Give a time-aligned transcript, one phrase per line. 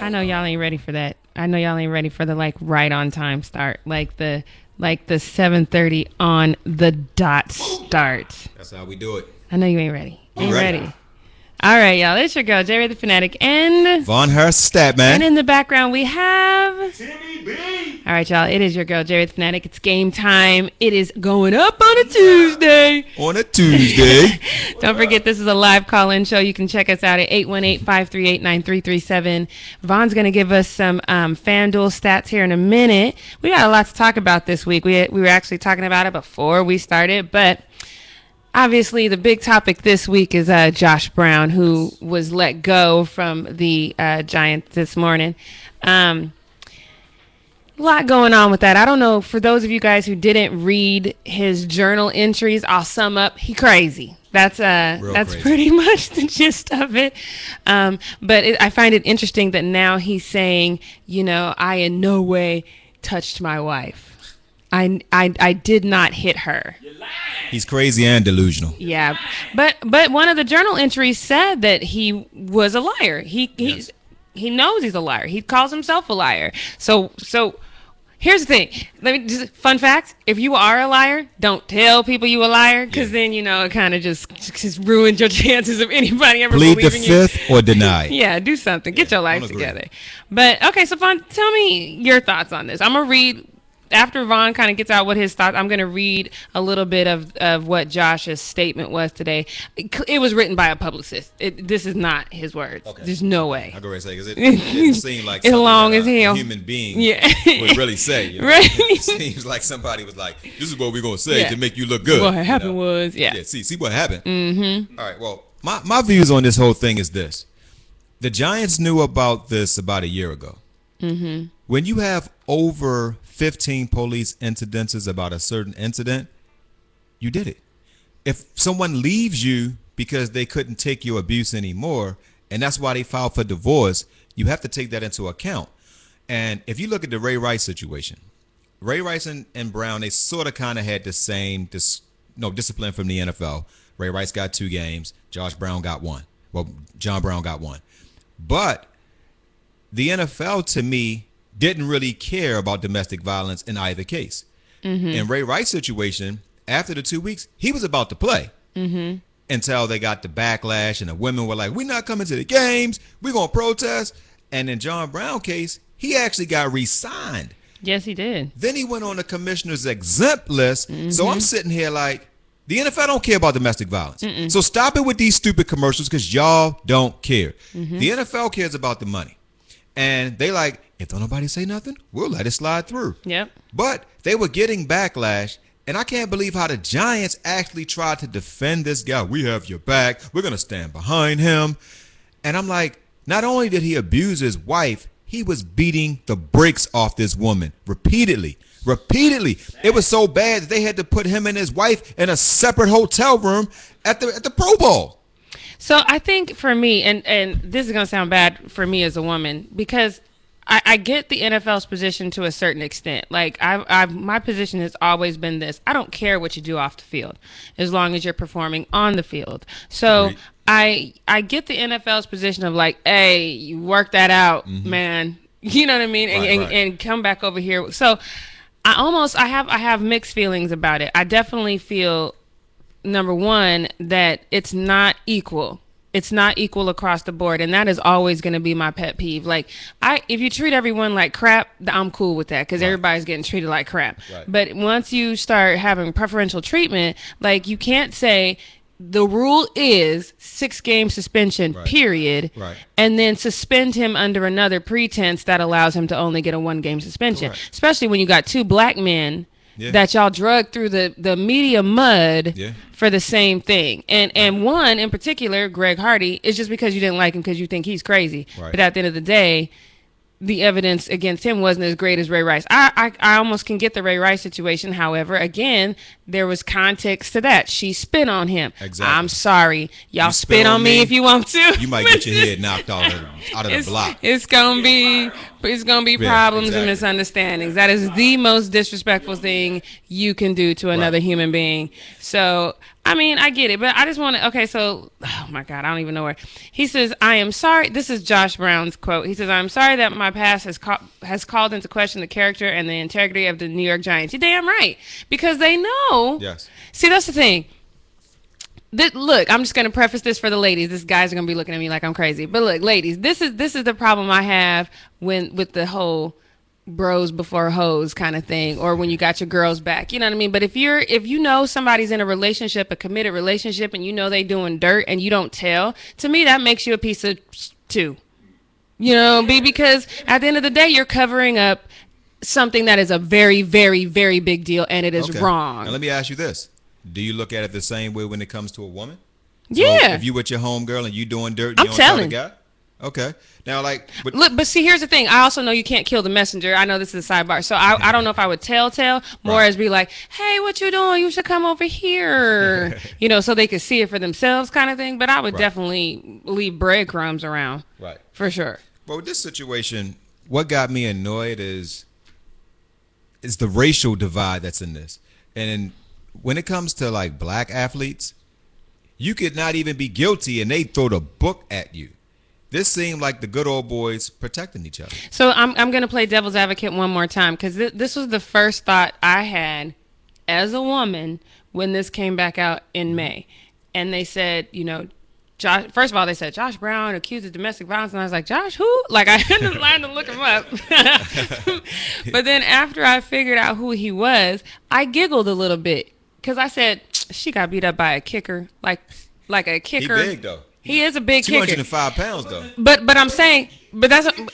[0.00, 1.16] I know y'all ain't ready for that.
[1.34, 4.44] I know y'all ain't ready for the like right on time start, like the
[4.78, 8.48] like the 7:30 on the dot start.
[8.56, 9.26] That's how we do it.
[9.50, 10.20] I know you ain't ready.
[10.36, 10.78] Ain't ready.
[10.80, 10.92] ready.
[11.62, 12.18] All right, y'all.
[12.18, 16.04] It's your girl, Jerry the Fanatic, and Von Harris stat and in the background we
[16.04, 16.94] have.
[16.94, 18.02] Timmy B.
[18.06, 18.46] All right, y'all.
[18.46, 19.64] It is your girl, Jerry the Fanatic.
[19.64, 20.68] It's game time.
[20.80, 23.06] It is going up on a Tuesday.
[23.16, 24.38] On a Tuesday.
[24.80, 26.38] Don't forget, this is a live call in show.
[26.38, 29.48] You can check us out at 818 538 9337.
[29.80, 33.16] Vaughn's going to give us some um, FanDuel stats here in a minute.
[33.40, 34.84] We got a lot to talk about this week.
[34.84, 37.62] We, we were actually talking about it before we started, but
[38.56, 43.46] obviously the big topic this week is uh, Josh Brown, who was let go from
[43.56, 45.36] the uh, Giants this morning.
[45.82, 46.32] Um,
[47.78, 48.76] a lot going on with that.
[48.78, 49.20] I don't know.
[49.20, 53.38] For those of you guys who didn't read his journal entries, I'll sum up.
[53.38, 54.16] He crazy.
[54.32, 55.42] That's uh, Real that's crazy.
[55.42, 57.14] pretty much the gist of it.
[57.66, 62.00] Um, but it, I find it interesting that now he's saying, you know, I in
[62.00, 62.64] no way
[63.02, 64.05] touched my wife.
[64.76, 66.76] I, I, I did not hit her.
[67.50, 68.74] He's crazy and delusional.
[68.78, 69.16] Yeah,
[69.54, 73.20] but but one of the journal entries said that he was a liar.
[73.22, 73.90] He he Yes.
[74.34, 75.26] he knows he's a liar.
[75.26, 76.50] He calls himself a liar.
[76.78, 77.58] So so
[78.18, 78.70] here's the thing.
[79.00, 82.46] Let me just fun fact: if you are a liar, don't tell people you a
[82.46, 86.42] liar because then you know it kind of just just ruins your chances of anybody
[86.42, 87.08] ever Plead the believing you.
[87.26, 88.06] fifth or deny.
[88.06, 88.92] Yeah, do something.
[88.92, 89.84] Get Yeah, your life together.
[90.32, 92.80] But okay, so Vaughn, tell me your thoughts on this.
[92.80, 93.46] I'm gonna read
[93.90, 95.56] after Vaughn kind of gets out what his thoughts.
[95.56, 99.46] I'm gonna read a little bit of of what Josh's statement was today.
[99.76, 101.32] It, it was written by a publicist.
[101.38, 102.86] It, this is not his words.
[102.86, 103.02] Okay.
[103.04, 103.72] There's no way.
[103.76, 106.34] I go and say because it, it seemed like something long as a hell.
[106.34, 107.26] human being Yeah.
[107.60, 108.26] would really say.
[108.30, 108.48] You know?
[108.48, 108.70] Right.
[108.96, 111.50] It seems like somebody was like, "This is what we're gonna say Yeah.
[111.50, 112.84] to make you look good." What you happened know?
[112.84, 113.34] was, yeah.
[113.34, 113.42] Yeah.
[113.42, 114.24] See, see what happened.
[114.24, 114.96] Mm-hmm.
[114.98, 115.18] right.
[115.20, 117.46] Well, my my views on this whole thing is this:
[118.20, 120.58] the Giants knew about this about a year ago.
[121.00, 121.46] Mm-hmm.
[121.66, 126.28] When you have over 15 police incidences about a certain incident,
[127.18, 127.58] you did it.
[128.24, 132.16] If someone leaves you because they couldn't take your abuse anymore,
[132.50, 135.68] and that's why they filed for divorce, you have to take that into account.
[136.30, 138.20] And if you look at the Ray Rice situation,
[138.80, 142.00] Ray Rice and, and Brown, they sort of kind of had the same dis,
[142.38, 143.66] no discipline from the NFL.
[143.98, 146.22] Ray Rice got two games, Josh Brown got one.
[146.52, 147.80] Well, John Brown got one.
[148.38, 148.86] But
[149.92, 151.25] the NFL to me
[151.58, 154.44] didn't really care about domestic violence in either case.
[154.82, 155.08] Mm-hmm.
[155.08, 159.18] In Ray Rice's situation, after the two weeks, he was about to play mm-hmm.
[159.48, 162.44] until they got the backlash and the women were like, "We're not coming to the
[162.44, 163.00] games.
[163.22, 164.14] We're gonna protest."
[164.52, 167.54] And in John Brown case, he actually got re-signed.
[167.82, 168.52] Yes, he did.
[168.56, 170.88] Then he went on the commissioner's exempt list.
[170.88, 171.38] So I'm mm-hmm.
[171.40, 172.26] sitting here like,
[172.66, 174.24] the NFL don't care about domestic violence.
[174.52, 177.54] So stop it with these stupid commercials because y'all don't care.
[177.74, 179.35] The NFL cares about the money.
[179.96, 183.16] And they like, if don't nobody say nothing, we'll let it slide through.
[183.24, 183.50] Yep.
[183.72, 185.58] But they were getting backlash.
[185.88, 189.22] And I can't believe how the Giants actually tried to defend this guy.
[189.22, 190.20] We have your back.
[190.32, 191.76] We're going to stand behind him.
[192.42, 196.88] And I'm like, not only did he abuse his wife, he was beating the brakes
[196.92, 198.58] off this woman repeatedly.
[198.84, 199.58] Repeatedly.
[199.82, 202.36] It was so bad that they had to put him and his wife in a
[202.36, 203.68] separate hotel room
[204.04, 205.20] at the at the Pro Bowl.
[205.78, 209.16] So I think for me, and and this is gonna sound bad for me as
[209.16, 210.20] a woman because
[210.66, 213.26] I, I get the NFL's position to a certain extent.
[213.30, 216.78] Like I, I, my position has always been this: I don't care what you do
[216.78, 217.38] off the field,
[217.78, 219.66] as long as you're performing on the field.
[219.88, 220.26] So.
[220.26, 220.38] Agreed.
[220.68, 224.90] I I get the NFL's position of like, hey, you work that out, mm-hmm.
[224.90, 225.38] man.
[225.62, 227.90] You know what I mean, and, Right, and, and come back over here.
[227.90, 228.18] So,
[228.84, 231.10] I almost I have I have mixed feelings about it.
[231.12, 232.36] I definitely feel
[233.06, 235.80] number one that it's not equal
[236.12, 239.16] it's not equal across the board and that is always going to be my pet
[239.18, 239.68] peeve like
[240.02, 243.68] i if you treat everyone like crap i'm cool with that because everybody's getting treated
[243.68, 244.44] like crap Right.
[244.48, 248.56] but once you start having preferential treatment like you can't say
[248.98, 251.86] the rule is six game suspension Right.
[251.86, 252.76] period Right.
[252.96, 256.80] and then suspend him under another pretense that allows him to only get a one
[256.80, 259.44] game suspension especially when you got two black men
[259.76, 259.90] Yeah.
[259.92, 262.72] that y'all drug through the, the media mud Yeah.
[262.92, 264.04] for the same thing.
[264.08, 267.60] And and one in particular, Greg Hardy, is just because you didn't like him because
[267.60, 268.46] you think he's crazy.
[268.58, 268.70] Right.
[268.70, 269.70] But at the end of the day,
[270.40, 272.64] the evidence against him wasn't as great as Ray Rice.
[272.70, 274.92] I, I I almost can get the Ray Rice situation.
[274.92, 275.96] However, again,
[276.28, 277.68] there was context to that.
[277.68, 278.72] She spit on him.
[278.80, 279.12] Exactly.
[279.14, 279.90] I'm sorry.
[280.10, 281.76] Y'all You spit, on me, if you want to.
[281.78, 283.20] You might get your head knocked out of,
[283.54, 284.18] out of the block.
[284.22, 285.30] It's gonna be
[285.62, 286.80] it's gonna be Yeah, problems exactly.
[286.82, 287.74] and misunderstandings.
[287.74, 291.22] That is the most disrespectful thing you can do to another Right.
[291.22, 291.90] human being.
[292.20, 292.74] So
[293.04, 294.48] I mean, I get it, but I just want to.
[294.48, 296.34] Okay, so oh my god, I don't even know where
[296.72, 297.14] he says.
[297.20, 297.88] I am sorry.
[297.88, 299.26] This is Josh Brown's quote.
[299.28, 302.66] He says, "I'm sorry that my past has ca- has called into question the character
[302.66, 306.15] and the integrity of the New York Giants." You're damn right, because they know.
[306.40, 306.68] Yes.
[306.92, 307.66] See, that's the thing.
[308.96, 310.88] Th- look, I'm just to preface this for the ladies.
[310.88, 312.46] This guys are to be looking at me like I'm crazy.
[312.46, 316.36] But look, ladies, this is this is the problem I have when with the whole
[316.86, 320.12] bros before hoes kind of thing or when you got your girls back.
[320.12, 320.52] You know what I mean?
[320.52, 324.12] But if you're if you know somebody's in a relationship, a committed relationship and you
[324.12, 327.24] know they doing dirt and you don't tell, to me that makes you a piece
[327.24, 327.38] of
[327.88, 328.16] two.
[328.98, 331.82] You know, be because at the end of the day you're covering up
[332.42, 335.40] something that is a very very very big deal and it is Okay.
[335.40, 335.84] wrong.
[335.86, 336.68] Now let me ask you this:
[337.10, 339.18] Do you look at it the same way when it comes to a woman?
[339.68, 340.14] yeah.
[340.14, 342.30] If you with your homegirl and you doing dirt, you I'm don't tell telling.
[342.30, 342.52] the guy.
[342.98, 343.34] Okay.
[343.66, 345.28] Now, like, but, Look, but see, here's the thing.
[345.28, 346.74] I also know you can't kill the messenger.
[346.74, 348.90] I know this is a sidebar, so I, I don't know if I would tell
[348.90, 349.66] tell more Right.
[349.66, 351.20] as be like, hey, what you doing?
[351.22, 354.88] You should come over here, you know, so they could see it for themselves, kind
[354.88, 355.18] of thing.
[355.18, 355.60] But I would Right.
[355.60, 358.16] definitely leave breadcrumbs around right.
[358.32, 358.78] for sure.
[359.06, 360.16] Well, with this situation,
[360.48, 362.05] what got me annoyed is
[363.42, 365.18] is the racial divide that's in this.
[365.54, 365.92] And
[366.42, 368.34] when it comes to like black athletes,
[369.18, 372.10] you could not even be guilty and they throw the book at you.
[372.70, 375.14] This seemed like the good old boys protecting each other.
[375.30, 378.40] So I'm I'm gonna play devil's advocate one more time because th- this was the
[378.40, 379.94] first thought I had
[380.48, 381.40] as a woman
[381.72, 383.46] when this came back out in May,
[383.94, 385.08] and they said, you know.
[385.58, 388.32] Josh, first of all, they said Josh Brown accused of domestic violence, and I was
[388.32, 389.02] like, Josh, who?
[389.08, 390.66] Like, I had to line to look him up.
[392.30, 396.58] but then after I figured out who he was, I giggled a little bit because
[396.58, 399.00] I said she got beat up by a kicker, like
[399.48, 400.16] like a kicker.
[400.18, 400.60] He big though.
[400.86, 401.60] He is a big Two kicker.
[401.64, 402.64] hundred and five pounds though.
[402.78, 404.44] But but I'm saying, but that's see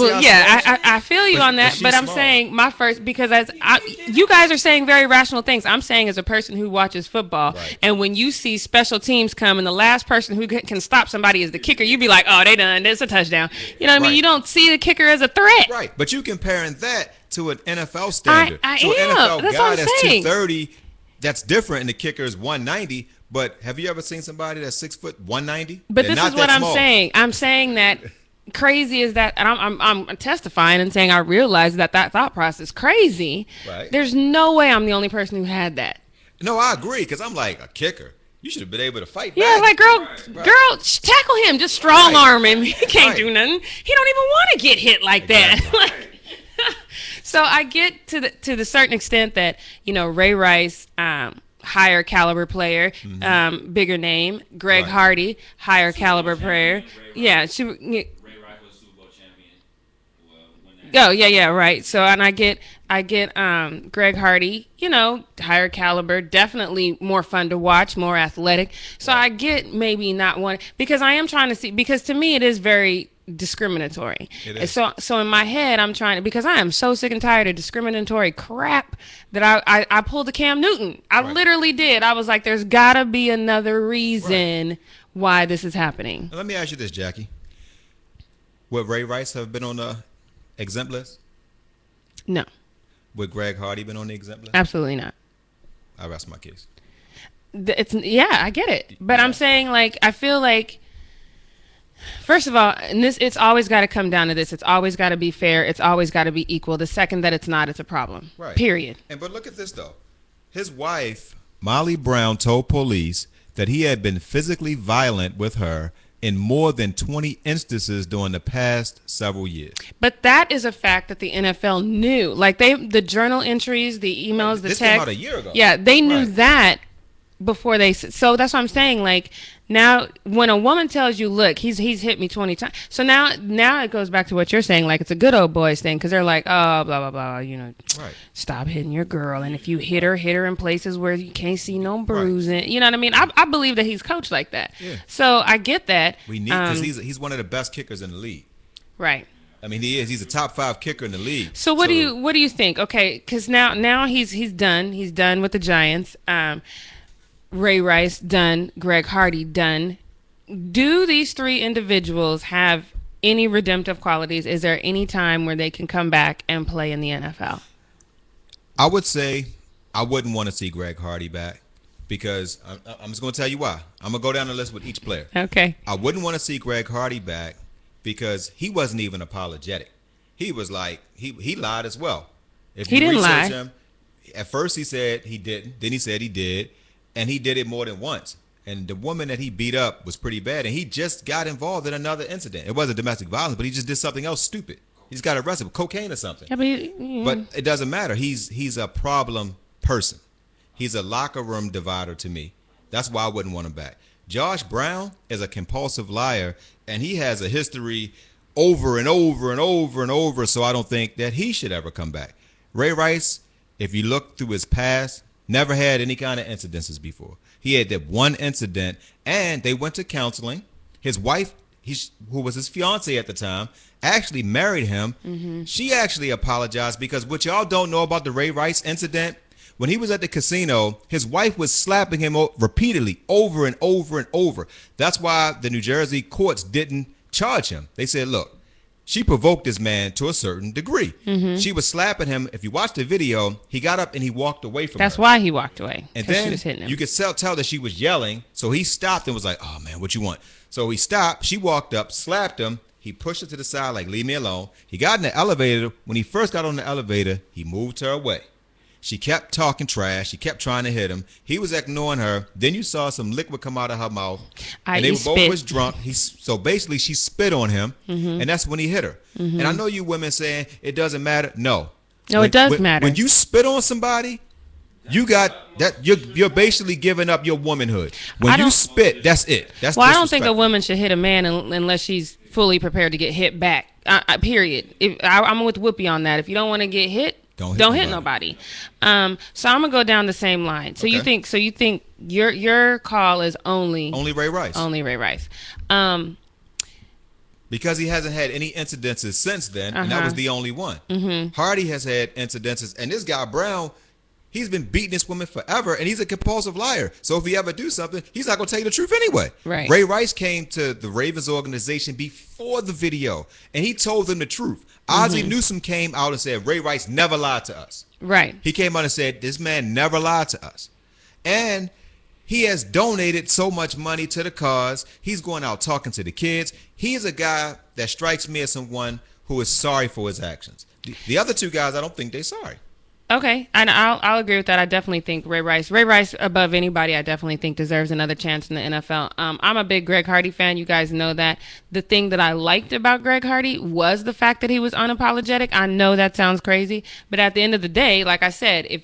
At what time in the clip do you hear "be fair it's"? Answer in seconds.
105.16-105.80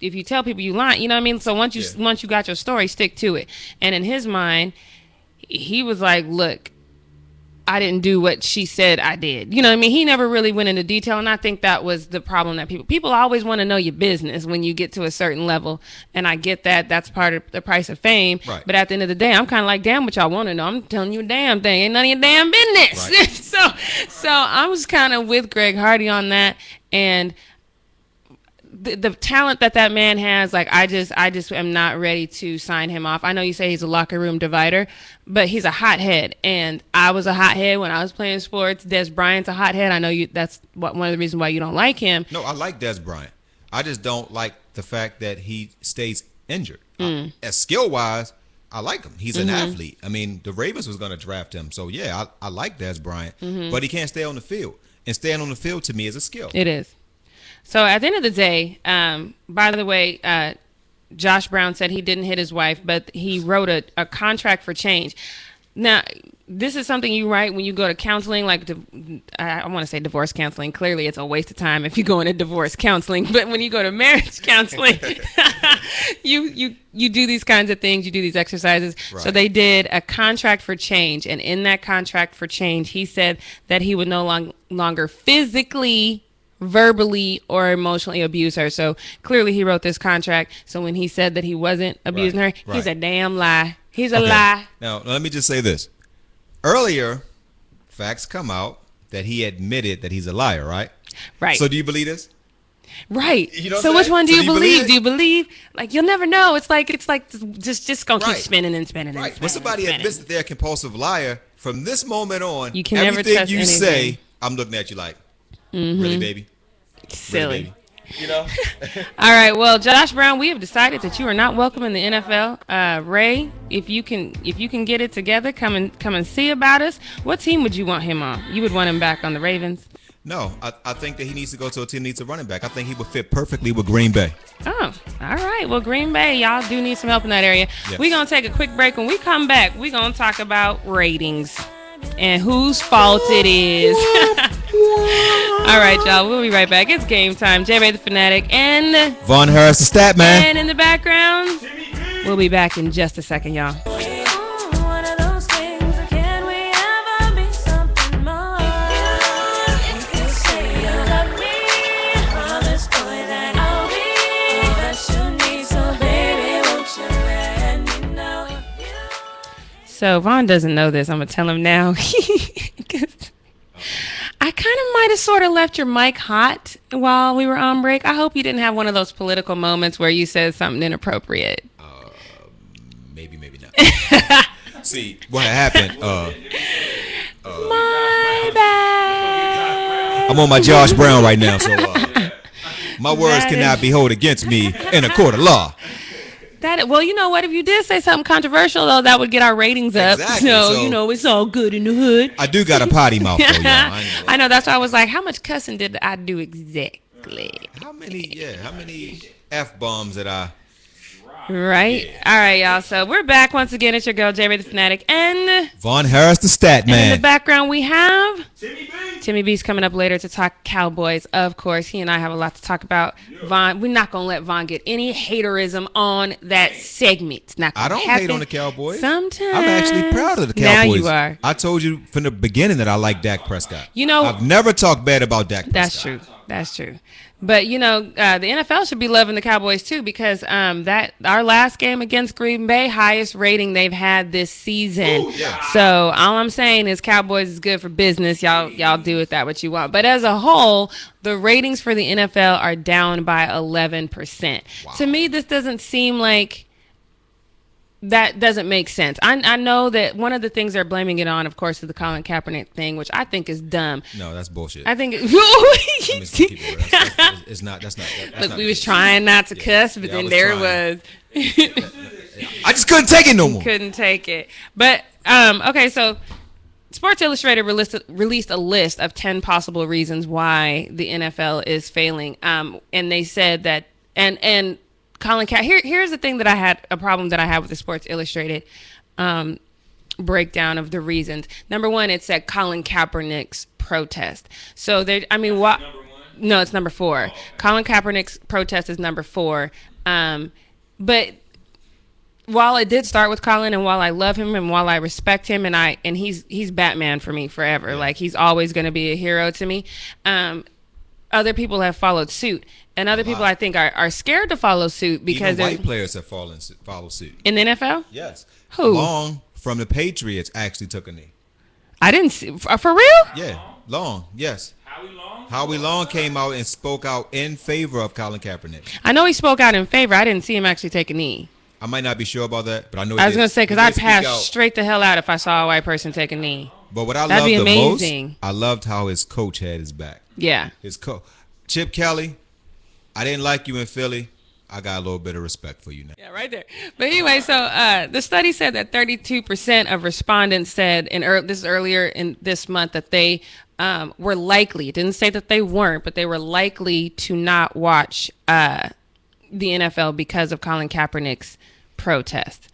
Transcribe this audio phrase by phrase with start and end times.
[0.00, 1.38] if you tell people you lie, you know what I mean.
[1.40, 2.02] So once you Yeah.
[2.02, 3.48] once you got your story, stick to it.
[3.82, 4.72] And in his mind,
[5.46, 6.70] he was like, "Look,
[7.68, 9.52] I didn't do what she said I did.
[9.52, 9.90] You know what I mean?
[9.90, 12.86] He never really went into detail, and I think that was the problem that people
[12.86, 15.82] people always want to know your business when you get to a certain level,
[16.14, 18.40] and I get that that's part of the price of fame.
[18.48, 18.62] Right.
[18.64, 20.48] But at the end of the day, I'm kind of like, damn, what y'all want
[20.48, 20.64] to know?
[20.64, 23.10] I'm telling you a damn thing, ain't none of your damn business.
[23.10, 23.28] Right.
[23.28, 23.68] so,
[24.08, 26.56] so I was kind of with Greg Hardy on that,
[26.90, 27.34] and
[28.70, 32.26] the, the talent that that man has, like I just, I just am not ready
[32.26, 33.24] to sign him off.
[33.24, 34.86] I know you say he's a locker room divider,
[35.26, 38.84] but he's a hothead, and I was a hothead when I was playing sports.
[38.84, 39.92] Dez Bryant's a hothead.
[39.92, 40.26] I know you.
[40.26, 42.26] That's what, one of the reasons why you don't like him.
[42.30, 43.32] No, I like Dez Bryant.
[43.72, 46.80] I just don't like the fact that he stays injured.
[46.98, 47.28] Mm.
[47.42, 48.32] I- as skill wise,
[48.70, 49.14] I like him.
[49.18, 49.70] He's an Mm-hmm.
[49.72, 49.98] athlete.
[50.02, 53.02] I mean, the Ravens was going to draft him, so yeah, I, I like Dez
[53.02, 53.70] Bryant, Mm-hmm.
[53.70, 54.74] but he can't stay on the field.
[55.06, 56.50] And staying on the field to me is a skill.
[56.52, 56.94] It is.
[57.68, 60.54] So at the end of the day, um, by the way, uh,
[61.14, 64.72] Josh Brown said he didn't hit his wife, but he wrote a, a contract for
[64.72, 65.14] change.
[65.74, 66.02] Now,
[66.48, 69.86] this is something you write when you go to counseling, like di- I, want to
[69.86, 70.72] say divorce counseling.
[70.72, 73.26] Clearly, it's a waste of time if you go into divorce counseling.
[73.30, 74.98] But when you go to marriage counseling,
[76.24, 78.06] you you you do these kinds of things.
[78.06, 78.96] You do these exercises.
[79.18, 83.36] So they did a contract for change, and in that contract for change, he said
[83.66, 86.24] that he would no long, longer physically
[86.60, 88.70] verbally or emotionally abuse her.
[88.70, 90.52] So clearly he wrote this contract.
[90.66, 93.76] So when he said that he wasn't abusing Right, her, he's a damn lie.
[93.90, 94.28] He's a Okay.
[94.28, 94.66] lie.
[94.80, 95.88] Now, let me just say this.
[96.64, 97.22] Earlier,
[97.88, 100.90] facts come out that he admitted that he's a liar, right?
[101.40, 101.58] Right.
[101.58, 102.28] So do you believe this?
[103.10, 103.52] right.
[103.54, 104.72] You know so which one do So you do you believe?
[104.80, 105.46] believe do you believe?
[105.74, 106.54] Like you'll never know.
[106.54, 108.34] It's like it's like just just gonna Right.
[108.36, 109.32] keep spinning and spinning and Right.
[109.32, 109.42] spinning.
[109.42, 110.00] When somebody and spinning.
[110.00, 113.50] admits that they're a compulsive liar, from this moment on, You can never everything trust
[113.52, 113.78] you anything.
[113.78, 115.16] say, I'm looking at you like,
[115.72, 116.46] really, baby?
[117.02, 117.62] Really, silly.
[117.62, 117.74] baby?
[118.18, 118.46] You know?
[119.18, 119.54] All right.
[119.54, 122.58] Well, Josh Brown, we have decided that you are not welcome in the NFL.
[122.68, 126.26] Uh, Ray, if you can, if you can get it together, come and come and
[126.26, 126.98] see about us.
[127.22, 128.42] What team would you want him on?
[128.50, 129.86] You would want him back on the Ravens.
[130.24, 132.24] No, I, I think that he needs to go to a team that needs a
[132.24, 132.64] running back.
[132.64, 134.34] I think he would fit perfectly with Green Bay.
[134.66, 135.66] Oh, all right.
[135.68, 137.66] Well, Green Bay, y'all do need some help in that area.
[137.88, 137.98] Yes.
[137.98, 138.96] We're going to take a quick break.
[138.96, 141.58] When we come back, we're going to talk about ratings
[142.18, 143.96] and whose fault it is.
[145.68, 146.28] all right, y'all.
[146.28, 146.90] We'll be right back.
[146.90, 147.64] It's game time.
[147.64, 150.44] J Ray the Fanatic and, Von Harris, the stat man.
[150.44, 151.60] and in the background,
[152.24, 154.17] we'll be back in just a second, y'all.
[169.98, 171.08] So Vaughn doesn't know this.
[171.08, 171.92] I'm gonna tell him now.
[174.40, 177.82] I kind of might have sort of left your mic hot while we were on
[177.82, 178.04] break.
[178.04, 181.64] I hope you didn't have one of those political moments where you said something inappropriate.
[183.12, 184.46] Maybe, maybe not.
[184.86, 185.98] See, what happened?
[186.00, 186.30] Uh,
[187.44, 190.30] My bad.
[190.30, 192.30] I'm on my Josh Brown right now, so uh,
[193.00, 195.74] my words That cannot is- be held against me in a court of law.
[196.60, 197.44] That well, you know what?
[197.44, 200.18] If you did say something controversial, though, that would get our ratings up.
[200.18, 202.34] Exactly, So, so- you know, it's all good in the hood.
[202.38, 203.44] I do got a potty mouth, though.
[203.44, 204.48] I gonna- I know.
[204.48, 207.52] That's why I was like, how much cussing did I do exactly?
[207.82, 208.36] How many?
[208.36, 210.50] Yeah, how many f bombs did I?
[211.48, 212.10] Right.
[212.26, 212.82] All right, y'all.
[212.82, 213.94] So we're back once again.
[213.94, 215.70] It's your girl, J Ray the Fanatic, and.
[215.78, 219.20] Von Harris, the stat And in the background, we have Timmy B.
[219.22, 221.24] Timmy B's coming up later to talk Cowboys.
[221.26, 223.14] Of course, he and I have a lot to talk about.
[223.44, 227.42] Vaughn, we're not gonna let Vaughn get any haterism on that segment.
[227.44, 228.26] It's not I don't happen.
[228.26, 229.00] hate on the Cowboys.
[229.00, 230.64] Sometimes I'm actually proud of the Cowboys.
[230.74, 231.00] Now Cowboys.
[231.00, 231.38] you are.
[231.42, 233.88] I told you from the beginning that I like Dak Prescott.
[233.94, 235.72] You know- I've never talked bad about Dak Prescott.
[235.72, 236.20] That's true.
[236.46, 236.98] That's true.
[237.40, 241.14] But you know, uh, the NFL should be loving the Cowboys too because um, that
[241.24, 245.32] our last game against Green Bay, highest rating they've had this season.
[245.72, 248.42] So all I'm saying is Cowboys is good for business.
[248.42, 249.92] Y'all y'all do with that what you want.
[249.92, 250.90] But as a whole,
[251.22, 254.64] the ratings for the NFL are down by 11 percent.
[254.96, 256.67] To me, this doesn't seem like
[258.02, 259.18] that doesn't make sense.
[259.22, 261.88] I, I know that one of the things they're blaming it on, of course, is
[261.88, 264.02] the Colin Kaepernick thing, which I think is dumb.
[264.16, 264.86] No, that's bullshit.
[264.86, 265.14] I think.
[265.16, 266.58] It's, it.
[266.90, 267.80] That's- that's- it's not.
[267.82, 268.06] That's not.
[268.20, 271.00] That's Look, not we was trying not to cuss, but Yeah, then there trying.
[271.34, 271.92] it was.
[272.64, 273.62] I just couldn't take it no more.
[273.62, 274.48] Couldn't take it.
[274.76, 276.16] But um, okay, so
[276.90, 282.36] Sports Illustrated released, released a list of ten possible reasons why the NFL is failing.
[282.42, 284.78] Um, and they said that and and
[285.18, 287.70] Colin Ka- here here's the thing that I had a problem that I had with
[287.70, 288.64] the Sports Illustrated
[289.16, 289.58] um,
[290.18, 291.48] breakdown of the reasons.
[291.68, 294.48] Number one, it said Colin Kaepernick's protest.
[294.74, 295.80] So there, I mean, what?
[296.36, 297.30] No, it's number four.
[297.56, 299.72] Colin Kaepernick's protest is number four.
[300.06, 300.52] Um,
[301.00, 301.34] but
[302.46, 305.46] while it did start with Colin, and while I love him, and while I respect
[305.46, 307.94] him, and I and he's he's Batman for me forever.
[307.94, 309.84] Like he's always going to be a hero to me.
[310.24, 310.64] Um,
[311.30, 312.64] other people have followed suit,
[312.98, 316.14] and other people I think are, are scared to follow suit because Even white players
[316.14, 317.34] have fallen follow suit.
[317.44, 318.04] in the NFL.
[318.10, 318.44] Yes.
[318.70, 318.94] Who?
[318.94, 321.32] Long from the Patriots actually took a knee.
[322.02, 323.24] I didn't see for for real.
[323.36, 323.60] Yeah.
[323.88, 324.26] Long.
[324.36, 324.74] Yes.
[324.84, 325.48] Howie Long?
[325.48, 328.82] Howie Long came out and spoke out in favor of Colin Kaepernick.
[329.04, 330.14] I know he spoke out in favor.
[330.14, 331.48] I didn't see him actually take a knee.
[331.80, 333.14] I might not be sure about that, but I know.
[333.16, 335.36] he I was did- gonna say because I'd pass straight the hell out if I
[335.36, 336.72] saw a white person take a knee.
[336.92, 338.26] But what I That'd loved be the amazing.
[338.28, 340.22] most, I loved how his coach had his back.
[340.36, 340.70] Yeah.
[340.82, 341.22] His coach,
[341.66, 342.36] Chip Kelly.
[343.14, 344.28] I didn't like you in Philly.
[344.70, 346.14] I got a little bit of respect for you now.
[346.18, 346.64] Yeah, right there.
[346.98, 351.58] But anyway, so uh, the study said that 32% of respondents said, in ear this
[351.58, 353.40] is earlier in this month, that they
[353.78, 358.30] um, were likely, didn't say that they weren't, but they were likely to not watch
[358.46, 358.90] uh,
[359.50, 361.56] the NFL because of Colin Kaepernick's
[361.96, 362.68] protest.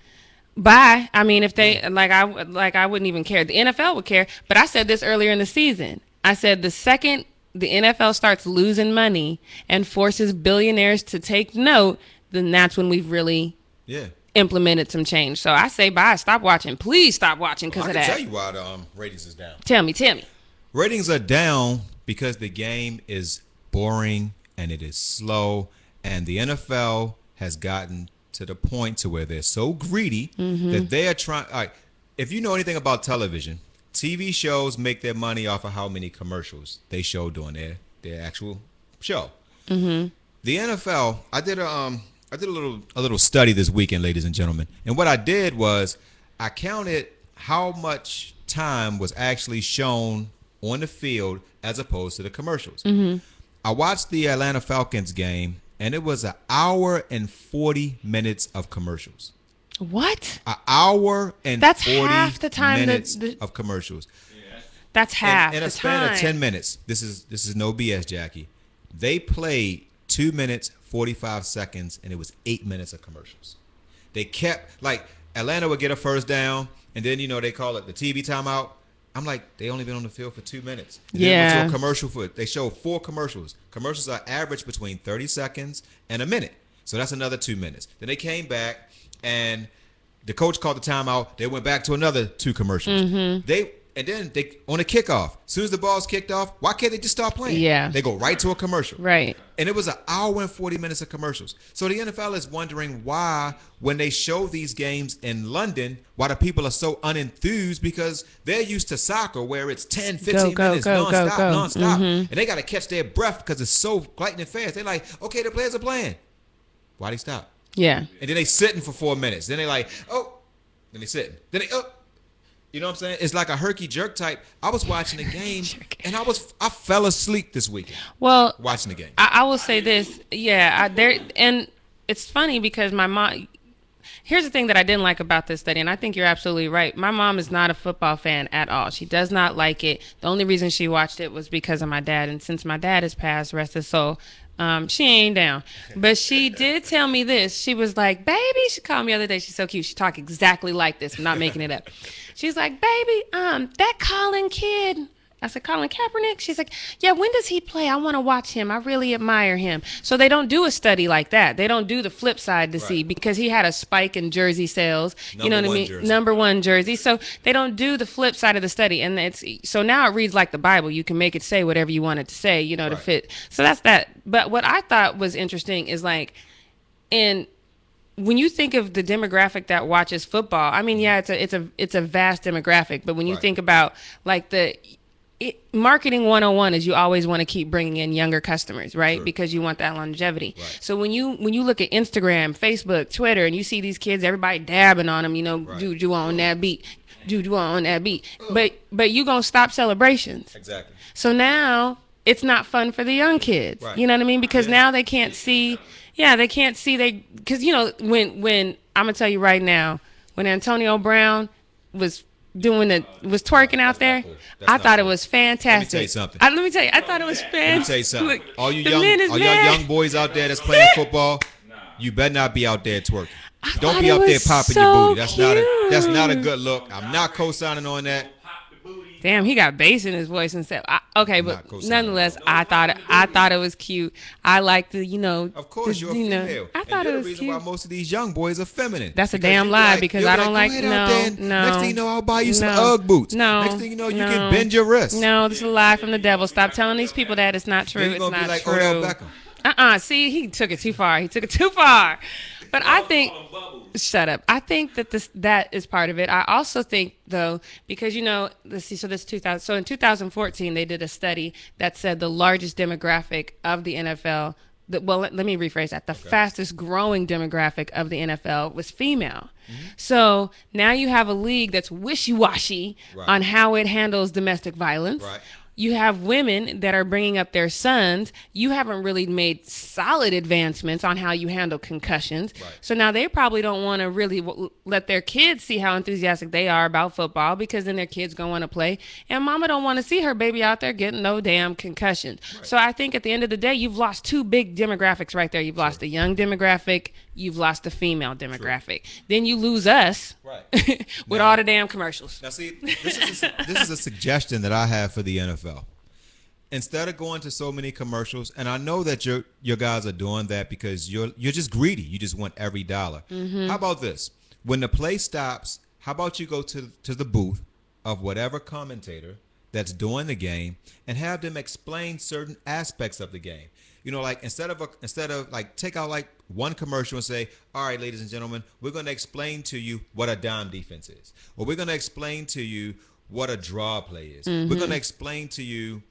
[0.57, 1.09] Bye.
[1.13, 3.45] I mean, if they like, I like I wouldn't even care.
[3.45, 4.27] The NFL would care.
[4.49, 6.01] But I said this earlier in the season.
[6.23, 12.01] I said the second the NFL starts losing money and forces billionaires to take note,
[12.33, 14.07] then that's when we've really Yeah.
[14.35, 15.39] implemented some change.
[15.41, 16.17] So I say bye.
[16.17, 16.77] Stop watching.
[16.77, 18.07] Please stop watching because I of can that.
[18.09, 19.55] tell you why the um, ratings is down.
[19.65, 20.25] Tell me, tell me.
[20.73, 25.69] Ratings are down because the game is boring and it is slow,
[26.03, 30.73] and the NFL has gotten to the point to where they're so greedy Mm-hmm.
[30.73, 31.47] that they are trying.
[31.53, 31.71] Right,
[32.19, 33.61] if you know anything about television,
[33.95, 38.21] TV shows make their money off of how many commercials they show during their their
[38.21, 38.61] actual
[39.01, 39.31] show.
[39.69, 40.09] Mm-hmm.
[40.43, 44.03] The NFL, I did a um, I did a little a little study this weekend,
[44.03, 45.97] ladies and gentlemen, and what I did was
[46.39, 50.31] I counted how much time was actually shown
[50.61, 52.83] on the field as opposed to the commercials.
[52.83, 53.19] Mm-hmm.
[53.65, 58.69] I watched the Atlanta Falcons game, and it was an hour and forty minutes of
[58.69, 59.33] commercials.
[59.79, 60.41] What?
[60.47, 64.07] An hour and That's 40 half the time minutes the- of commercials.
[64.93, 66.13] That's half in, in the a span time.
[66.15, 68.47] of 10 minutes this is this is no bs jackie
[68.97, 73.57] they played 2 minutes 45 seconds and it was 8 minutes of commercials
[74.13, 77.77] they kept like atlanta would get a first down and then you know they call
[77.77, 78.69] it the tv timeout
[79.17, 81.71] i'm like they only been on the field for 2 minutes And then it went
[81.73, 81.77] Yeah.
[81.77, 86.55] commercial for they showed four commercials commercials are average between 30 seconds and a minute
[86.85, 88.93] so that's another 2 minutes then they came back
[89.25, 89.67] and
[90.27, 91.37] the coach called the timeout.
[91.37, 93.03] They went back to another two commercials.
[93.03, 93.47] Mm-hmm.
[93.47, 95.37] They and then they on a kickoff.
[95.47, 97.61] As soon as the ball's kicked off, why can't they just start playing?
[97.61, 97.91] Yeah.
[97.91, 98.99] they go right to a commercial.
[99.01, 99.37] Right.
[99.57, 101.55] And it was an hour and forty minutes of commercials.
[101.75, 106.35] So the NFL is wondering why, when they show these games in London, why the
[106.35, 110.85] people are so unenthused because they're used to soccer where it's 10, 15 go, minutes
[110.87, 111.43] go, go, nonstop, go.
[111.53, 112.19] nonstop, Mhm.
[112.31, 114.75] and they got to catch their breath because it's so lightning fast.
[114.75, 116.17] They're like, okay, the players are playing.
[116.99, 117.49] Why do they stop?
[117.77, 118.05] Yeah.
[118.21, 119.47] and then they sitting for four minutes.
[119.47, 120.35] Then they like, oh,
[120.93, 121.35] then they sitting.
[121.51, 121.91] Then they oh,
[122.73, 123.19] you know what I'm saying?
[123.21, 124.41] It's like a herky jerk type.
[124.63, 125.65] I was watching the game
[126.05, 129.13] and I was I fell asleep this weekend Well, watching the game.
[129.19, 130.21] I, I will say this.
[130.31, 131.69] Yeah, I, there and
[132.09, 133.49] it's funny because my mom.
[134.23, 136.69] Here's the thing that I didn't like about this study, and I think you're absolutely
[136.69, 136.97] right.
[136.97, 138.89] My mom is not a football fan at all.
[138.91, 140.03] She does not like it.
[140.21, 143.03] The only reason she watched it was because of my dad, and since my dad
[143.03, 144.19] has passed, rest his soul,
[144.59, 145.65] um, she ain't down.
[145.97, 147.59] But she did tell me this.
[147.59, 149.39] She was like, "Baby," she called me the other day.
[149.39, 149.85] She's so cute.
[149.85, 151.19] She talked exactly like this.
[151.19, 151.89] I'm not making it up.
[152.35, 155.09] She's like, "Baby, um, that Colin kid."
[155.45, 156.41] I said, Colin Kaepernick?
[156.41, 157.89] She's like, yeah, when does he play?
[157.89, 158.71] I want to watch him.
[158.71, 159.83] I really admire him.
[160.03, 161.57] So they don't do a study like that.
[161.57, 164.67] They don't do the flip side to see because he had a spike in jersey
[164.67, 165.15] sales.
[165.33, 165.87] you know what I mean?
[165.87, 166.09] jersey.
[166.09, 166.97] Number one jersey.
[166.97, 169.03] So they don't do the flip side of the study.
[169.03, 170.91] And it's so now it reads like the Bible.
[170.91, 173.31] You can make it say whatever you want it to say, you know, to fit.
[173.51, 174.09] So that's that.
[174.25, 176.33] But what I thought was interesting is like,
[177.11, 177.47] in
[178.17, 181.03] when you think of the demographic that watches football, I mean, mm-hmm.
[181.03, 183.03] yeah, it's a it's a it's a vast demographic.
[183.05, 183.43] But when you Right.
[183.43, 184.77] think about like the
[185.41, 189.17] it, marketing 101 is you always want to keep bringing in younger customers, right?
[189.19, 189.25] Sure.
[189.25, 190.55] Because you want that longevity.
[190.57, 190.79] Right.
[190.81, 194.23] So when you when you look at Instagram, Facebook, Twitter, and you see these kids,
[194.25, 195.81] everybody dabbing on them, you know, Right.
[195.83, 196.85] you on that beat,
[197.27, 198.25] dude you on that beat.
[198.51, 200.55] But but you gonna stop celebrations.
[200.55, 200.95] Exactly.
[201.15, 203.83] So now it's not fun for the young kids.
[203.83, 203.99] Right.
[203.99, 204.41] You know what I mean?
[204.41, 204.73] Because Yeah.
[204.73, 205.79] now they can't see.
[206.15, 209.61] Yeah, they can't see they because you know when when I'm gonna tell you right
[209.61, 209.99] now
[210.35, 211.49] when Antonio Brown
[211.93, 212.23] was
[212.57, 214.25] doing the was twerking out there,
[214.67, 215.91] I thought it was fantastic.
[215.91, 216.39] tell you something.
[216.41, 217.79] I, let me tell you, I thought it was Let fantastic.
[217.79, 218.29] me tell you something.
[218.29, 221.41] Look, all you young, all y'all young boys out there that's playing football,
[221.99, 223.29] you better not be out there twerking.
[223.81, 225.21] Don't be out there popping so your booty.
[225.21, 226.89] That's not a that's not a good look.
[226.93, 228.27] I'm not co-signing on that.
[229.25, 231.89] Damn, he got bass in his voice and said, I, "Okay, Not but co-signing.
[231.89, 234.13] nonetheless, I thought it, I thought it was cute.
[234.45, 236.69] I like the, you know, Of course, the- you're a you know, female.
[236.75, 237.57] I and thought you're it was the reason cute.
[237.59, 239.15] why most of these young boys are feminine.
[239.17, 241.49] That's a damn lie, like- because I don't like, like- "Go ahead out there no,
[241.49, 243.35] no, Next thing you know, I'll buy you some no, UGG boots.
[243.35, 245.19] No, Next thing you know, you no, can bend your wrist.
[245.19, 246.47] No, this is a lie from the devil.
[246.47, 248.03] Stop telling these people that it's not true.
[248.03, 248.75] It's gonna be not like true.
[248.75, 249.25] Odell Beckham.
[249.65, 249.99] Uh-uh.
[250.01, 251.19] See, he took it too far.
[251.21, 252.19] He took it too far.
[252.71, 253.33] But I think
[253.97, 254.43] shut up.
[254.49, 256.29] I think that this that is part of it.
[256.29, 260.75] I also think though because you know, let's see so this 2000 so in 2014
[260.75, 264.55] they did a study that said the largest demographic of the NFL
[264.89, 266.07] the, well, let, let me rephrase that.
[266.07, 269.49] The fastest growing demographic of the NFL was female.
[269.67, 269.87] Mm-hmm.
[269.97, 273.29] So now you have a league that's wishy washy Right.
[273.29, 275.23] on how it handles domestic violence.
[275.23, 275.41] Right.
[275.77, 278.33] You have women that are bringing up their sons.
[278.53, 282.53] You haven't really made solid advancements on how you handle concussions.
[282.61, 282.71] Right.
[282.81, 286.51] So now they probably don't want to really w- let their kids see how enthusiastic
[286.53, 288.99] they are about football because then their kids going to want to play.
[289.29, 292.39] And mama don't want to see her baby out there getting no damn concussion.
[292.63, 295.51] So I think at the end of the day, you've lost two big demographics right
[295.51, 295.61] there.
[295.61, 297.09] You've lost the young demographic.
[297.35, 299.03] You've lost the female demographic.
[299.29, 300.63] Then you lose us Right.
[301.27, 302.41] with Now- all the damn commercials.
[302.43, 302.71] Now, see,
[303.03, 305.64] this is a, this is a suggestion that I have for the NFL.
[306.71, 310.13] Instead of going to so many commercials, and I know that your your guys are
[310.13, 312.03] doing that because you're you're just greedy.
[312.03, 313.23] You just want every dollar.
[313.31, 313.69] Mm-hmm.
[313.69, 314.31] How about this?
[314.65, 317.63] When the play stops, how about you go to to the booth
[318.05, 319.37] of whatever commentator
[319.75, 323.69] that's doing the game and have them explain certain aspects of the game.
[324.05, 327.25] You know, like instead of a, instead of like take out like one commercial and
[327.25, 330.69] say, "All right, ladies and gentlemen, we're going to explain to you what a dime
[330.69, 332.95] defense is, or we're going to explain to you
[333.29, 334.47] what a draw play is.
[334.47, 336.03] We're going to explain to you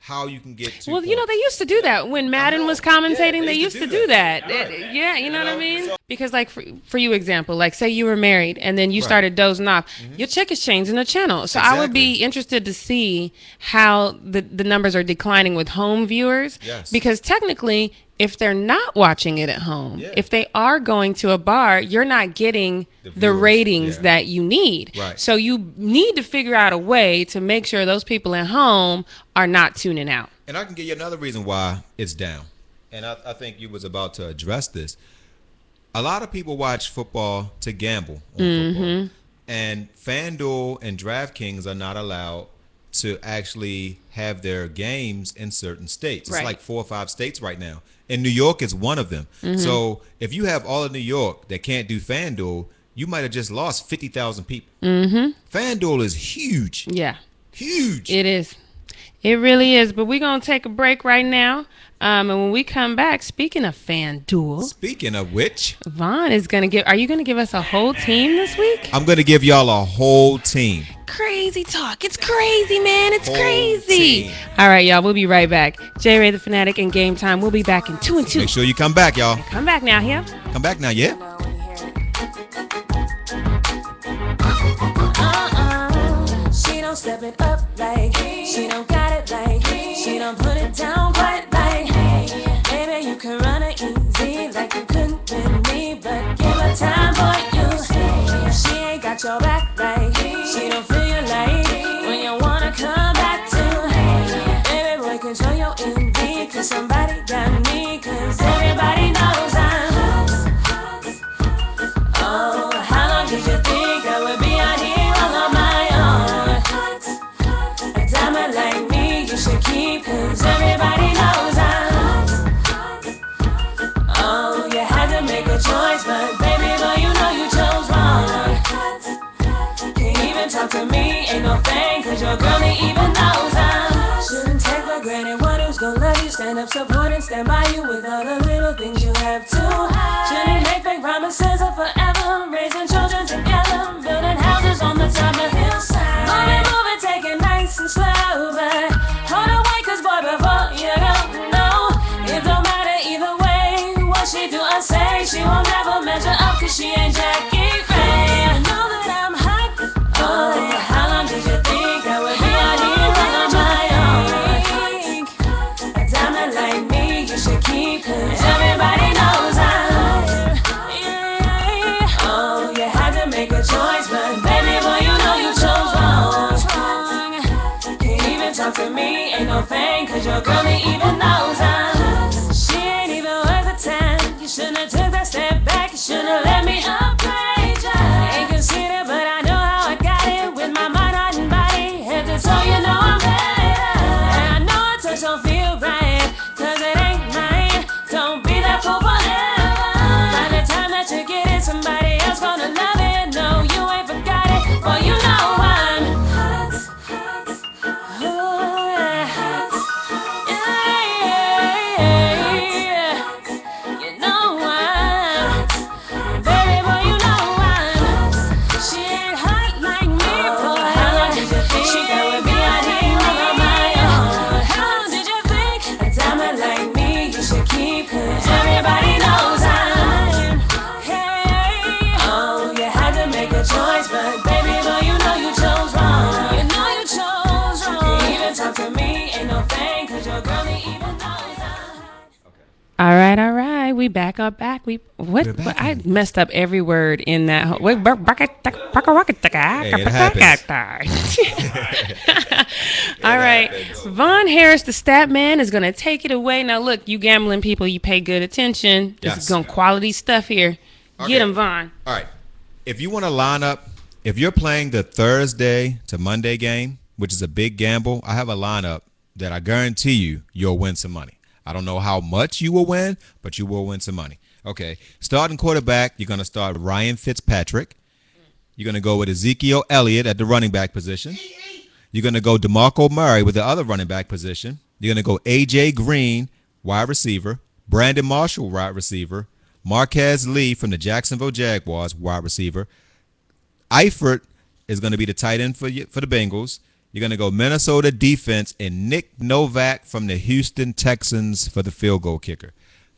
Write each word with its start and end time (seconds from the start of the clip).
how 0.00 0.26
you 0.26 0.40
can 0.40 0.54
get 0.54 0.72
to." 0.82 0.90
Well, 0.92 1.04
you 1.04 1.16
know, 1.16 1.26
they 1.26 1.34
used 1.34 1.58
to 1.58 1.64
do 1.64 1.82
that 1.82 2.08
when 2.08 2.30
Madden 2.30 2.66
was 2.66 2.80
commentating. 2.80 3.40
Yeah, 3.40 3.46
they 3.46 3.54
used 3.54 3.76
to 3.78 3.86
do 3.86 4.06
that. 4.06 4.50
It- 4.50 4.92
yeah, 4.94 5.16
you 5.16 5.28
know 5.30 5.38
what 5.40 5.48
I 5.48 5.56
mean? 5.58 5.90
Because, 6.08 6.32
like, 6.32 6.48
for, 6.48 6.62
for 6.84 6.96
you, 6.96 7.12
example, 7.12 7.54
like, 7.56 7.74
say 7.74 7.88
you 7.90 8.06
were 8.06 8.16
married 8.16 8.56
and 8.58 8.78
then 8.78 8.90
you 8.90 9.00
Right. 9.00 9.02
Mm-hmm. 9.02 9.08
started 9.08 9.34
dozing 9.34 9.68
off, 9.68 9.84
your 10.16 10.26
chick 10.28 10.50
is 10.50 10.60
changing 10.64 10.94
the 10.94 11.04
channel. 11.04 11.46
So 11.46 11.60
I 11.60 11.78
would 11.78 11.92
be 11.92 12.14
interested 12.22 12.64
to 12.64 12.72
see 12.72 13.32
how 13.58 14.12
the, 14.22 14.40
the 14.40 14.64
numbers 14.64 14.96
are 14.96 15.02
declining 15.02 15.54
with 15.54 15.68
home 15.68 16.06
viewers. 16.06 16.58
Yes. 16.62 16.90
Because 16.90 17.20
technically, 17.20 17.92
if 18.18 18.36
they're 18.36 18.54
not 18.54 18.94
watching 18.96 19.38
it 19.38 19.48
at 19.48 19.62
home, 19.62 19.98
Yeah. 19.98 20.12
if 20.16 20.28
they 20.30 20.46
are 20.54 20.80
going 20.80 21.14
to 21.14 21.30
a 21.30 21.38
bar, 21.38 21.80
you're 21.80 22.04
not 22.04 22.34
getting 22.34 22.86
The 23.04 23.10
the, 23.10 23.32
ratings 23.32 23.96
yeah. 23.96 24.02
that 24.02 24.26
you 24.26 24.42
need. 24.42 24.92
Right. 24.96 25.18
So 25.20 25.36
you 25.36 25.72
need 25.76 26.16
to 26.16 26.22
figure 26.22 26.54
out 26.54 26.72
a 26.72 26.78
way 26.78 27.24
to 27.26 27.40
make 27.40 27.64
sure 27.66 27.86
those 27.86 28.04
people 28.04 28.34
at 28.34 28.48
home 28.48 29.04
are 29.36 29.46
not 29.46 29.76
tuning 29.76 30.10
out. 30.10 30.30
And 30.48 30.56
I 30.56 30.64
can 30.64 30.74
give 30.74 30.86
you 30.86 30.92
another 30.94 31.16
reason 31.16 31.44
why 31.44 31.82
it's 31.96 32.14
down. 32.14 32.44
And 32.90 33.04
I, 33.06 33.16
I 33.24 33.32
think 33.34 33.60
you 33.60 33.68
was 33.68 33.84
about 33.84 34.14
to 34.14 34.26
address 34.26 34.66
this. 34.68 34.96
A 35.94 36.02
lot 36.02 36.22
of 36.22 36.32
people 36.32 36.56
watch 36.56 36.90
football 36.90 37.52
to 37.60 37.72
gamble 37.72 38.14
on 38.14 38.20
football. 38.38 38.82
Mm-hmm. 38.82 39.06
And 39.46 39.88
FanDuel 39.94 40.78
and 40.82 40.98
DraftKings 40.98 41.66
are 41.66 41.74
not 41.74 41.96
allowed 41.96 42.48
to 42.92 43.18
actually 43.22 43.98
have 44.10 44.42
their 44.42 44.66
games 44.68 45.32
in 45.34 45.50
certain 45.50 45.86
states. 45.88 46.28
It's 46.28 46.36
Right. 46.36 46.44
like 46.44 46.60
four 46.60 46.80
or 46.80 46.84
five 46.84 47.10
states 47.10 47.40
right 47.40 47.58
now. 47.58 47.82
And 48.10 48.22
New 48.22 48.30
York 48.30 48.62
is 48.62 48.74
one 48.74 48.98
of 48.98 49.10
them. 49.10 49.26
So 49.58 50.02
if 50.18 50.32
you 50.32 50.46
have 50.46 50.64
all 50.66 50.82
of 50.84 50.92
New 50.92 50.98
York 50.98 51.48
that 51.48 51.62
can't 51.62 51.86
do 51.86 52.00
FanDuel, 52.00 52.66
you 52.94 53.06
might 53.06 53.20
have 53.20 53.30
just 53.30 53.50
lost 53.50 53.88
50,000 53.88 54.44
people. 54.44 54.72
Mm-hmm. 54.82 55.56
FanDuel 55.56 56.02
is 56.02 56.36
huge. 56.36 56.86
Yeah. 56.90 57.16
Huge. 57.52 58.10
It 58.10 58.26
is. 58.26 58.54
It 59.22 59.34
really 59.34 59.74
is. 59.74 59.92
But 59.92 60.06
we're 60.06 60.20
going 60.20 60.40
to 60.40 60.46
take 60.46 60.64
a 60.66 60.68
break 60.68 61.04
right 61.04 61.24
now. 61.24 61.66
Um, 62.00 62.30
and 62.30 62.40
when 62.40 62.50
we 62.52 62.62
come 62.62 62.94
back, 62.94 63.22
speaking 63.24 63.64
of 63.64 63.74
FanDuel, 63.74 64.62
Speaking 64.62 65.16
of 65.16 65.32
which, 65.32 65.76
Vaughn 65.86 66.30
is 66.30 66.46
going 66.46 66.62
to 66.62 66.68
give. 66.68 66.86
Are 66.86 66.94
you 66.94 67.08
going 67.08 67.18
to 67.18 67.24
give 67.24 67.38
us 67.38 67.54
a 67.54 67.62
whole 67.62 67.92
team 67.92 68.36
this 68.36 68.56
week? 68.56 68.88
I'm 68.92 69.04
going 69.04 69.18
to 69.18 69.24
give 69.24 69.42
y'all 69.42 69.68
a 69.68 69.84
whole 69.84 70.38
team. 70.38 70.84
Crazy 71.06 71.64
talk. 71.64 72.04
It's 72.04 72.16
crazy, 72.16 72.78
man. 72.78 73.12
It's 73.14 73.26
Whole 73.26 73.36
crazy. 73.36 73.96
team. 74.24 74.32
All 74.58 74.68
right, 74.68 74.84
y'all. 74.84 75.02
We'll 75.02 75.14
be 75.14 75.26
right 75.26 75.50
back. 75.50 75.76
J 75.98 76.18
Ray 76.20 76.30
the 76.30 76.38
Fanatic 76.38 76.78
and 76.78 76.92
Game 76.92 77.16
Time. 77.16 77.40
We'll 77.40 77.50
be 77.50 77.62
back 77.64 77.88
in 77.88 77.96
two 77.98 78.18
and 78.18 78.28
two. 78.28 78.40
Make 78.40 78.48
sure 78.48 78.62
you 78.62 78.74
come 78.74 78.92
back, 78.92 79.16
y'all. 79.16 79.36
Come 79.50 79.64
back 79.64 79.82
now, 79.82 80.00
here. 80.00 80.24
Come 80.52 80.62
back 80.62 80.78
now, 80.78 80.90
yeah? 80.90 81.16
Uh-uh. 85.20 86.50
She 86.52 86.80
don't 86.80 86.96
step 86.96 87.22
it 87.22 87.40
up 87.40 87.60
like 87.78 88.14
she 88.16 88.68
don't 88.68 88.86
got 88.88 89.12
it 89.12 89.30
like 89.30 89.47
talk 130.68 130.80
to 130.80 130.92
me, 130.92 131.26
ain't 131.28 131.44
no 131.44 131.56
thing, 131.62 132.02
cause 132.02 132.20
your 132.20 132.36
girl 132.36 132.60
ain't 132.62 132.82
even 132.82 133.12
knows 133.12 133.54
I'm. 133.54 134.22
Shouldn't 134.22 134.60
take 134.60 134.84
for 134.84 135.00
granted 135.02 135.40
one 135.40 135.60
who's 135.60 135.78
gonna 135.78 136.00
love 136.00 136.22
you, 136.22 136.30
stand 136.30 136.58
up, 136.58 136.68
support, 136.68 137.12
and 137.12 137.22
stand 137.22 137.48
by 137.48 137.66
you 137.74 137.82
with 137.82 138.04
all 138.04 138.24
the 138.24 138.44
little 138.44 138.74
things 138.74 139.02
you 139.02 139.12
have 139.24 139.46
to. 139.48 139.62
Shouldn't 140.28 140.62
make 140.64 140.82
fake 140.82 141.02
promises 141.02 141.60
of 141.60 141.74
forever, 141.74 142.50
raising 142.50 142.88
children 142.88 143.26
together, 143.26 143.96
building 144.02 144.38
houses 144.38 144.82
on 144.82 144.98
the 144.98 145.08
top 145.08 145.34
of 145.36 145.50
the 145.50 145.56
hillside. 145.56 146.28
Moving, 146.28 146.64
moving, 146.68 147.00
take 147.00 147.24
it 147.24 147.40
nice 147.40 147.78
and 147.78 147.90
slow, 147.90 148.52
but 148.52 148.92
hold 149.30 149.48
away, 149.48 149.80
cause 149.84 150.02
boy, 150.02 150.20
before 150.20 150.68
you 150.76 150.92
go, 151.00 151.16
no, 151.48 151.68
it 152.28 152.42
don't 152.44 152.64
matter 152.64 152.98
either 153.08 153.34
way. 153.40 154.04
What 154.04 154.26
she 154.28 154.50
do 154.50 154.60
or 154.60 154.82
say, 154.82 155.24
she 155.24 155.40
won't 155.40 155.66
never 155.68 156.04
measure 156.04 156.36
up, 156.38 156.60
cause 156.60 156.76
she 156.76 156.92
ain't 156.92 157.14
Jackie 157.14 157.57
back 244.38 244.46
up 244.54 244.58
back. 244.58 244.86
We 244.86 245.00
what? 245.16 245.56
Back. 245.56 245.76
I 245.80 245.96
messed 246.04 246.38
up 246.38 246.48
every 246.52 246.80
word 246.80 247.20
in 247.20 247.46
that. 247.46 247.66
whole- 247.66 247.78
Wait, 247.80 247.98
Hey. 247.98 248.04
All 253.24 253.36
right. 253.36 253.70
Von 254.06 254.46
Harris, 254.46 254.82
the 254.82 254.92
stat 254.92 255.28
man, 255.28 255.60
is 255.60 255.70
gonna 255.70 255.92
take 255.92 256.24
it 256.24 256.30
away. 256.30 256.62
Now, 256.62 256.78
look, 256.78 257.06
you 257.08 257.18
gambling 257.18 257.60
people, 257.60 257.86
you 257.86 258.00
pay 258.00 258.20
good 258.20 258.42
attention. 258.42 259.16
This 259.20 259.32
Yes. 259.34 259.42
is 259.44 259.48
going 259.48 259.64
quality 259.64 260.12
stuff 260.12 260.48
here. 260.48 260.78
Okay. 261.20 261.28
Get 261.32 261.42
him, 261.42 261.52
Von. 261.54 261.90
All 262.06 262.14
right. 262.14 262.26
If 262.86 263.00
you 263.00 263.10
want 263.10 263.24
to 263.24 263.30
line 263.30 263.62
up, 263.62 263.88
if 264.24 264.38
you're 264.38 264.52
playing 264.52 264.90
the 264.90 265.02
Thursday 265.02 265.98
to 266.06 266.16
Monday 266.18 266.56
game, 266.56 266.98
which 267.16 267.32
is 267.32 267.42
a 267.42 267.48
big 267.48 267.76
gamble, 267.76 268.20
I 268.24 268.34
have 268.34 268.48
a 268.48 268.54
lineup 268.54 269.02
that 269.36 269.52
I 269.52 269.60
guarantee 269.60 270.12
you 270.14 270.42
you'll 270.52 270.78
win 270.78 270.96
some 270.96 271.10
money. 271.12 271.37
I 271.66 271.72
don't 271.72 271.84
know 271.84 271.98
how 271.98 272.20
much 272.20 272.60
you 272.60 272.72
will 272.72 272.86
win, 272.86 273.16
but 273.42 273.58
you 273.58 273.66
will 273.66 273.86
win 273.86 274.00
some 274.00 274.14
money. 274.14 274.38
Okay. 274.64 274.98
Starting 275.20 275.56
quarterback, 275.56 276.14
you're 276.16 276.26
going 276.26 276.38
to 276.38 276.44
start 276.44 276.76
Ryan 276.78 277.16
Fitzpatrick. 277.16 277.96
You're 278.76 278.84
going 278.84 278.94
to 278.94 279.00
go 279.00 279.16
with 279.16 279.28
Ezekiel 279.28 279.84
Elliott 279.90 280.26
at 280.26 280.38
the 280.38 280.44
running 280.44 280.70
back 280.70 280.92
position. 280.92 281.36
You're 282.12 282.22
going 282.22 282.34
to 282.34 282.40
go 282.40 282.56
DeMarco 282.56 283.10
Murray 283.10 283.42
with 283.42 283.54
the 283.54 283.64
other 283.64 283.84
running 283.84 284.06
back 284.06 284.28
position. 284.28 284.78
You're 285.00 285.14
going 285.14 285.22
to 285.22 285.26
go 285.26 285.38
AJ 285.44 285.94
Green, 285.94 286.48
wide 286.82 287.08
receiver. 287.08 287.60
Brandon 287.88 288.24
Marshall, 288.24 288.70
wide 288.70 288.94
receiver. 288.94 289.46
Marqise 289.86 290.46
Lee 290.46 290.74
from 290.74 290.90
the 290.90 290.98
Jacksonville 290.98 291.50
Jaguars, 291.50 292.14
wide 292.14 292.44
receiver. 292.44 292.86
Eifert 293.90 294.42
is 294.86 295.00
going 295.00 295.12
to 295.12 295.18
be 295.18 295.24
the 295.24 295.34
tight 295.34 295.60
end 295.60 295.76
for 295.76 295.88
you, 295.88 296.06
for 296.06 296.20
the 296.20 296.26
Bengals. 296.26 296.80
You're 297.18 297.28
going 297.28 297.30
to 297.32 297.36
go 297.36 297.50
Minnesota 297.50 298.12
defense 298.12 298.76
and 298.78 299.10
Nick 299.10 299.32
Novak 299.40 300.04
from 300.04 300.28
the 300.28 300.36
Houston 300.36 300.92
Texans 300.92 301.66
for 301.66 301.82
the 301.82 301.90
field 301.90 302.22
goal 302.22 302.38
kicker. 302.38 302.70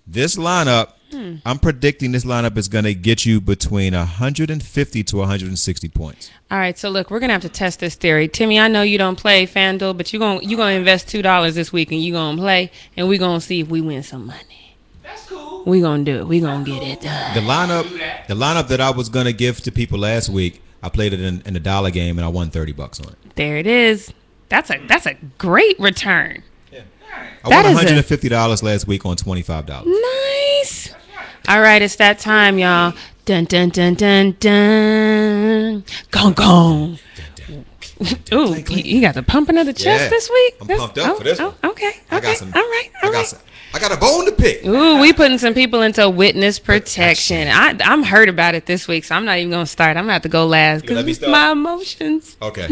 This 0.07 0.37
lineup, 0.37 0.93
hmm. 1.11 1.35
I'm 1.45 1.59
predicting 1.59 2.13
this 2.13 2.25
lineup 2.25 2.57
is 2.57 2.67
going 2.67 2.85
to 2.85 2.95
get 2.95 3.27
you 3.27 3.43
between 3.43 3.93
150 3.93 5.05
to 5.05 5.17
160 5.19 5.89
points. 5.91 6.31
All 6.51 6.57
right, 6.57 6.79
so 6.79 6.89
look, 6.89 7.11
we're 7.11 7.21
gonna 7.21 7.35
have 7.35 7.43
to 7.43 7.51
test 7.51 7.81
this 7.81 7.95
theory. 7.95 8.27
Timmy, 8.27 8.59
I 8.59 8.69
know 8.69 8.81
you 8.81 8.97
don't 8.97 9.17
play 9.17 9.47
FanDuel, 9.47 9.99
but 9.99 10.15
you're 10.15 10.21
gonna 10.21 10.41
you're 10.43 10.57
gonna 10.57 10.77
invest 10.77 11.07
two 11.07 11.21
dollars 11.21 11.55
this 11.55 11.71
week 11.71 11.93
and 11.93 12.03
you're 12.03 12.17
gonna 12.17 12.39
play, 12.39 12.73
and 12.97 13.07
we're 13.07 13.19
gonna 13.19 13.41
see 13.41 13.61
if 13.61 13.69
we 13.69 13.83
win 13.83 14.03
some 14.03 14.27
money. 14.27 14.77
That's 15.03 15.29
cool. 15.29 15.63
We 15.65 15.83
gonna 15.83 16.05
do 16.05 16.21
it. 16.21 16.27
We're 16.27 16.41
gonna 16.41 16.65
get 16.65 16.83
it 16.83 17.03
done. 17.03 17.35
The 17.35 17.41
lineup, 17.41 18.27
the 18.27 18.35
lineup 18.35 18.69
that 18.69 18.81
I 18.81 18.91
was 18.91 19.11
gonna 19.11 19.33
give 19.35 19.61
to 19.61 19.71
people 19.71 19.99
last 19.99 20.31
week, 20.31 20.63
I 20.83 20.88
played 20.88 21.12
it 21.12 21.21
in, 21.21 21.43
in 21.45 21.55
a 21.57 21.61
dollar 21.61 21.90
game 21.90 22.19
and 22.19 22.25
I 22.25 22.29
won 22.29 22.51
thirty 22.51 22.73
bucks 22.73 23.01
on 23.01 23.09
it. 23.12 23.37
There 23.37 23.57
it 23.57 23.66
is. 23.66 24.12
That's 24.49 24.71
a 24.71 24.79
that's 24.87 25.07
a 25.07 25.14
great 25.38 25.79
return. 25.79 26.43
Yeah. 26.73 26.83
I 27.45 27.49
That 27.51 27.64
won 27.64 27.75
one 27.75 27.85
hundred 27.85 27.97
and 27.99 28.07
fifty 28.07 28.29
dollars 28.29 28.62
last 28.62 28.87
week 28.87 29.05
on 29.07 29.16
twenty 29.16 29.43
five 29.43 29.66
dollars. 29.66 29.88
Nice. 29.88 30.95
All 31.49 31.61
right, 31.61 31.81
it's 31.83 31.97
that 31.97 32.19
time, 32.19 32.59
y'all. 32.59 32.95
Dun 33.25 33.45
dun 33.45 33.69
dun 33.71 33.95
dun 33.95 34.37
dun. 34.40 35.85
Gong 36.11 36.33
gong. 36.33 36.99
Ooh, 38.33 38.55
you, 38.55 39.01
got 39.03 39.14
the 39.14 39.23
pumping 39.23 39.59
of 39.59 39.66
the 39.66 39.75
chest 39.75 40.05
Yeah. 40.05 40.09
this 40.09 40.31
week. 40.31 40.55
I'm 40.61 40.66
That's- 40.66 40.81
pumped 40.81 40.99
up 40.99 41.11
oh, 41.11 41.19
for 41.19 41.25
this 41.25 41.38
oh, 41.40 41.49
one. 41.49 41.73
Okay, 41.73 41.88
okay, 41.88 42.01
I 42.11 42.21
got 42.21 42.37
some. 42.38 42.53
all 42.55 42.62
right, 42.62 42.90
I 43.03 43.07
got 43.07 43.14
right. 43.14 43.27
some. 43.27 43.38
I 43.72 43.78
got 43.78 43.92
a 43.92 43.96
bone 43.96 44.26
to 44.26 44.33
pick. 44.33 44.64
Ooh, 44.66 45.00
we 45.00 45.12
putting 45.12 45.38
some 45.38 45.54
people 45.54 45.83
into 45.83 46.09
witness 46.11 46.59
protection. 46.59 47.48
I, 47.48 47.76
I'm 47.80 48.02
hurt 48.02 48.28
about 48.28 48.54
it 48.54 48.66
this 48.66 48.88
week, 48.88 49.04
so 49.04 49.14
I'm 49.14 49.24
not 49.24 49.38
even 49.38 49.50
gonna 49.50 49.66
start. 49.66 49.96
I'm 49.96 50.04
gonna 50.04 50.14
have 50.14 50.22
to 50.22 50.28
go 50.28 50.46
last 50.46 50.83
because 50.83 51.20
my 51.22 51.52
emotions. 51.52 52.37
Okay. 52.42 52.68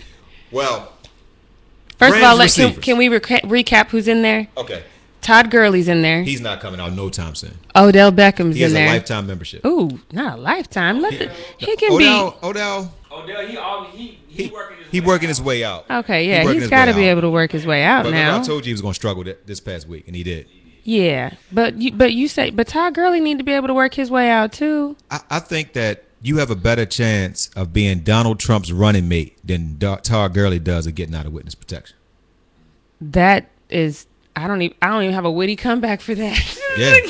well, 0.50 0.92
First 1.98 2.16
of 2.16 2.22
all, 2.22 2.36
let, 2.36 2.52
can, 2.52 2.74
can 2.76 2.96
we 2.96 3.08
reca- 3.08 3.42
recap 3.42 3.88
who's 3.88 4.08
in 4.08 4.22
there? 4.22 4.46
okay. 4.56 4.84
Todd 5.20 5.50
Gurley's 5.50 5.88
in 5.88 6.00
there. 6.00 6.22
He's 6.22 6.40
not 6.40 6.60
coming 6.60 6.80
out 6.80 6.92
no 6.92 7.10
time 7.10 7.34
soon. 7.34 7.58
Odell 7.74 8.12
Beckham's 8.12 8.56
in 8.56 8.72
there. 8.72 8.84
He 8.84 8.88
has 8.88 8.92
a 8.92 8.94
lifetime 8.94 9.26
membership. 9.26 9.66
Ooh, 9.66 9.98
not 10.12 10.38
a 10.38 10.40
lifetime. 10.40 11.02
Let 11.02 11.18
the, 11.18 11.30
he 11.58 11.76
can 11.76 11.98
be 11.98 12.06
Odell, 12.06 12.38
Odell, 12.42 12.94
Oh, 13.10 13.22
Odell, 13.22 13.46
he 13.46 13.56
always 13.56 13.90
he 13.94 14.18
he, 14.28 14.44
he, 14.44 14.50
working 14.50 14.76
his 14.78 14.86
he 14.90 15.00
way 15.00 15.06
working 15.06 15.26
out. 15.26 15.28
his 15.30 15.42
way 15.42 15.64
out. 15.64 15.90
Okay, 15.90 16.28
yeah, 16.28 16.40
working 16.44 16.54
he's 16.54 16.62
his 16.64 16.70
got 16.70 16.84
to 16.86 16.94
be 16.94 17.04
out. 17.08 17.12
able 17.12 17.20
to 17.22 17.30
work 17.30 17.52
his 17.52 17.66
way 17.66 17.82
out 17.82 18.04
But 18.04 18.10
now. 18.10 18.38
I 18.40 18.42
told 18.42 18.64
you 18.66 18.70
he 18.70 18.74
was 18.74 18.82
going 18.82 18.92
to 18.92 18.98
struggle 18.98 19.24
th- 19.24 19.38
this 19.46 19.60
past 19.60 19.88
week, 19.88 20.06
and 20.06 20.14
he 20.14 20.22
did. 20.22 20.46
yeah, 20.84 21.34
but 21.52 21.74
you, 21.80 21.92
but 21.92 22.12
you 22.12 22.28
say, 22.28 22.50
but 22.50 22.66
Todd 22.68 22.94
Gurley 22.94 23.20
need 23.20 23.38
to 23.38 23.44
be 23.44 23.52
able 23.52 23.68
to 23.68 23.74
work 23.74 23.94
his 23.94 24.10
way 24.10 24.28
out 24.30 24.52
too. 24.52 24.96
I, 25.10 25.20
I 25.30 25.38
think 25.38 25.72
that 25.72 26.04
you 26.20 26.38
have 26.38 26.50
a 26.50 26.56
better 26.56 26.84
chance 26.84 27.48
of 27.56 27.72
being 27.72 28.00
Donald 28.00 28.40
Trump's 28.40 28.72
running 28.72 29.08
mate 29.08 29.38
than 29.44 29.78
Da- 29.78 29.96
Todd 29.96 30.34
Gurley 30.34 30.58
does 30.58 30.86
of 30.86 30.94
getting 30.94 31.14
out 31.14 31.24
of 31.26 31.32
witness 31.32 31.54
protection. 31.54 31.96
That 33.00 33.48
is, 33.70 34.06
I 34.34 34.48
don't 34.48 34.60
even, 34.62 34.76
I 34.82 34.88
don't 34.88 35.02
even 35.04 35.14
have 35.14 35.24
a 35.24 35.30
witty 35.30 35.56
comeback 35.56 36.00
for 36.00 36.14
that. 36.14 36.58
Yeah. 36.76 36.94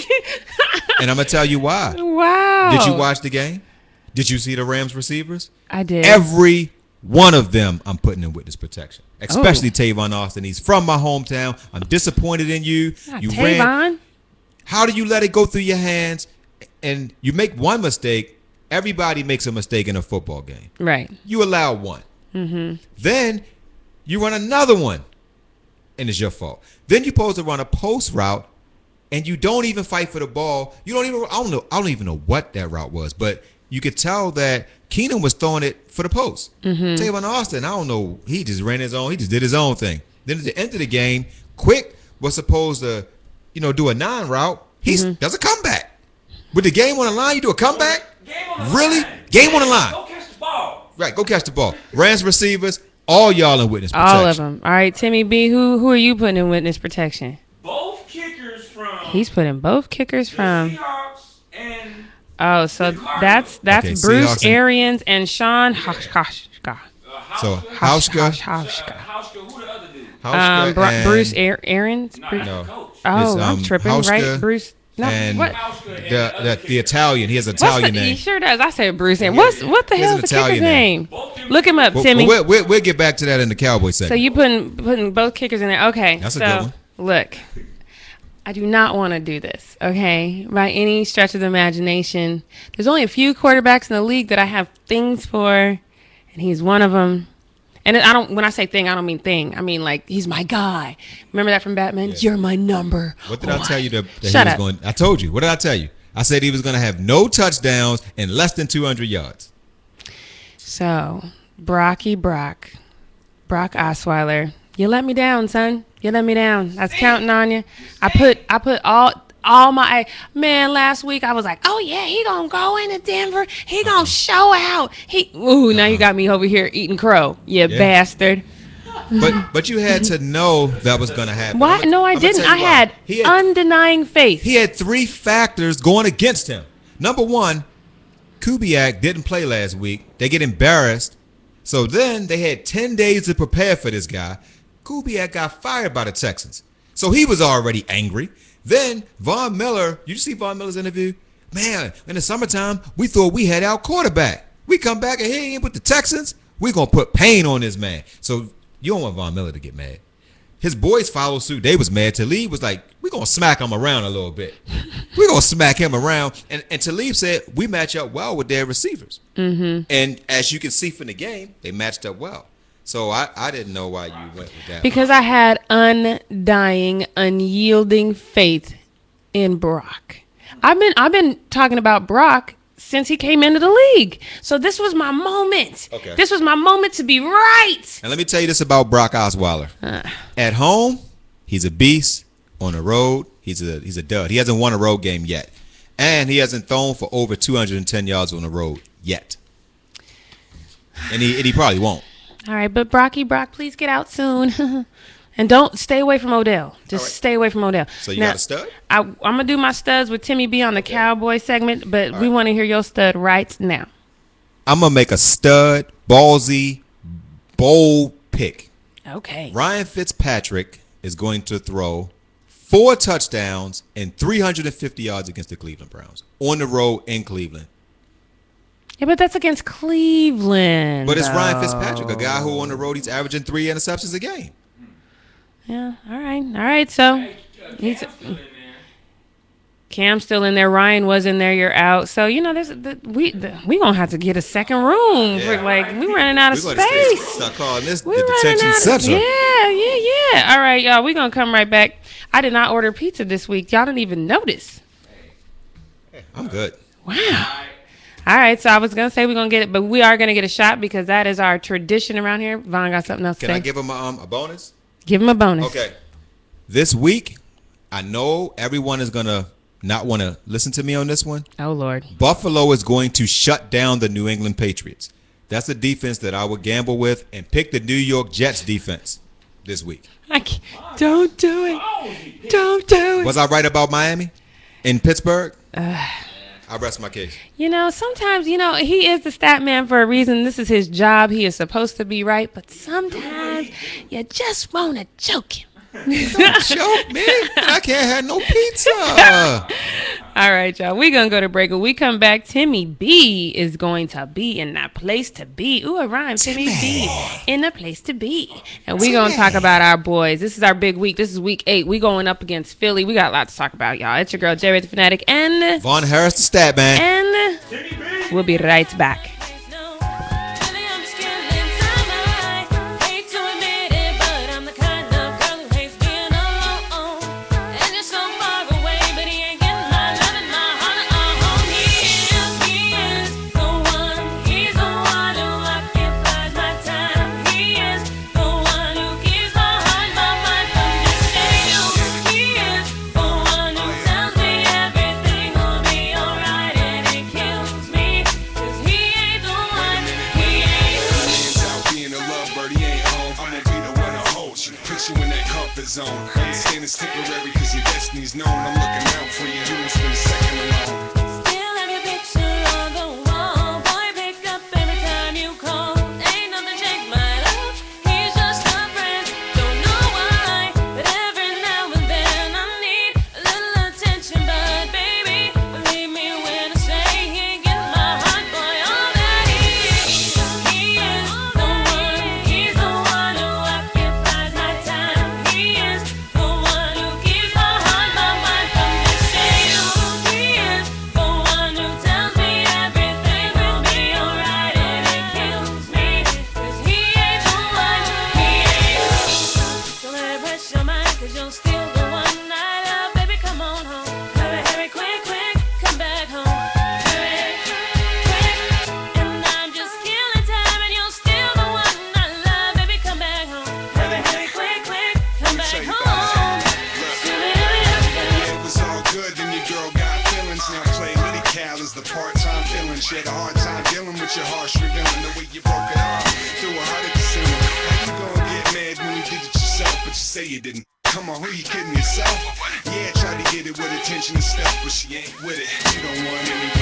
And 1.01 1.09
I'm 1.13 1.17
gonna 1.17 1.29
tell 1.29 1.45
you 1.45 1.61
why. 1.61 1.95
wow. 1.97 2.77
Did 2.77 2.85
you 2.91 2.99
watch 2.99 3.21
the 3.21 3.31
game? 3.31 3.63
Did 4.19 4.31
you 4.31 4.39
see 4.39 4.57
the 4.57 4.65
Rams 4.65 4.97
receivers? 4.97 5.49
I 5.71 5.85
did. 5.85 6.05
Every 6.05 6.73
one 7.03 7.35
of 7.35 7.53
them, 7.53 7.81
I'm 7.87 7.99
putting 7.99 8.25
in 8.25 8.33
witness 8.33 8.57
protection. 8.57 9.05
Oh. 9.21 9.27
Especially 9.27 9.71
Tavon 9.71 10.11
Austin. 10.11 10.43
He's 10.43 10.59
from 10.59 10.85
my 10.85 10.97
hometown. 10.97 11.57
I'm 11.73 11.83
disappointed 11.83 12.51
in 12.51 12.65
you. 12.65 12.95
Not 13.07 13.23
you 13.23 13.29
Tavon. 13.29 13.59
ran. 13.61 14.01
How 14.65 14.87
do 14.87 14.93
you 14.93 15.05
let 15.05 15.23
it 15.23 15.31
go 15.31 15.47
through 15.47 15.61
your 15.61 15.77
hands? 15.77 16.27
And 16.83 17.15
you 17.21 17.33
make 17.33 17.55
one 17.55 17.81
mistake. 17.81 18.41
Everybody 18.73 19.23
makes 19.23 19.47
a 19.47 19.53
mistake 19.53 19.87
in 19.87 19.95
a 19.95 20.03
football 20.03 20.43
game. 20.43 20.73
Right. 20.81 21.09
You 21.25 21.45
allow 21.45 21.75
one. 21.75 22.03
Mm-hmm. 22.35 22.83
Then 22.99 23.45
you 24.05 24.21
run 24.21 24.33
another 24.33 24.77
one, 24.77 25.05
and 25.97 26.09
it's 26.09 26.19
your 26.19 26.33
fault. 26.33 26.61
Then 26.89 27.05
you're 27.05 27.13
supposed 27.13 27.37
to 27.37 27.45
run 27.45 27.61
a 27.61 27.65
post 27.65 28.13
route, 28.13 28.49
and 29.13 29.29
you 29.29 29.37
don't 29.37 29.65
even 29.65 29.85
fight 29.85 30.09
for 30.09 30.19
the 30.19 30.27
ball. 30.27 30.75
You 30.85 30.95
don't 30.95 31.07
even. 31.07 31.25
I 31.31 31.41
don't 31.41 31.53
know. 31.53 31.67
I 31.71 31.79
don't 31.79 31.91
even 31.91 32.07
know 32.07 32.21
what 32.27 32.53
that 32.55 32.69
route 32.69 32.91
was, 32.91 33.13
but 33.13 33.45
you 33.69 33.81
could 33.81 33.97
tell 33.97 34.31
that 34.33 34.69
Keenum 34.91 35.23
was 35.23 35.35
throwing 35.35 35.63
it 35.63 35.91
for 35.91 36.03
the 36.03 36.09
post. 36.09 36.59
Mm-hmm. 36.63 36.95
Tavon 37.03 37.23
Austin, 37.23 37.65
I 37.65 37.71
don't 37.71 37.89
know. 37.89 38.19
He 38.27 38.45
just 38.45 38.63
ran 38.63 38.81
his 38.81 38.95
own. 38.95 39.11
He 39.11 39.17
just 39.17 39.31
did 39.31 39.43
his 39.43 39.55
own 39.55 39.77
thing. 39.77 40.01
Then 40.27 40.39
at 40.39 40.45
the 40.45 40.57
end 40.57 40.73
of 40.73 40.79
the 40.79 40.87
game, 40.87 41.27
Quick 41.57 41.97
was 42.21 42.35
supposed 42.35 42.83
to, 42.83 43.07
you 43.55 43.61
know, 43.61 43.73
do 43.73 43.89
a 43.89 43.95
nine 43.95 44.29
route. 44.29 44.65
He's 44.81 45.05
mm-hmm. 45.05 45.15
does 45.15 45.35
a 45.35 45.39
comeback. 45.39 45.99
With 46.55 46.65
the 46.65 46.71
game 46.71 46.99
on 46.99 47.07
the 47.07 47.13
line, 47.13 47.37
you 47.37 47.43
do 47.43 47.51
a 47.51 47.55
comeback. 47.55 48.05
Game 48.25 48.35
Really? 48.75 49.01
line. 49.01 49.21
Game 49.31 49.55
on 49.55 49.61
the 49.61 49.67
line. 49.67 49.93
Go 49.93 50.05
catch 50.05 50.29
the 50.29 50.39
ball. 50.39 50.93
Right, 50.97 51.15
go 51.15 51.25
catch 51.25 51.45
the 51.45 51.51
ball. 51.51 51.75
Rams 51.93 52.25
receivers, 52.25 52.81
all 53.07 53.33
y'all 53.33 53.61
in 53.61 53.71
witness 53.71 53.93
protection. 53.93 54.17
All 54.17 54.27
of 54.27 54.37
them. 54.37 54.61
All 54.65 54.71
right, 54.71 54.95
Timmy 54.95 55.23
B. 55.23 55.49
Who 55.49 55.79
who 55.79 55.91
are 55.91 55.97
you 55.97 56.17
putting 56.17 56.37
in 56.37 56.49
witness 56.49 56.79
protection? 56.79 57.39
Both 57.63 58.09
kickers 58.09 58.69
from 58.69 58.99
He's 59.07 59.31
putting 59.31 59.61
both 59.61 59.91
kickers 59.91 60.31
the 60.31 60.37
from. 60.37 60.71
Seahawks 60.71 61.37
and 61.53 62.05
Oh, 62.41 62.67
so 62.67 62.93
that's 63.21 63.59
that's 63.59 63.85
Okay, 63.87 63.95
Bruce 64.01 64.27
Seahawks 64.37 64.45
and- 64.45 64.53
Arians 64.55 65.03
and 65.07 65.29
Sean 65.29 65.75
Hauschka. 65.75 66.27
uh, 66.67 66.77
So 67.41 67.57
Hauschka. 67.57 68.31
Hauschka, 68.31 68.31
Hauschka. 68.31 68.97
Hauschka. 68.97 69.33
Who 69.53 69.61
the 69.61 69.71
other 69.73 69.87
dude? 69.93 70.07
Hauschka 70.23 70.69
Um, 70.69 70.75
Bru- 70.75 71.03
Bruce 71.11 71.35
Ar- 71.35 71.61
Arians. 71.65 72.19
Nah, 72.19 72.31
Bru- 72.31 72.39
not 72.39 72.47
No. 72.47 72.63
the 72.65 72.73
oh, 72.73 72.91
It's, 72.95 73.05
I'm 73.05 73.41
um, 73.59 73.63
tripping. 73.63 73.91
Hauschka 73.93 74.11
right, 74.33 74.41
Bruce. 74.41 74.75
No, 74.97 75.07
and 75.07 75.39
what? 75.39 75.55
The, 75.87 76.35
the 76.61 76.61
the, 76.67 76.79
Italian. 76.79 77.29
He 77.31 77.37
has 77.37 77.47
an 77.47 77.53
What's 77.53 77.63
Italian 77.63 77.95
the, 77.95 78.01
he 78.01 78.17
sure 78.17 78.41
does. 78.41 78.59
I 78.59 78.71
said 78.71 78.99
Bruce 78.99 79.21
Arians. 79.23 79.37
What's 79.39 79.63
what 79.63 79.87
the 79.87 79.97
hell 79.97 80.17
is 80.17 80.23
the 80.23 80.27
kicker's 80.29 80.61
name. 80.61 81.09
name? 81.11 81.49
Look 81.51 81.65
him 81.67 81.79
up, 81.79 81.95
Well, 81.95 82.03
Timmy. 82.03 82.27
We'll, 82.27 82.45
we'll, 82.45 82.67
we'll 82.67 82.81
get 82.81 82.99
back 82.99 83.17
to 83.19 83.27
that 83.27 83.39
in 83.39 83.49
the 83.49 83.55
Cowboy 83.55 83.91
So 83.93 84.15
you 84.15 84.33
putting 84.33 84.77
putting 84.77 85.13
both 85.13 85.35
kickers 85.35 85.61
in 85.61 85.69
there? 85.69 85.87
Okay. 85.91 86.17
That's 86.19 86.35
a 86.35 86.41
good 86.41 86.61
one. 86.63 86.73
Look, 86.99 87.37
I 88.49 88.53
do 88.53 88.67
not 88.67 88.95
want 88.95 89.13
to 89.13 89.21
do 89.21 89.41
this. 89.41 89.77
Okay, 89.83 90.47
by 90.49 90.71
any 90.71 91.05
stretch 91.05 91.35
of 91.35 91.43
the 91.43 91.47
imagination, 91.47 92.43
there's 92.75 92.87
only 92.87 93.03
a 93.03 93.09
few 93.09 93.35
quarterbacks 93.35 93.91
in 93.91 93.95
the 93.95 94.01
league 94.01 94.29
that 94.29 94.39
I 94.39 94.47
have 94.47 94.71
things 94.87 95.27
for, 95.27 95.53
and 95.53 95.79
he's 96.33 96.63
one 96.63 96.81
of 96.81 96.93
them. 96.93 97.29
And 97.85 97.99
I 97.99 98.15
don't. 98.15 98.31
When 98.31 98.47
I 98.47 98.49
say 98.49 98.65
thing, 98.65 98.89
I 98.89 98.95
don't 98.95 99.05
mean 99.05 99.19
thing. 99.19 99.55
I 99.55 99.61
mean 99.61 99.85
like 99.85 100.09
he's 100.09 100.27
my 100.27 100.45
guy. 100.45 100.97
Remember 101.31 101.51
that 101.51 101.63
from 101.63 101.75
Batman? 101.75 102.15
You're 102.21 102.39
my 102.39 102.57
number. 102.57 103.17
what 103.27 103.41
did 103.41 103.51
I 103.51 103.59
tell 103.59 103.79
you 103.79 103.91
that, 103.91 104.07
that 104.23 104.31
Shut 104.31 104.47
he 104.47 104.53
was 104.53 104.53
up. 104.55 104.59
going? 104.59 104.79
I 104.83 104.93
told 104.93 105.21
you. 105.21 105.31
What 105.31 105.41
did 105.41 105.51
I 105.51 105.57
tell 105.57 105.75
you? 105.75 105.91
I 106.15 106.23
said 106.23 106.43
he 106.43 106.51
was 106.51 106.63
going 106.63 106.75
to 106.75 106.81
have 106.81 106.99
no 106.99 107.29
touchdowns 107.29 108.01
and 108.17 108.31
less 108.31 108.55
than 108.55 108.67
200 108.67 109.05
yards. 109.05 109.53
So, 110.57 111.23
Brocky 111.59 112.15
Brock, 112.15 112.71
Brock 113.47 113.73
Osweiler, 113.73 114.55
you 114.79 114.89
let 114.89 115.05
me 115.05 115.13
down, 115.13 115.49
son. 115.49 115.85
You 116.01 116.11
let 116.11 116.25
me 116.25 116.35
down. 116.35 116.75
I 116.79 116.83
was 116.83 116.93
counting 116.93 117.31
on 117.31 117.51
you. 117.51 117.65
I 118.01 118.09
put 118.09 118.39
I 118.49 118.59
put 118.59 118.81
all 118.85 119.13
all 119.45 119.73
my 119.73 120.07
man 120.35 120.73
last 120.73 121.05
week. 121.05 121.25
I 121.25 121.33
was 121.33 121.45
like, 121.45 121.61
oh 121.65 121.79
yeah, 121.81 122.05
he 122.07 122.23
gonna 122.25 122.49
go 122.49 122.77
into 122.77 122.99
Denver. 122.99 123.47
He 123.67 123.83
gonna 123.85 124.07
show 124.07 124.53
out. 124.55 124.93
He 125.07 125.31
ooh, 125.35 125.73
now 125.73 125.87
you 125.87 125.99
got 125.99 126.15
me 126.15 126.29
over 126.29 126.45
here 126.45 126.71
eating 126.73 126.97
crow. 126.97 127.37
You 127.47 127.67
Yeah. 127.67 127.79
bastard. 127.79 128.43
But 129.11 129.53
but 129.53 129.69
you 129.69 129.79
had 129.79 130.05
to 130.05 130.19
know 130.19 130.67
that 130.69 131.01
was 131.01 131.11
to 131.11 131.27
happen. 131.27 131.61
Why? 131.61 131.81
No, 131.81 132.05
I 132.05 132.11
I'ma 132.11 132.21
didn't. 132.21 132.45
I 132.45 132.57
had, 132.57 132.93
he 133.07 133.19
had 133.19 133.27
undenying 133.57 134.07
faith. 134.07 134.43
he 134.43 134.55
had 134.55 134.75
three 134.75 135.07
factors 135.07 135.79
going 135.81 136.05
against 136.07 136.47
him. 136.47 136.65
Number 136.99 137.23
one, 137.23 137.65
Kubiak 138.41 139.01
didn't 139.01 139.23
play 139.23 139.45
last 139.47 139.77
week. 139.77 140.19
They 140.19 140.29
get 140.29 140.43
embarrassed. 140.43 141.17
So 141.65 141.87
then 141.87 142.27
they 142.29 142.39
had 142.39 142.65
10 142.65 142.97
days 142.97 143.27
to 143.27 143.35
prepare 143.35 143.77
for 143.77 143.91
this 143.91 144.07
guy. 144.07 144.39
Kubiak 144.89 145.33
got 145.33 145.61
fired 145.61 145.93
by 145.93 146.05
the 146.05 146.13
Texans. 146.13 146.63
So 146.95 147.11
he 147.11 147.27
was 147.27 147.43
already 147.43 147.85
angry. 147.91 148.31
Then 148.65 149.05
Von 149.21 149.57
Miller, 149.57 150.01
you 150.07 150.17
see 150.17 150.33
Von 150.33 150.57
Miller's 150.57 150.77
interview? 150.77 151.13
Man, 151.55 151.93
in 152.07 152.15
the 152.15 152.23
summertime, 152.23 152.81
we 152.97 153.07
thought 153.07 153.35
we 153.35 153.47
had 153.47 153.63
our 153.63 153.79
quarterback. 153.79 154.47
We 154.67 154.79
come 154.79 154.99
back 154.99 155.21
and 155.21 155.29
he 155.29 155.55
ain't 155.55 155.63
with 155.63 155.75
the 155.75 155.81
Texans. 155.81 156.35
we 156.59 156.73
going 156.73 156.87
to 156.87 156.93
put 156.93 157.13
pain 157.13 157.45
on 157.45 157.61
this 157.61 157.77
man. 157.77 158.03
So 158.21 158.49
you 158.81 158.93
don't 158.93 159.03
want 159.03 159.17
Von 159.17 159.35
Miller 159.35 159.53
to 159.53 159.59
get 159.59 159.75
mad. 159.75 160.01
His 160.59 160.75
boys 160.75 161.09
followed 161.09 161.43
suit. 161.43 161.63
They 161.63 161.77
was 161.77 161.91
mad. 161.91 162.15
Talib 162.15 162.51
was 162.51 162.63
like, 162.63 162.83
we're 163.01 163.11
going 163.11 163.25
to 163.25 163.31
smack 163.31 163.61
him 163.61 163.73
around 163.73 164.05
a 164.05 164.11
little 164.11 164.33
bit. 164.33 164.55
we're 165.17 165.29
going 165.29 165.41
to 165.41 165.47
smack 165.47 165.79
him 165.79 165.95
around. 165.95 166.43
And, 166.51 166.65
and 166.71 166.83
Talib 166.83 167.15
said, 167.15 167.43
we 167.55 167.67
match 167.67 167.95
up 167.95 168.11
well 168.11 168.37
with 168.37 168.49
their 168.49 168.67
receivers. 168.67 169.21
Mm-hmm. 169.37 169.83
And 169.89 170.21
as 170.29 170.51
you 170.51 170.59
can 170.59 170.71
see 170.71 170.91
from 170.91 171.07
the 171.07 171.15
game, 171.15 171.55
they 171.63 171.71
matched 171.73 172.05
up 172.05 172.17
well. 172.17 172.48
So 172.89 173.11
I, 173.11 173.29
I 173.37 173.51
didn't 173.51 173.75
know 173.75 173.89
why 173.89 174.07
you 174.07 174.15
went 174.15 174.37
with 174.37 174.67
that. 174.67 174.83
Because 174.83 175.11
I 175.11 175.21
had 175.21 175.61
undying, 175.69 177.05
unyielding 177.19 178.15
faith 178.15 178.77
in 179.35 179.57
Brock. 179.57 180.17
I've 180.63 180.81
been 180.81 180.95
I've 180.97 181.13
been 181.13 181.39
talking 181.51 181.77
about 181.77 182.07
Brock 182.07 182.55
since 182.79 183.07
he 183.09 183.19
came 183.19 183.43
into 183.43 183.61
the 183.61 183.69
league. 183.69 184.23
So 184.41 184.57
this 184.57 184.79
was 184.79 184.95
my 184.95 185.11
moment. 185.11 185.91
Okay. 185.93 186.15
This 186.15 186.31
was 186.31 186.41
my 186.41 186.55
moment 186.55 186.95
to 186.95 187.03
be 187.03 187.21
right. 187.21 188.01
And 188.03 188.09
let 188.09 188.17
me 188.17 188.25
tell 188.25 188.41
you 188.41 188.47
this 188.47 188.63
about 188.63 188.89
Brock 188.89 189.13
Osweiler. 189.13 189.69
Uh. 189.83 190.09
At 190.39 190.55
home, 190.55 190.99
he's 191.45 191.67
a 191.67 191.71
beast. 191.71 192.25
On 192.59 192.73
the 192.73 192.81
road, 192.81 193.27
he's 193.43 193.61
a 193.61 193.81
he's 193.81 193.99
a 193.99 194.03
dud. 194.03 194.31
He 194.31 194.39
hasn't 194.39 194.59
won 194.59 194.73
a 194.73 194.79
road 194.79 195.03
game 195.03 195.27
yet, 195.27 195.51
and 195.99 196.31
he 196.31 196.39
hasn't 196.39 196.69
thrown 196.69 196.95
for 196.95 197.11
over 197.13 197.37
210 197.37 198.07
yards 198.07 198.33
on 198.33 198.43
the 198.43 198.49
road 198.49 198.81
yet. 199.03 199.37
And 201.13 201.21
he 201.21 201.37
and 201.37 201.45
he 201.45 201.53
probably 201.53 201.81
won't. 201.81 202.03
All 202.49 202.55
right, 202.55 202.73
but 202.73 202.91
Brocky 202.91 203.25
Brock, 203.25 203.53
please 203.53 203.77
get 203.77 203.91
out 203.91 204.11
soon. 204.11 204.87
and 205.37 205.49
don't 205.51 205.79
stay 205.79 205.99
away 205.99 206.19
from 206.19 206.33
Odell. 206.33 206.77
Just 206.89 207.05
right. 207.05 207.13
stay 207.13 207.35
away 207.35 207.51
from 207.51 207.63
Odell. 207.63 207.87
So 208.01 208.11
you 208.11 208.21
Now, 208.21 208.29
got 208.29 208.37
a 208.37 208.39
stud? 208.39 208.69
I, 208.89 209.01
I'm 209.01 209.15
gonna 209.23 209.45
do 209.45 209.59
my 209.59 209.73
studs 209.73 210.09
with 210.09 210.23
Timmy 210.23 210.47
B 210.47 210.63
on 210.63 210.73
the 210.73 210.81
Cowboy 210.81 211.37
segment, 211.39 211.91
but 211.91 212.13
we 212.13 212.19
right. 212.21 212.29
want 212.29 212.47
to 212.47 212.55
hear 212.55 212.65
your 212.65 212.83
stud 212.83 213.17
right 213.17 213.55
now. 213.61 213.87
I'm 214.67 214.81
gonna 214.81 214.95
make 214.95 215.13
a 215.13 215.19
stud, 215.19 215.93
ballsy, 216.09 216.81
bold 217.59 218.15
pick. 218.31 218.71
Okay. 219.07 219.51
Ryan 219.53 219.85
Fitzpatrick 219.85 220.81
is 221.03 221.15
going 221.15 221.43
to 221.43 221.59
throw 221.59 222.09
four 222.47 222.97
touchdowns 222.97 223.83
and 223.95 224.17
350 224.17 225.03
yards 225.03 225.29
against 225.29 225.51
the 225.51 225.57
Cleveland 225.57 225.91
Browns 225.91 226.23
on 226.39 226.59
the 226.59 226.67
road 226.67 227.03
in 227.07 227.25
Cleveland. 227.25 227.67
Yeah, 228.99 229.07
but 229.07 229.17
that's 229.19 229.35
against 229.37 229.65
Cleveland. 229.65 231.07
But 231.07 231.19
it's 231.19 231.29
Ryan. 231.29 231.61
Fitzpatrick, 231.61 232.11
a 232.11 232.17
guy 232.17 232.41
who 232.43 232.59
on 232.61 232.69
the 232.69 232.77
road 232.77 232.97
he's 232.97 233.09
averaging 233.09 233.45
three 233.45 233.67
interceptions 233.67 234.13
a 234.15 234.19
game. 234.19 234.51
Yeah. 235.67 235.95
All 236.11 236.19
right. 236.19 236.43
All 236.43 236.63
right. 236.65 236.91
So 236.91 237.29
he's 237.79 238.03
Cam's 239.91 240.23
still 240.25 240.45
in 240.45 240.55
there. 240.55 240.69
Ryan 240.69 241.07
was 241.07 241.25
in 241.27 241.39
there. 241.39 241.55
You're 241.55 241.73
out. 241.75 242.09
So 242.11 242.27
you 242.27 242.43
know, 242.43 242.53
there's 242.53 242.69
the, 242.69 242.99
we 243.05 243.31
the, 243.33 243.59
we 243.67 243.79
gonna 243.79 243.95
have 243.97 244.11
to 244.11 244.19
get 244.19 244.37
a 244.37 244.43
second 244.43 244.83
room. 244.83 245.39
For, 245.41 245.55
Yeah. 245.55 245.63
like 245.63 245.87
we 245.99 246.07
running 246.13 246.37
out 246.37 246.53
of 246.57 246.63
We're 246.65 246.75
space. 246.77 247.27
start 247.29 247.55
calling 247.55 247.85
this 247.87 248.05
We 248.05 248.17
the 248.17 248.23
running 248.23 248.59
detention 248.59 248.69
out 248.69 248.77
of- 248.97 249.03
center. 249.03 249.11
Yeah, 249.19 249.69
yeah, 249.71 249.95
yeah. 250.35 250.53
All 250.55 250.61
right, 250.61 250.83
y'all. 250.83 251.03
We 251.03 251.15
gonna 251.15 251.31
come 251.31 251.55
right 251.55 251.69
back. 251.69 251.97
I 252.33 252.41
did 252.43 252.53
not 252.53 252.71
order 252.73 252.93
pizza 252.93 253.25
this 253.25 253.49
week. 253.49 253.73
Y'all 253.73 253.87
didn't 253.87 253.99
even 253.99 254.27
notice. 254.27 254.81
I'm 256.35 256.49
good. 256.49 256.75
Wow. 257.07 257.63
All 258.29 258.37
right, 258.37 258.61
so 258.61 258.69
I 258.69 258.77
was 258.77 258.93
gonna 258.93 259.09
say 259.09 259.25
we're 259.25 259.33
gonna 259.33 259.49
get 259.49 259.63
it, 259.63 259.73
but 259.73 259.85
we 259.85 260.03
are 260.03 260.19
gonna 260.19 260.35
get 260.35 260.45
a 260.45 260.49
shot 260.49 260.83
because 260.83 261.07
that 261.07 261.27
is 261.27 261.41
our 261.41 261.59
tradition 261.59 262.19
around 262.19 262.41
here. 262.41 262.59
Von 262.59 262.91
got 262.91 263.07
something 263.07 263.25
else 263.25 263.39
to 263.39 263.47
Can 263.47 263.55
say. 263.55 263.57
I 263.57 263.61
give 263.61 263.75
him 263.75 263.89
a, 263.89 263.95
um, 263.95 264.19
a 264.19 264.27
bonus? 264.27 264.75
give 265.07 265.23
him 265.23 265.31
a 265.31 265.35
bonus. 265.35 265.65
Okay. 265.65 265.95
This 266.69 266.95
week, 266.95 267.39
I 267.91 268.03
know 268.03 268.53
everyone 268.59 269.01
is 269.01 269.09
gonna 269.09 269.47
not 269.83 270.05
want 270.05 270.21
to 270.21 270.37
listen 270.47 270.73
to 270.73 270.83
me 270.83 270.95
on 270.95 271.07
this 271.07 271.25
one. 271.25 271.47
Oh 271.59 271.73
Lord. 271.73 272.05
Buffalo 272.19 272.71
is 272.73 272.83
going 272.83 273.13
to 273.13 273.27
shut 273.27 273.71
down 273.71 274.01
the 274.01 274.11
New 274.11 274.29
England 274.29 274.59
Patriots. 274.59 275.11
That's 275.49 275.71
a 275.71 275.75
defense 275.75 276.19
that 276.19 276.35
I 276.35 276.45
would 276.45 276.61
gamble 276.61 276.99
with 276.99 277.25
and 277.33 277.51
pick 277.51 277.71
the 277.71 277.81
New 277.81 277.95
York 277.95 278.31
Jets 278.31 278.63
defense 278.63 279.21
this 279.65 279.83
week. 279.83 280.07
I 280.29 280.41
can't, 280.41 280.63
don't 280.99 281.35
do 281.39 281.65
it. 281.65 282.51
Don't 282.51 282.87
do 282.87 283.21
it. 283.21 283.25
Was 283.25 283.39
I 283.39 283.47
right 283.47 283.65
about 283.65 283.91
Miami 283.91 284.31
in 284.85 285.01
Pittsburgh? 285.01 285.55
I 286.69 286.77
rest 286.77 287.01
my 287.01 287.09
case. 287.09 287.35
You 287.57 287.71
know, 287.71 287.89
sometimes, 287.89 288.47
you 288.47 288.59
know, 288.59 288.75
he 288.75 289.09
is 289.09 289.23
the 289.23 289.31
stat 289.31 289.63
man 289.63 289.87
for 289.87 290.03
a 290.03 290.07
reason. 290.07 290.45
This 290.45 290.59
is 290.59 290.69
his 290.69 290.87
job. 290.87 291.31
He 291.31 291.47
is 291.47 291.57
supposed 291.57 291.97
to 291.97 292.05
be 292.05 292.23
right, 292.23 292.53
but 292.53 292.71
sometimes 292.71 293.71
you 294.11 294.23
just 294.25 294.73
want 294.75 294.99
to 294.99 295.07
choke 295.17 295.55
him. 295.55 295.68
Choke 295.95 297.13
me. 297.13 297.25
I 297.57 297.81
can't 297.83 298.07
have 298.07 298.25
no 298.25 298.39
pizza. 298.41 298.91
All 300.37 300.53
right, 300.53 300.79
y'all. 300.79 300.97
We're 300.97 301.11
going 301.11 301.25
to 301.25 301.31
go 301.31 301.41
to 301.41 301.49
break. 301.49 301.71
When 301.71 301.81
we 301.81 301.95
come 301.95 302.19
back, 302.19 302.45
Timmy 302.45 302.85
B 302.85 303.51
is 303.57 303.77
going 303.77 304.07
to 304.09 304.27
be 304.27 304.61
in 304.61 304.75
that 304.75 304.95
place 304.95 305.31
to 305.33 305.47
be. 305.47 305.83
Ooh, 305.83 305.97
a 305.97 306.07
rhyme. 306.07 306.37
Timmy, 306.37 306.67
B 306.67 307.09
in 307.47 307.63
the 307.63 307.71
place 307.71 308.01
to 308.03 308.13
be. 308.13 308.63
And 308.87 309.01
we're 309.01 309.13
going 309.13 309.31
to 309.31 309.37
talk 309.37 309.55
about 309.55 309.81
our 309.81 309.97
boys. 309.97 310.41
This 310.41 310.57
is 310.57 310.63
our 310.63 310.75
big 310.75 310.97
week. 310.97 311.17
This 311.17 311.33
is 311.33 311.41
week 311.41 311.65
eight. 311.67 311.87
We 311.87 311.99
going 311.99 312.29
up 312.29 312.43
against 312.43 312.77
Philly. 312.79 313.05
We 313.05 313.15
got 313.15 313.31
a 313.31 313.33
lot 313.33 313.49
to 313.49 313.57
talk 313.57 313.73
about, 313.73 313.99
y'all. 313.99 314.21
It's 314.21 314.33
your 314.33 314.41
girl, 314.41 314.55
J-Ray 314.55 314.81
the 314.81 314.89
Fanatic. 314.89 315.25
And, 315.27 315.83
Von 315.83 316.03
Harris, 316.03 316.35
the 316.35 316.43
stat 316.43 316.77
man. 316.77 317.01
and 317.01 318.33
we'll 318.33 318.45
be 318.45 318.59
right 318.59 318.97
back. 318.99 319.38
She 423.09 423.17
had 423.17 423.25
a 423.25 423.31
hard 423.31 423.57
time 423.57 423.83
dealing 423.85 424.13
with 424.21 424.37
your 424.37 424.45
harsh 424.53 424.77
revealing 424.77 425.23
the 425.25 425.33
way 425.33 425.49
you 425.49 425.63
broke 425.65 425.89
it 425.89 425.97
off. 425.97 426.29
Threw 426.61 426.69
her 426.69 426.77
heart 426.77 427.09
at 427.09 427.15
the 427.17 427.25
ceiling. 427.25 427.57
How 427.89 428.05
you 428.05 428.13
gonna 428.21 428.45
get 428.53 428.69
mad 428.77 428.99
when 429.01 429.17
you 429.17 429.25
did 429.25 429.41
it 429.49 429.55
yourself, 429.57 429.97
but 430.05 430.13
you 430.13 430.29
say 430.29 430.45
you 430.45 430.61
didn't? 430.61 430.85
Come 431.05 431.31
on, 431.31 431.41
who 431.41 431.49
you 431.49 431.65
kidding 431.65 431.97
yourself? 431.97 432.37
Yeah, 432.85 433.11
try 433.17 433.33
to 433.33 433.45
get 433.49 433.65
it 433.65 433.79
with 433.81 433.89
attention 433.97 434.37
and 434.37 434.45
stuff, 434.45 434.77
but 434.85 434.93
she 434.93 435.25
ain't 435.25 435.33
with 435.41 435.57
it. 435.57 435.73
You 435.97 436.05
don't 436.05 436.21
want 436.21 436.53
anyone 436.53 436.78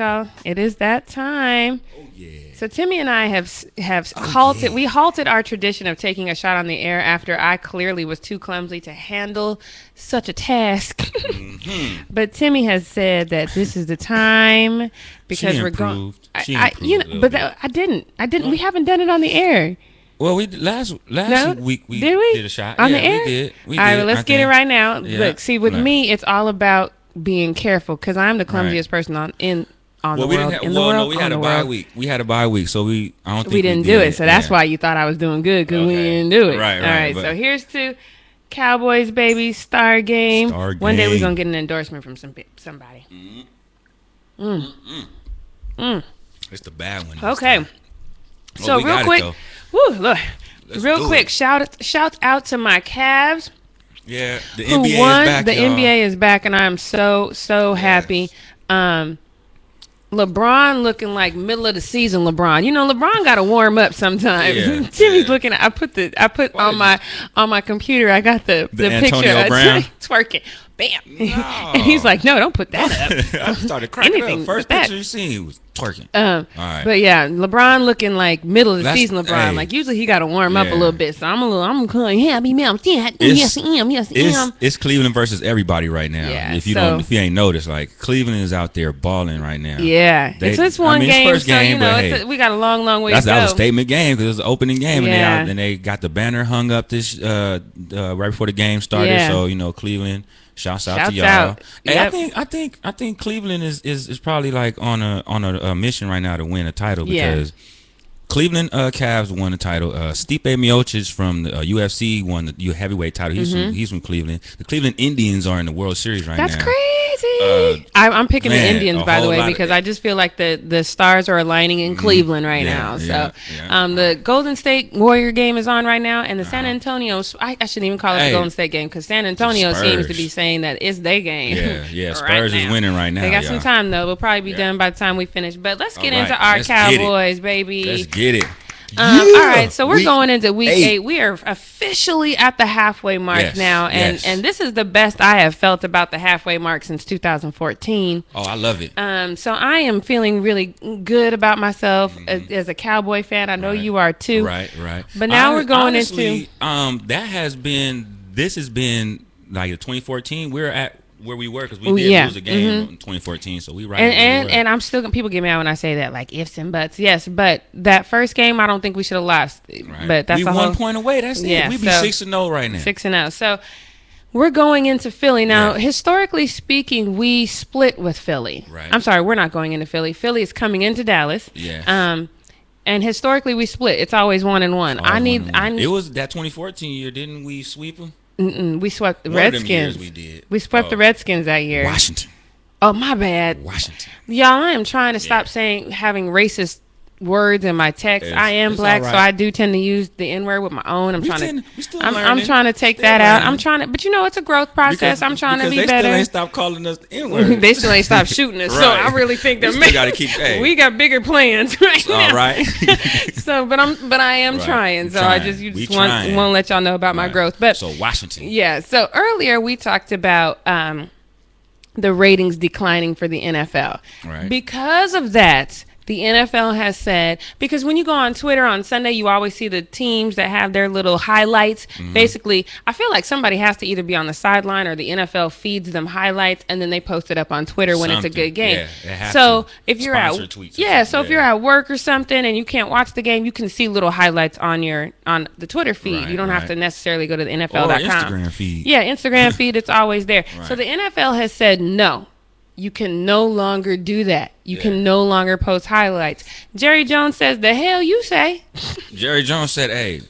y'all. 0.00 0.28
It 0.44 0.58
is 0.58 0.76
that 0.76 1.06
time. 1.06 1.80
Oh 1.96 2.06
yeah. 2.14 2.54
So 2.54 2.66
Timmy 2.66 2.98
and 2.98 3.08
I 3.08 3.26
have 3.26 3.64
have 3.78 4.12
oh, 4.16 4.22
halted. 4.22 4.72
We 4.72 4.86
halted 4.86 5.28
our 5.28 5.42
tradition 5.42 5.86
of 5.86 5.98
taking 5.98 6.28
a 6.28 6.34
shot 6.34 6.56
on 6.56 6.66
the 6.66 6.80
air 6.80 7.00
after 7.00 7.38
I 7.38 7.56
clearly 7.56 8.04
was 8.04 8.18
too 8.18 8.38
clumsy 8.38 8.80
to 8.80 8.92
handle 8.92 9.60
such 9.94 10.28
a 10.28 10.32
task. 10.32 11.06
Mm-hmm. 11.30 12.04
but 12.10 12.32
Timmy 12.32 12.64
has 12.64 12.86
said 12.86 13.28
that 13.28 13.52
this 13.54 13.76
is 13.76 13.86
the 13.86 13.96
time 13.96 14.90
because 15.28 15.56
She 15.56 15.62
we're 15.62 15.70
going. 15.70 16.14
I, 16.34 16.44
I, 16.48 16.72
you 16.80 16.98
know, 16.98 17.20
but 17.20 17.32
bit. 17.32 17.32
that, 17.32 17.58
I 17.62 17.68
didn't. 17.68 18.08
I 18.18 18.26
didn't. 18.26 18.50
We 18.50 18.56
oh. 18.56 18.62
haven't 18.62 18.84
done 18.84 19.00
it 19.00 19.10
on 19.10 19.20
the 19.20 19.32
air. 19.32 19.76
Well, 20.18 20.36
we 20.36 20.46
last 20.46 20.96
last 21.08 21.30
No, 21.30 21.62
week 21.62 21.84
we 21.86 22.00
did 22.00 22.16
we 22.16 22.40
a 22.40 22.48
shot 22.48 22.78
on 22.78 22.90
yeah, 22.90 22.98
the 22.98 23.04
air? 23.04 23.18
We 23.18 23.30
did. 23.30 23.54
We 23.66 23.78
all 23.78 23.84
right, 23.84 23.90
did, 23.90 23.96
well, 23.98 24.06
let's 24.06 24.20
I 24.20 24.22
get 24.22 24.40
it 24.40 24.46
right 24.46 24.66
now. 24.66 24.98
Yeah. 25.00 25.18
Look, 25.18 25.40
see, 25.40 25.58
with 25.58 25.74
Right. 25.74 25.82
me, 25.82 26.10
it's 26.10 26.24
all 26.24 26.48
about 26.48 26.92
being 27.22 27.54
careful 27.54 27.96
because 27.96 28.16
I'm 28.16 28.38
the 28.38 28.44
clumsiest 28.44 28.90
person 28.90 29.16
on 29.16 29.32
in 29.38 29.66
on 30.02 30.18
Well, 30.18 30.26
the 30.28 30.30
we 30.30 30.36
world. 30.38 30.50
didn't 30.50 30.62
have. 30.62 30.68
in 30.68 30.72
the 30.74 30.80
well, 30.80 30.88
world, 30.88 31.10
no, 31.10 31.16
we 31.16 31.22
had 31.22 31.32
a 31.32 31.38
bye 31.38 31.56
world. 31.58 31.68
week. 31.68 31.88
We 31.94 32.06
had 32.06 32.20
a 32.20 32.24
bye 32.24 32.46
week, 32.46 32.68
so 32.68 32.84
we. 32.84 33.12
I 33.24 33.34
don't 33.34 33.42
think 33.44 33.54
we 33.54 33.62
didn't 33.62 33.84
did 33.84 33.98
do 33.98 34.00
it, 34.00 34.12
so 34.12 34.24
that's 34.26 34.46
yeah. 34.46 34.52
why 34.52 34.64
you 34.64 34.76
thought 34.78 34.96
I 34.96 35.04
was 35.04 35.18
doing 35.18 35.42
good 35.42 35.66
because 35.66 35.86
we 35.86 35.94
didn't 35.94 36.30
do 36.30 36.48
it. 36.50 36.58
Right, 36.58 36.76
All 36.76 36.80
right, 36.82 36.88
right. 36.88 37.14
but- 37.14 37.22
So 37.22 37.34
here's 37.34 37.64
to 37.64 37.94
Cowboys, 38.50 39.10
baby, 39.10 39.52
Star 39.52 40.00
Game. 40.00 40.48
Star 40.48 40.74
One 40.74 40.96
day 40.96 41.08
we're 41.08 41.20
gonna 41.20 41.34
get 41.34 41.46
an 41.46 41.54
endorsement 41.54 42.02
from 42.04 42.16
some 42.16 42.34
somebody. 42.56 43.06
Mhm. 43.12 43.44
Mhm. 44.40 44.72
Mhm. 45.78 46.02
It's 46.50 46.62
the 46.62 46.70
bad 46.70 47.06
one. 47.06 47.18
Okay. 47.22 47.56
time. 47.56 47.66
So 48.56 48.80
real 48.82 48.98
it, 48.98 49.04
quick, 49.04 49.22
woo, 49.70 49.80
look, 49.90 50.18
Let's 50.68 50.82
real 50.82 51.06
quick, 51.06 51.26
it. 51.26 51.30
shout 51.30 51.76
shout 51.82 52.16
out 52.22 52.44
to 52.46 52.58
my 52.58 52.80
Cavs 52.80 53.50
Yeah, 54.06 54.40
the 54.56 54.64
who 54.64 54.74
NBA 54.82 54.98
won. 54.98 55.22
is 55.22 55.28
back. 55.28 55.44
the 55.44 55.54
y'all. 55.54 55.70
NBA 55.76 56.00
is 56.04 56.16
back, 56.16 56.44
and 56.44 56.56
I'm 56.56 56.76
so 56.76 57.30
so 57.32 57.74
happy. 57.74 58.30
Um, 58.68 59.18
LeBron 60.12 60.82
looking 60.82 61.14
like 61.14 61.34
middle 61.34 61.66
of 61.66 61.74
the 61.74 61.80
season. 61.80 62.22
LeBron, 62.22 62.64
you 62.64 62.72
know, 62.72 62.88
LeBron 62.88 63.24
got 63.24 63.36
to 63.36 63.44
warm 63.44 63.78
up 63.78 63.94
sometimes. 63.94 64.56
Yeah, 64.56 64.80
Jimmy's 64.90 65.24
yeah. 65.24 65.28
looking. 65.28 65.52
I 65.52 65.68
put 65.68 65.94
the 65.94 66.12
I 66.16 66.26
put 66.28 66.54
on 66.54 66.76
my 66.78 67.00
on 67.36 67.48
my 67.48 67.60
computer. 67.60 68.10
I 68.10 68.20
got 68.20 68.44
the 68.46 68.68
the, 68.72 68.88
The 68.88 69.00
picture 69.00 69.46
Brown? 69.48 69.82
twerking. 70.00 70.42
Bam. 70.80 71.02
and 71.74 71.82
he's 71.82 72.04
like, 72.04 72.24
no, 72.24 72.38
don't 72.38 72.54
put 72.54 72.70
that 72.70 72.90
up. 72.90 73.40
I 73.48 73.54
started 73.54 73.90
cracking 73.90 74.14
Anything 74.14 74.40
up. 74.40 74.46
First 74.46 74.68
picture 74.68 74.96
you 74.96 75.02
seen, 75.02 75.30
he 75.30 75.38
was 75.38 75.60
twerking. 75.74 76.08
Um, 76.14 76.46
All 76.56 76.64
right. 76.64 76.84
But 76.84 77.00
yeah, 77.00 77.28
LeBron 77.28 77.84
looking 77.84 78.14
like 78.14 78.44
middle 78.44 78.74
of 78.74 78.82
the 78.82 78.94
season. 78.94 79.18
LeBron, 79.18 79.50
hey. 79.50 79.52
like 79.52 79.72
usually 79.72 79.96
he 79.96 80.06
got 80.06 80.20
to 80.20 80.26
warm 80.26 80.56
up 80.56 80.68
a 80.68 80.74
little 80.74 80.92
bit. 80.92 81.16
So 81.16 81.26
I'm 81.26 81.42
a 81.42 81.48
little, 81.48 81.62
I'm 81.62 81.86
going, 81.86 82.18
yeah, 82.18 82.40
be 82.40 82.54
man, 82.54 82.78
yeah, 82.82 83.10
yes, 83.20 83.58
I 83.58 83.60
am, 83.60 83.90
yes, 83.90 84.10
I 84.10 84.14
it's, 84.16 84.36
am. 84.36 84.52
it's 84.60 84.76
Cleveland 84.76 85.14
versus 85.14 85.42
everybody 85.42 85.88
right 85.88 86.10
now. 86.10 86.28
Yeah, 86.28 86.54
if 86.54 86.66
you 86.66 86.74
so- 86.74 86.80
don't, 86.80 87.00
if 87.00 87.10
you 87.10 87.18
ain't 87.18 87.34
noticed, 87.34 87.68
like 87.68 87.98
Cleveland 87.98 88.40
is 88.40 88.52
out 88.52 88.74
there 88.74 88.92
balling 88.92 89.40
right 89.40 89.60
now. 89.60 89.78
Yeah, 89.78 90.34
They- 90.38 90.50
it's 90.50 90.58
it's 90.58 90.80
I 90.80 90.82
one 90.82 91.00
mean, 91.00 91.08
it's 91.10 91.18
game, 91.18 91.28
first 91.28 91.46
so 91.46 91.52
you 91.52 91.58
game, 91.58 91.78
know 91.80 91.90
but 91.92 92.04
it's 92.04 92.16
hey, 92.18 92.22
a, 92.22 92.26
we 92.26 92.36
got 92.36 92.52
a 92.52 92.56
long, 92.56 92.84
long 92.84 93.02
way 93.02 93.12
That's 93.12 93.26
to 93.26 93.30
go. 93.30 93.34
that 93.34 93.42
was 93.42 93.52
a 93.52 93.54
statement 93.54 93.88
game 93.88 94.16
because 94.16 94.24
it 94.24 94.28
was 94.28 94.36
the 94.38 94.44
opening 94.44 94.78
game, 94.78 95.04
and 95.04 95.12
they 95.12 95.50
and 95.50 95.58
they 95.58 95.76
got 95.76 96.00
the 96.00 96.08
banner 96.08 96.44
hung 96.44 96.70
up 96.70 96.88
this 96.88 97.20
uh, 97.20 97.60
uh 97.92 98.16
right 98.16 98.30
before 98.30 98.46
the 98.46 98.52
game 98.52 98.80
started. 98.80 99.10
Yeah. 99.10 99.28
So 99.28 99.46
you 99.46 99.56
know, 99.56 99.72
Cleveland. 99.72 100.24
Shouts 100.60 100.86
out 100.88 100.96
Shouts 100.98 101.10
to 101.10 101.16
y'all. 101.16 101.26
out. 101.26 101.62
Hey, 101.84 101.98
I 101.98 102.10
think 102.10 102.36
I 102.38 102.44
think 102.44 102.78
I 102.84 102.90
think 102.92 103.18
Cleveland 103.18 103.62
is, 103.64 103.80
is, 103.80 104.08
is 104.08 104.18
probably 104.18 104.50
like 104.50 104.80
on 104.80 105.02
a 105.02 105.22
on 105.26 105.44
a, 105.44 105.58
a 105.58 105.74
mission 105.74 106.08
right 106.08 106.20
now 106.20 106.36
to 106.36 106.44
win 106.44 106.66
a 106.66 106.72
title 106.72 107.08
Yeah. 107.08 107.34
because 107.34 107.52
Cleveland 108.28 108.70
uh, 108.72 108.90
Cavs 108.92 109.36
won 109.36 109.50
the 109.50 109.58
title. 109.58 109.90
Uh, 109.92 110.12
Stipe 110.12 110.42
Miocic 110.44 111.10
from 111.12 111.42
the 111.42 111.56
uh, 111.58 111.62
UFC 111.62 112.22
won 112.22 112.54
the 112.56 112.72
heavyweight 112.72 113.12
title. 113.14 113.36
He's 113.36 113.52
from, 113.52 113.72
he's 113.72 113.90
from 113.90 114.00
Cleveland. 114.00 114.40
The 114.58 114.62
Cleveland 114.64 114.94
Indians 114.98 115.48
are 115.48 115.58
in 115.58 115.66
the 115.66 115.72
World 115.72 115.96
Series 115.96 116.28
right 116.28 116.38
Mm-hmm. 116.38 116.46
That's 116.46 116.56
now. 116.56 116.62
crazy. 116.64 117.09
Uh, 117.24 117.76
I, 117.94 118.08
I'm 118.10 118.28
picking 118.28 118.50
man, 118.50 118.62
the 118.62 118.70
Indians, 118.70 119.02
by 119.04 119.20
the 119.20 119.28
way, 119.28 119.38
lot 119.38 119.48
of- 119.48 119.52
because 119.54 119.70
I 119.70 119.80
just 119.80 120.00
feel 120.02 120.16
like 120.16 120.36
the 120.36 120.60
the 120.62 120.82
stars 120.84 121.28
are 121.28 121.38
aligning 121.38 121.80
in 121.80 121.96
Cleveland 121.96 122.46
right 122.46 122.64
Yeah, 122.64 122.74
now. 122.78 122.98
So, 122.98 123.04
yeah, 123.06 123.30
yeah. 123.56 123.82
um, 123.84 123.94
the 123.94 124.18
Golden 124.22 124.56
State 124.56 124.92
Warrior 124.92 125.32
game 125.32 125.56
is 125.56 125.68
on 125.68 125.84
right 125.86 126.00
now, 126.02 126.22
and 126.22 126.38
the 126.40 126.44
San 126.44 126.64
Antonio. 126.66 127.22
I, 127.40 127.56
I 127.60 127.66
shouldn't 127.66 127.86
even 127.86 127.98
call 127.98 128.14
it 128.14 128.16
Uh-huh. 128.16 128.24
Hey. 128.24 128.30
the 128.30 128.36
Golden 128.36 128.50
State 128.50 128.70
game 128.72 128.88
because 128.88 129.06
San 129.06 129.26
Antonio 129.26 129.72
seems 129.72 130.06
to 130.06 130.14
be 130.14 130.28
saying 130.28 130.62
that 130.62 130.78
it's 130.80 130.98
their 131.00 131.20
game. 131.20 131.56
Yeah, 131.56 131.84
yeah. 131.92 132.08
right 132.08 132.16
Spurs 132.16 132.54
is 132.54 132.70
winning 132.70 132.94
right 132.94 133.10
now. 133.10 133.22
They 133.22 133.30
got 133.30 133.44
some 133.44 133.54
y'all. 133.54 133.62
time 133.62 133.90
though. 133.90 134.06
We'll 134.06 134.16
probably 134.16 134.40
be 134.42 134.50
Yeah. 134.52 134.58
done 134.58 134.78
by 134.78 134.90
the 134.90 134.98
time 134.98 135.16
we 135.16 135.26
finish. 135.26 135.56
But 135.56 135.78
let's 135.78 135.96
get 135.98 136.12
All 136.12 136.20
into 136.20 136.34
our 136.34 136.56
let's 136.56 136.68
get 136.68 136.92
it. 136.92 136.96
Cowboys, 136.98 137.40
baby. 137.40 137.84
Let's 137.84 138.06
get 138.06 138.34
it. 138.36 138.44
Um, 138.98 139.20
all 139.20 139.46
right, 139.46 139.70
so 139.72 139.86
we're 139.86 139.96
Week 139.96 140.04
going 140.04 140.30
into 140.30 140.52
week 140.52 140.68
eight. 140.70 140.84
eight. 140.84 140.98
We 141.00 141.20
are 141.20 141.32
officially 141.46 142.36
at 142.36 142.58
the 142.58 142.66
halfway 142.66 143.18
mark 143.18 143.40
Yes, 143.40 143.56
now, 143.56 143.86
and 143.88 144.14
yes. 144.14 144.26
and 144.26 144.42
this 144.42 144.60
is 144.60 144.72
the 144.74 144.84
best 144.84 145.20
I 145.20 145.38
have 145.40 145.54
felt 145.54 145.84
about 145.84 146.10
the 146.10 146.18
halfway 146.18 146.58
mark 146.58 146.82
since 146.84 147.04
2014. 147.04 148.24
Oh, 148.34 148.42
I 148.42 148.54
love 148.54 148.82
it. 148.82 148.92
Um, 148.96 149.36
so 149.36 149.52
I 149.52 149.78
am 149.78 150.00
feeling 150.00 150.42
really 150.42 150.66
good 151.04 151.32
about 151.34 151.58
myself 151.58 152.16
as, 152.26 152.50
as 152.50 152.68
a 152.68 152.74
Cowboy 152.74 153.22
fan. 153.22 153.48
I 153.50 153.56
know 153.56 153.68
Mm-hmm. 153.70 153.76
Right. 153.76 153.84
you 153.84 153.96
are 153.96 154.12
too. 154.12 154.44
Right, 154.44 154.76
right. 154.78 155.04
But 155.16 155.28
now 155.28 155.46
Hon- 155.50 155.54
we're 155.54 155.64
going 155.64 155.80
honestly, 155.94 156.26
into 156.40 156.50
um 156.64 157.02
that 157.06 157.26
has 157.28 157.54
been 157.56 158.06
this 158.32 158.56
has 158.56 158.68
been 158.68 159.24
like 159.50 159.70
the 159.70 159.76
2014. 159.76 160.50
We're 160.50 160.68
at 160.68 160.99
where 161.22 161.36
we 161.36 161.48
were 161.48 161.62
because 161.62 161.80
we 161.80 161.88
Ooh, 161.88 161.96
did 161.96 162.10
yeah, 162.10 162.24
lose 162.26 162.36
a 162.36 162.40
game 162.40 162.86
mhm. 162.86 162.88
in 162.90 162.96
2014, 162.96 163.60
so 163.60 163.72
we 163.72 163.84
right. 163.84 164.00
And 164.00 164.46
where 164.46 164.46
we 164.46 164.52
and, 164.60 164.68
I'm 164.68 164.80
still 164.80 165.08
people 165.10 165.30
get 165.30 165.42
mad 165.42 165.58
when 165.58 165.66
I 165.66 165.74
say 165.74 165.96
that, 165.96 166.12
like 166.12 166.32
ifs 166.32 166.58
and 166.58 166.72
buts. 166.72 166.98
Yes, 166.98 167.28
but 167.28 167.62
that 167.74 168.06
first 168.06 168.34
game, 168.34 168.60
I 168.60 168.66
don't 168.66 168.80
think 168.80 168.96
we 168.96 169.02
should 169.02 169.16
have 169.16 169.24
lost. 169.24 169.62
Right. 169.68 170.08
But 170.08 170.26
that's 170.26 170.38
we 170.38 170.44
one 170.44 170.54
whole 170.54 170.74
point 170.74 170.96
away. 170.96 171.20
That's 171.20 171.42
Yeah, 171.42 171.66
it. 171.66 171.70
We'd 171.70 171.80
be 171.80 171.88
so- 171.88 172.02
six 172.02 172.20
and 172.22 172.30
zero 172.30 172.48
right 172.48 172.70
now. 172.70 172.78
Six 172.78 173.04
and 173.04 173.14
out. 173.14 173.32
So 173.32 173.58
we're 174.32 174.50
going 174.50 174.86
into 174.86 175.10
Philly 175.10 175.44
now. 175.44 175.72
Yeah. 175.72 175.78
Historically 175.78 176.46
speaking, 176.46 177.16
we 177.16 177.46
split 177.46 177.98
with 177.98 178.18
Philly. 178.18 178.64
Right. 178.70 178.88
I'm 178.92 179.00
sorry, 179.00 179.20
we're 179.22 179.34
not 179.34 179.52
going 179.52 179.72
into 179.72 179.86
Philly. 179.86 180.12
Philly 180.12 180.42
is 180.42 180.52
coming 180.52 180.82
into 180.82 181.02
Dallas. 181.04 181.50
Yeah. 181.54 181.82
Um, 181.86 182.28
and 182.86 183.02
historically 183.02 183.54
we 183.54 183.66
split. 183.66 183.98
It's 183.98 184.14
always 184.14 184.44
one 184.44 184.62
and 184.62 184.76
one. 184.76 185.00
I 185.00 185.16
Oh, 185.16 185.22
need. 185.22 185.42
one, 185.42 185.54
I 185.54 185.68
need. 185.68 185.82
It 185.82 185.88
was 185.88 186.12
that 186.12 186.30
2014 186.30 186.92
year, 186.92 187.10
didn't 187.10 187.44
we 187.44 187.62
sweep 187.62 187.98
them? 187.98 188.12
Mm-mm, 188.40 188.80
we 188.80 188.90
swept 188.90 189.24
the 189.24 189.30
One 189.30 189.36
Redskins. 189.36 189.98
we 189.98 190.10
did. 190.10 190.46
We 190.50 190.58
swept 190.58 190.86
Oh. 190.86 190.90
the 190.90 190.96
Redskins 190.96 191.46
that 191.46 191.58
year. 191.58 191.84
Washington, 191.84 192.30
Oh 192.82 192.92
my 192.92 193.14
bad. 193.14 193.62
Washington. 193.62 194.10
Y'all, 194.26 194.62
I 194.62 194.72
am 194.72 194.84
trying 194.84 195.12
to 195.14 195.20
stop 195.20 195.46
saying 195.48 195.90
having 195.90 196.26
racist 196.28 196.80
words 197.20 197.66
in 197.66 197.76
my 197.76 197.90
text. 197.90 198.26
It's- 198.28 198.40
I 198.42 198.50
am 198.52 198.76
black, 198.76 199.02
all 199.02 199.10
so. 199.10 199.14
I 199.16 199.30
do 199.30 199.50
tend 199.50 199.74
to 199.74 199.78
use 199.78 200.08
the 200.16 200.30
N 200.30 200.46
word 200.46 200.62
with 200.62 200.72
my 200.72 200.82
own. 200.86 201.14
I'm 201.14 201.20
We 201.20 201.28
trying 201.28 201.40
tend- 201.40 201.64
to. 201.92 201.98
I'm, 202.00 202.16
I'm 202.16 202.40
trying 202.46 202.64
to 202.64 202.72
take 202.72 202.96
that 202.98 203.20
out. 203.20 203.42
I'm 203.42 203.58
trying 203.58 203.80
to, 203.80 203.86
but 203.86 204.04
you 204.04 204.10
know, 204.10 204.24
it's 204.24 204.38
a 204.38 204.42
growth 204.42 204.72
process. 204.74 205.20
I'm 205.20 205.36
trying 205.36 205.58
to 205.60 205.68
be 205.68 205.76
they 205.76 205.86
better. 205.86 206.02
They 206.08 206.08
still 206.08 206.16
ain't 206.18 206.26
stop 206.28 206.52
calling 206.52 206.86
us 206.86 206.96
the 206.98 207.12
N 207.12 207.30
word. 207.30 207.46
they 207.60 207.74
still 207.74 207.92
ain't 207.92 208.06
stopped 208.06 208.30
shooting 208.30 208.60
us, 208.62 208.72
so 208.72 208.90
I 208.90 209.10
really 209.10 209.36
think 209.36 209.60
We 209.60 209.66
that 209.66 209.72
still 209.72 209.80
man, 209.80 209.92
gotta 209.92 210.12
keep- 210.12 210.30
hey. 210.30 210.60
we 210.62 210.74
got 210.74 210.96
bigger 210.96 211.20
plans 211.20 211.78
right 211.80 212.08
now. 212.08 212.28
All 212.30 212.34
right. 212.34 212.64
so, 213.34 213.66
but 213.66 213.78
I'm, 213.78 214.08
but 214.08 214.20
I 214.20 214.36
am 214.36 214.56
Right. 214.56 214.64
trying. 214.64 215.04
We 215.04 215.10
So 215.10 215.20
I 215.22 215.38
just 215.40 215.60
you 215.60 215.72
just 215.72 215.90
want 215.94 216.08
trying. 216.10 216.34
want 216.34 216.48
to 216.48 216.52
let 216.52 216.70
y'all 216.70 216.80
know 216.80 216.94
about 216.94 217.16
my 217.16 217.28
growth. 217.28 217.56
But 217.60 217.76
so 217.76 217.92
Washington. 217.98 218.44
yeah. 218.48 218.80
So 218.80 219.08
earlier 219.12 219.60
we 219.60 219.76
talked 219.76 220.10
about 220.12 220.58
um, 220.66 221.10
the 221.94 222.14
ratings 222.14 222.56
declining 222.56 223.14
for 223.14 223.28
the 223.28 223.42
NFL. 223.42 224.00
Right. 224.24 224.48
Because 224.48 225.12
of 225.14 225.32
that, 225.32 225.84
the 226.10 226.18
NFL 226.22 226.74
has 226.74 226.96
said 226.96 227.40
because 227.60 227.84
when 227.84 227.96
you 227.96 228.04
go 228.04 228.12
on 228.12 228.34
Twitter 228.34 228.64
on 228.64 228.82
Sunday, 228.82 229.12
you 229.12 229.28
always 229.28 229.54
see 229.54 229.68
the 229.68 229.80
teams 229.80 230.34
that 230.34 230.48
have 230.48 230.72
their 230.72 230.88
little 230.88 231.18
highlights. 231.18 231.86
Mm-hmm. 231.86 232.14
Basically, 232.14 232.66
I 232.84 232.92
feel 232.92 233.08
like 233.10 233.24
somebody 233.24 233.58
has 233.58 233.76
to 233.76 233.86
either 233.86 234.02
be 234.02 234.16
on 234.16 234.26
the 234.26 234.34
sideline 234.34 234.88
or 234.88 234.96
the 234.96 235.10
NFL 235.10 235.52
feeds 235.52 235.92
them 235.92 236.06
highlights 236.06 236.64
and 236.68 236.82
then 236.82 236.90
they 236.90 237.00
post 237.00 237.30
it 237.30 237.38
up 237.38 237.52
on 237.52 237.64
Twitter 237.64 237.96
when 237.96 238.10
it's 238.10 238.24
a 238.24 238.28
good 238.28 238.50
game. 238.50 238.88
Yeah, 239.04 239.30
so 239.30 239.66
if 239.86 240.00
you're 240.00 240.16
at 240.16 240.32
yeah, 240.76 241.04
so 241.04 241.10
something, 241.10 241.26
if 241.26 241.30
you're 241.30 241.40
at 241.40 241.60
work 241.60 241.88
or 241.88 241.96
something 241.96 242.44
and 242.44 242.56
you 242.56 242.64
can't 242.64 242.90
watch 242.90 243.12
the 243.12 243.22
game, 243.22 243.44
you 243.44 243.52
can 243.52 243.68
see 243.68 243.86
little 243.86 244.10
highlights 244.10 244.58
on 244.58 244.82
your 244.82 245.12
on 245.28 245.46
the 245.58 245.68
Twitter 245.68 245.94
feed. 245.94 246.22
Right, 246.22 246.30
you 246.30 246.36
don't 246.36 246.48
have 246.48 246.66
to 246.66 246.74
necessarily 246.74 247.28
go 247.28 247.36
to 247.36 247.44
the 247.44 247.54
Or 247.54 247.68
NFL.com. 247.68 248.00
Instagram 248.00 248.50
feed. 248.50 248.84
Yeah, 248.84 249.04
Instagram 249.04 249.54
feed, 249.60 249.76
it's 249.76 249.88
always 249.88 250.26
there. 250.26 250.44
So 250.64 250.74
the 250.74 250.82
NFL 250.82 251.36
has 251.36 251.52
said 251.52 251.80
no. 251.80 252.26
You 252.80 252.90
can 252.90 253.26
no 253.26 253.46
longer 253.46 253.96
do 253.98 254.24
that. 254.24 254.52
You 254.64 254.76
Yeah. 254.76 254.82
can 254.84 255.04
no 255.04 255.22
longer 255.22 255.58
post 255.58 255.84
highlights. 255.86 256.44
Jerry 256.74 257.04
Jones 257.04 257.36
says, 257.36 257.58
"The 257.58 257.74
hell 257.74 258.02
you 258.02 258.22
say?" 258.22 258.62
Jerry 259.14 259.42
Jones 259.42 259.70
said, 259.70 259.90
"Hey, 259.90 260.22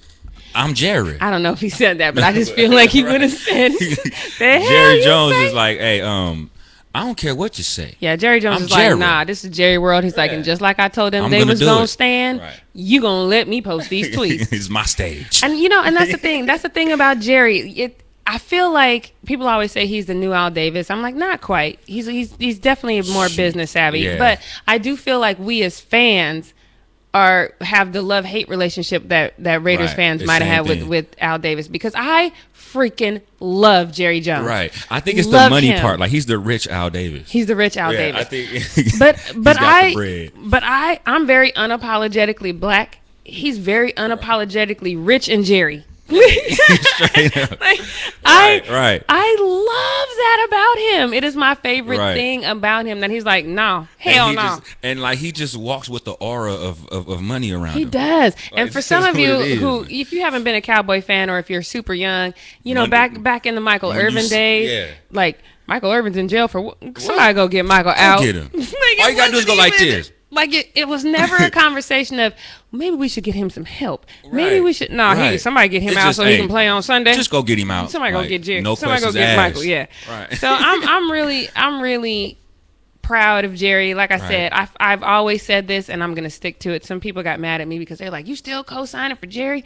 I'm 0.55 0.75
Jerry." 0.75 1.17
I 1.21 1.31
don't 1.31 1.45
know 1.45 1.53
if 1.53 1.61
he 1.61 1.69
said 1.69 1.99
that, 1.99 2.15
but 2.17 2.25
I 2.25 2.33
just 2.33 2.53
feel 2.55 2.73
like 2.73 2.91
he 2.91 3.05
would 3.05 3.21
have 3.21 3.31
said, 3.49 3.71
"The 4.39 4.59
hell 4.59 4.69
Jerry 4.69 5.03
Jones 5.03 5.35
say?" 5.37 5.47
is 5.47 5.55
like, 5.55 5.79
"Hey, 5.79 6.01
um, 6.01 6.51
I 6.93 7.05
don't 7.05 7.17
care 7.17 7.37
what 7.37 7.57
you 7.57 7.63
say. 7.63 7.95
Yeah, 8.01 8.17
Jerry 8.17 8.41
Jones 8.41 8.63
I'm 8.63 8.65
is 8.65 8.71
like, 8.73 8.99
nah, 8.99 9.23
this 9.23 9.45
is 9.45 9.57
Jerry 9.57 9.79
World. 9.79 10.03
He's 10.03 10.17
like, 10.17 10.33
and 10.33 10.43
just 10.45 10.61
like 10.61 10.81
I 10.81 10.89
told 10.89 11.13
them 11.13 11.27
I'm 11.27 11.31
they 11.31 11.45
was 11.45 11.61
gonna 11.61 11.85
it. 11.85 11.87
stand, 11.87 12.41
Right. 12.41 12.61
you 12.75 13.01
gonna 13.01 13.29
let 13.29 13.47
me 13.47 13.63
post 13.63 13.89
these 13.91 14.09
tweets. 14.09 14.53
it's 14.53 14.69
my 14.69 14.83
stage." 14.85 15.41
And 15.45 15.57
you 15.57 15.69
know, 15.69 15.83
and 15.85 15.95
that's 15.95 16.11
the 16.11 16.19
thing. 16.19 16.47
That's 16.47 16.63
the 16.65 16.69
thing 16.69 16.91
about 16.91 17.21
Jerry. 17.21 17.61
It, 17.71 18.01
I 18.31 18.39
feel 18.39 18.73
like 18.73 19.13
people 19.27 19.49
always 19.49 19.73
say 19.73 19.87
he's 19.87 20.07
the 20.07 20.15
new 20.15 20.33
Al 20.33 20.53
Davis. 20.53 20.89
I'm 20.89 21.03
like, 21.03 21.17
not 21.17 21.41
quite. 21.41 21.81
He's 21.85 22.07
he's 22.07 22.33
he's 22.37 22.61
definitely 22.61 23.13
more 23.13 23.29
business 23.29 23.73
savvy. 23.73 24.01
Yeah. 24.01 24.19
But 24.19 24.41
I 24.69 24.79
do 24.79 24.97
feel 24.97 25.19
like 25.19 25.37
we 25.41 25.65
as 25.65 25.81
fans 25.81 26.55
are 27.13 27.53
have 27.61 27.93
the 27.93 28.03
love 28.03 28.25
hate 28.25 28.49
relationship 28.49 29.09
that 29.09 29.35
that 29.39 29.65
Raiders 29.65 29.89
Right. 29.89 29.97
fans 29.97 30.25
might 30.25 30.43
have 30.43 30.67
had 30.67 30.69
with 30.69 30.87
with 30.87 31.07
Al 31.19 31.41
Davis 31.41 31.67
because 31.67 31.93
I 31.97 32.31
freaking 32.55 33.21
love 33.41 33.91
Jerry 33.91 34.21
Jones. 34.21 34.47
Right. 34.47 34.73
I 34.93 35.01
think 35.01 35.19
it's 35.19 35.27
the 35.27 35.51
money 35.51 35.67
him. 35.67 35.81
part. 35.81 35.99
Like 35.99 36.13
he's 36.13 36.27
the 36.27 36.39
rich 36.39 36.69
Al 36.69 36.89
Davis. 36.89 37.29
He's 37.29 37.47
the 37.47 37.57
rich 37.57 37.77
Al 37.77 37.93
yeah, 37.93 38.13
Davis. 38.13 38.21
I 38.21 38.25
think. 38.25 38.99
but 39.01 39.33
but 39.43 39.57
I 39.59 40.31
but 40.37 40.63
I 40.65 41.01
I'm 41.05 41.27
very 41.27 41.51
unapologetically 41.51 42.61
black. 42.61 42.99
He's 43.25 43.59
very 43.59 43.93
unapologetically 43.95 44.95
rich 44.97 45.29
and 45.29 45.45
Jerry. 45.45 45.85
Straight 46.81 47.37
up. 47.37 47.61
Like, 47.61 47.81
I 48.25 48.61
Right, 48.61 48.69
right. 48.71 49.05
I 49.09 49.37
love 49.41 50.17
that 50.17 50.47
about 50.49 50.79
him. 51.03 51.15
It 51.15 51.25
is 51.25 51.37
my 51.37 51.55
favorite 51.55 51.99
Right. 51.99 52.15
thing 52.15 52.45
about 52.45 52.87
him 52.87 53.01
that 53.01 53.11
he's 53.11 53.25
like, 53.25 53.45
no, 53.47 53.87
hell 53.99 54.31
he 54.31 54.35
no. 54.37 54.43
just- 54.43 54.63
and 54.83 55.01
like 55.01 55.19
he 55.19 55.31
just 55.33 55.57
walks 55.57 55.89
with 55.89 56.05
the 56.05 56.13
aura 56.13 56.53
of, 56.53 56.87
of, 56.89 57.09
of 57.09 57.23
money 57.23 57.53
around 57.53 57.75
He 57.75 57.83
him. 57.83 57.91
does. 57.91 58.35
and 58.57 58.73
for 58.73 58.83
some 58.83 59.05
of 59.05 59.19
you 59.19 59.37
who, 59.57 59.85
if 59.89 60.13
you 60.13 60.21
haven't 60.23 60.45
been 60.45 60.55
a 60.57 60.61
Cowboy 60.61 61.01
fan 61.01 61.31
or 61.31 61.39
if 61.39 61.49
you're 61.51 61.63
super 61.63 61.95
young, 61.95 62.35
you 62.65 62.75
know, 62.75 62.83
When- 62.83 62.91
back 62.91 63.23
back 63.23 63.47
in 63.47 63.55
the 63.55 63.61
Michael 63.61 63.91
when 63.91 64.01
you 64.01 64.07
Irvin 64.07 64.29
days, 64.29 64.71
yeah. 64.71 64.95
like 65.13 65.39
Michael 65.67 65.93
Irvin's 65.93 66.17
in 66.17 66.27
jail 66.29 66.49
for 66.49 66.75
somebody 66.99 67.35
go 67.35 67.47
get 67.47 67.65
Michael 67.65 67.93
out. 67.97 68.21
get 68.23 68.35
him. 68.35 68.51
Like, 68.55 68.67
All 69.05 69.11
you 69.11 69.17
gotta 69.17 69.33
do 69.33 69.39
is 69.39 69.45
go 69.45 69.53
wasn't 69.57 69.59
like 69.59 69.79
this. 69.79 70.13
Like 70.33 70.55
it, 70.55 70.71
it 70.77 70.87
was 70.87 71.05
never 71.05 71.37
a 71.37 71.51
conversation 71.65 72.21
of 72.21 72.35
maybe 72.71 72.95
we 72.97 73.09
should 73.09 73.25
get 73.25 73.35
him 73.35 73.51
some 73.51 73.65
help. 73.65 74.07
Maybe 74.31 74.61
we 74.61 74.73
should. 74.73 74.91
No, 74.93 75.11
he 75.15 75.21
Right. 75.21 75.41
somebody 75.41 75.69
get 75.69 75.83
him 75.83 75.89
It's 75.91 75.99
out 75.99 76.07
just, 76.07 76.17
so 76.19 76.25
he 76.25 76.37
can 76.37 76.49
play 76.49 76.69
on 76.69 76.83
Sunday. 76.83 77.15
Just 77.15 77.31
go 77.31 77.43
get 77.43 77.59
him 77.59 77.71
out. 77.71 77.91
Somebody 77.91 78.13
go 78.13 78.27
get 78.27 78.43
Jerry. 78.43 78.61
No 78.61 78.75
Somebody 78.77 79.01
go 79.03 79.13
get 79.13 79.29
asked. 79.31 79.37
Michael. 79.57 79.65
Yeah. 79.65 79.87
Right. 80.09 80.33
So 80.39 80.49
I'm 80.49 80.89
I'm 80.89 81.11
really 81.11 81.49
I'm 81.57 81.81
really 81.81 82.39
proud 83.03 83.45
of 83.45 83.55
Jerry. 83.57 83.95
Like 83.95 84.13
I 84.13 84.19
Right. 84.19 84.29
said, 84.29 84.53
I've, 84.53 84.71
I've 84.79 85.03
always 85.03 85.43
said 85.43 85.67
this, 85.67 85.91
and 85.91 86.01
I'm 86.03 86.15
going 86.15 86.23
to 86.25 86.31
stick 86.31 86.61
to 86.61 86.71
it. 86.71 86.85
Some 86.85 87.01
people 87.01 87.25
got 87.25 87.41
mad 87.41 87.61
at 87.61 87.67
me 87.67 87.79
because 87.81 87.99
they're 87.99 88.11
like, 88.11 88.29
"You 88.29 88.37
still 88.37 88.63
co-signing 88.63 89.17
for 89.17 89.27
Jerry?" 89.27 89.65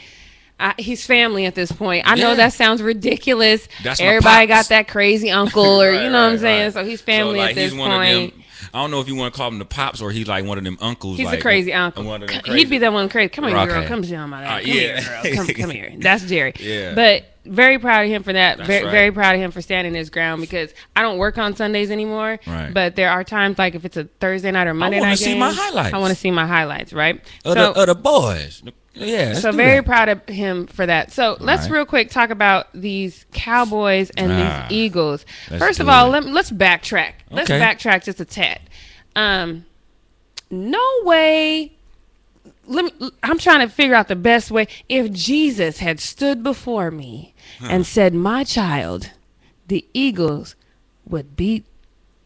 I, 0.59 0.73
he's 0.79 1.05
family 1.05 1.47
at 1.47 1.55
this 1.57 1.71
point. 1.73 2.05
I 2.07 2.15
know 2.15 2.37
that 2.37 2.53
sounds 2.55 2.81
ridiculous. 2.81 3.69
That's 3.83 4.01
Everybody 4.01 4.47
got 4.47 4.69
that 4.69 4.87
crazy 4.89 5.31
uncle, 5.31 5.83
or 5.83 5.91
you 6.03 6.09
know 6.09 6.23
what 6.25 6.33
I'm 6.33 6.39
saying. 6.39 6.65
right. 6.67 6.73
So 6.73 6.85
he's 6.85 7.03
family 7.03 7.35
So, 7.35 7.39
like, 7.41 7.51
at 7.51 7.55
this 7.57 7.73
he's 7.73 7.79
point. 7.81 7.91
one 7.93 8.03
of 8.03 8.31
them. 8.31 8.43
I 8.73 8.81
don't 8.83 8.91
know 8.91 9.01
if 9.01 9.09
you 9.09 9.15
want 9.17 9.35
to 9.35 9.39
call 9.39 9.49
him 9.49 9.59
the 9.59 9.65
pops 9.65 10.01
or 10.01 10.11
he's 10.11 10.27
like 10.29 10.45
one 10.45 10.59
of 10.59 10.65
them 10.65 10.79
uncles. 10.81 11.17
He's 11.19 11.27
like, 11.27 11.41
a 11.41 11.43
crazy 11.43 11.73
uncle. 11.73 12.05
One 12.05 12.23
of 12.23 12.29
them 12.29 12.41
C- 12.45 12.53
He'd 12.53 12.65
be 12.65 12.69
crazy- 12.69 12.79
that 12.79 12.93
one 12.93 13.09
crazy. 13.09 13.29
Come 13.29 13.45
here, 13.49 13.67
girl. 13.67 13.87
Come 13.87 14.05
sit 14.05 14.17
on 14.17 14.31
my 14.31 14.43
lap. 14.43 14.51
Uh, 14.51 14.61
Come 14.61 14.71
here, 14.71 14.95
yeah. 14.97 15.23
girl. 15.23 15.35
Come, 15.35 15.47
come 15.49 15.71
here. 15.71 15.93
That's 15.99 16.25
Jerry. 16.25 16.55
Yeah. 16.59 16.95
But 16.95 17.25
very 17.45 17.79
proud 17.79 18.05
of 18.05 18.11
him 18.11 18.23
for 18.23 18.33
that. 18.33 18.57
That's 18.57 18.67
Very, 18.67 18.85
right. 18.85 18.91
very 18.91 19.13
proud 19.13 19.35
of 19.35 19.41
him 19.43 19.51
for 19.51 19.61
standing 19.61 19.95
his 19.95 20.09
ground 20.09 20.41
because 20.41 20.73
I 20.97 21.03
don't 21.03 21.19
work 21.19 21.37
on 21.37 21.55
Sundays 21.57 21.91
anymore. 21.91 22.39
Right. 22.47 22.73
But 22.73 22.97
there 22.97 23.11
are 23.11 23.23
times 23.23 23.59
like 23.59 23.75
if 23.75 23.85
it's 23.85 23.99
a 23.99 24.05
Thursday 24.05 24.51
night 24.51 24.67
or 24.67 24.73
Monday 24.75 24.97
I 24.97 25.01
night, 25.01 25.07
I 25.07 25.11
wanna 25.11 25.11
night 25.11 25.19
see 25.19 25.39
my 25.39 25.53
highlights. 25.53 25.95
I 25.95 25.99
want 25.99 26.11
to 26.15 26.19
see 26.19 26.31
my 26.31 26.47
highlights. 26.47 26.93
Right. 26.95 27.17
Of, 27.45 27.53
so 27.53 27.73
the, 27.75 27.81
of 27.83 27.87
the 27.89 27.95
boys. 27.95 28.63
Yeah. 28.95 29.35
so 29.35 29.51
very 29.53 29.77
that. 29.81 29.87
proud 29.87 30.09
of 30.09 30.29
him 30.29 30.67
for 30.67 30.87
that. 30.87 31.11
So 31.13 31.37
let's 31.41 31.65
Right. 31.65 31.73
real 31.79 31.85
quick 31.85 32.11
talk 32.11 32.31
about 32.31 32.69
these 32.75 33.27
Cowboys 33.33 34.11
and 34.17 34.31
Ah, 34.33 34.67
these 34.69 34.77
Eagles. 34.79 35.27
First 35.59 35.81
of 35.81 35.89
all, 35.89 36.09
let, 36.11 36.25
let's 36.27 36.51
backtrack. 36.51 37.13
Let's 37.31 37.51
Okay. 37.51 37.61
backtrack 37.61 38.05
just 38.05 38.21
a 38.21 38.25
tad. 38.25 38.61
Um, 39.17 39.65
no 40.51 40.83
way. 41.03 41.73
Let 42.67 42.85
me, 42.87 43.11
I'm 43.23 43.39
trying 43.39 43.67
to 43.67 43.73
figure 43.73 43.95
out 43.95 44.09
the 44.09 44.17
best 44.17 44.51
way. 44.51 44.69
If 44.89 45.13
Jesus 45.13 45.79
had 45.79 46.01
stood 46.01 46.43
before 46.43 46.91
me 46.91 47.35
and 47.61 47.85
said, 47.87 48.15
"My 48.15 48.43
child, 48.45 49.11
the 49.69 49.85
Eagles 49.93 50.55
would 51.07 51.37
beat 51.37 51.67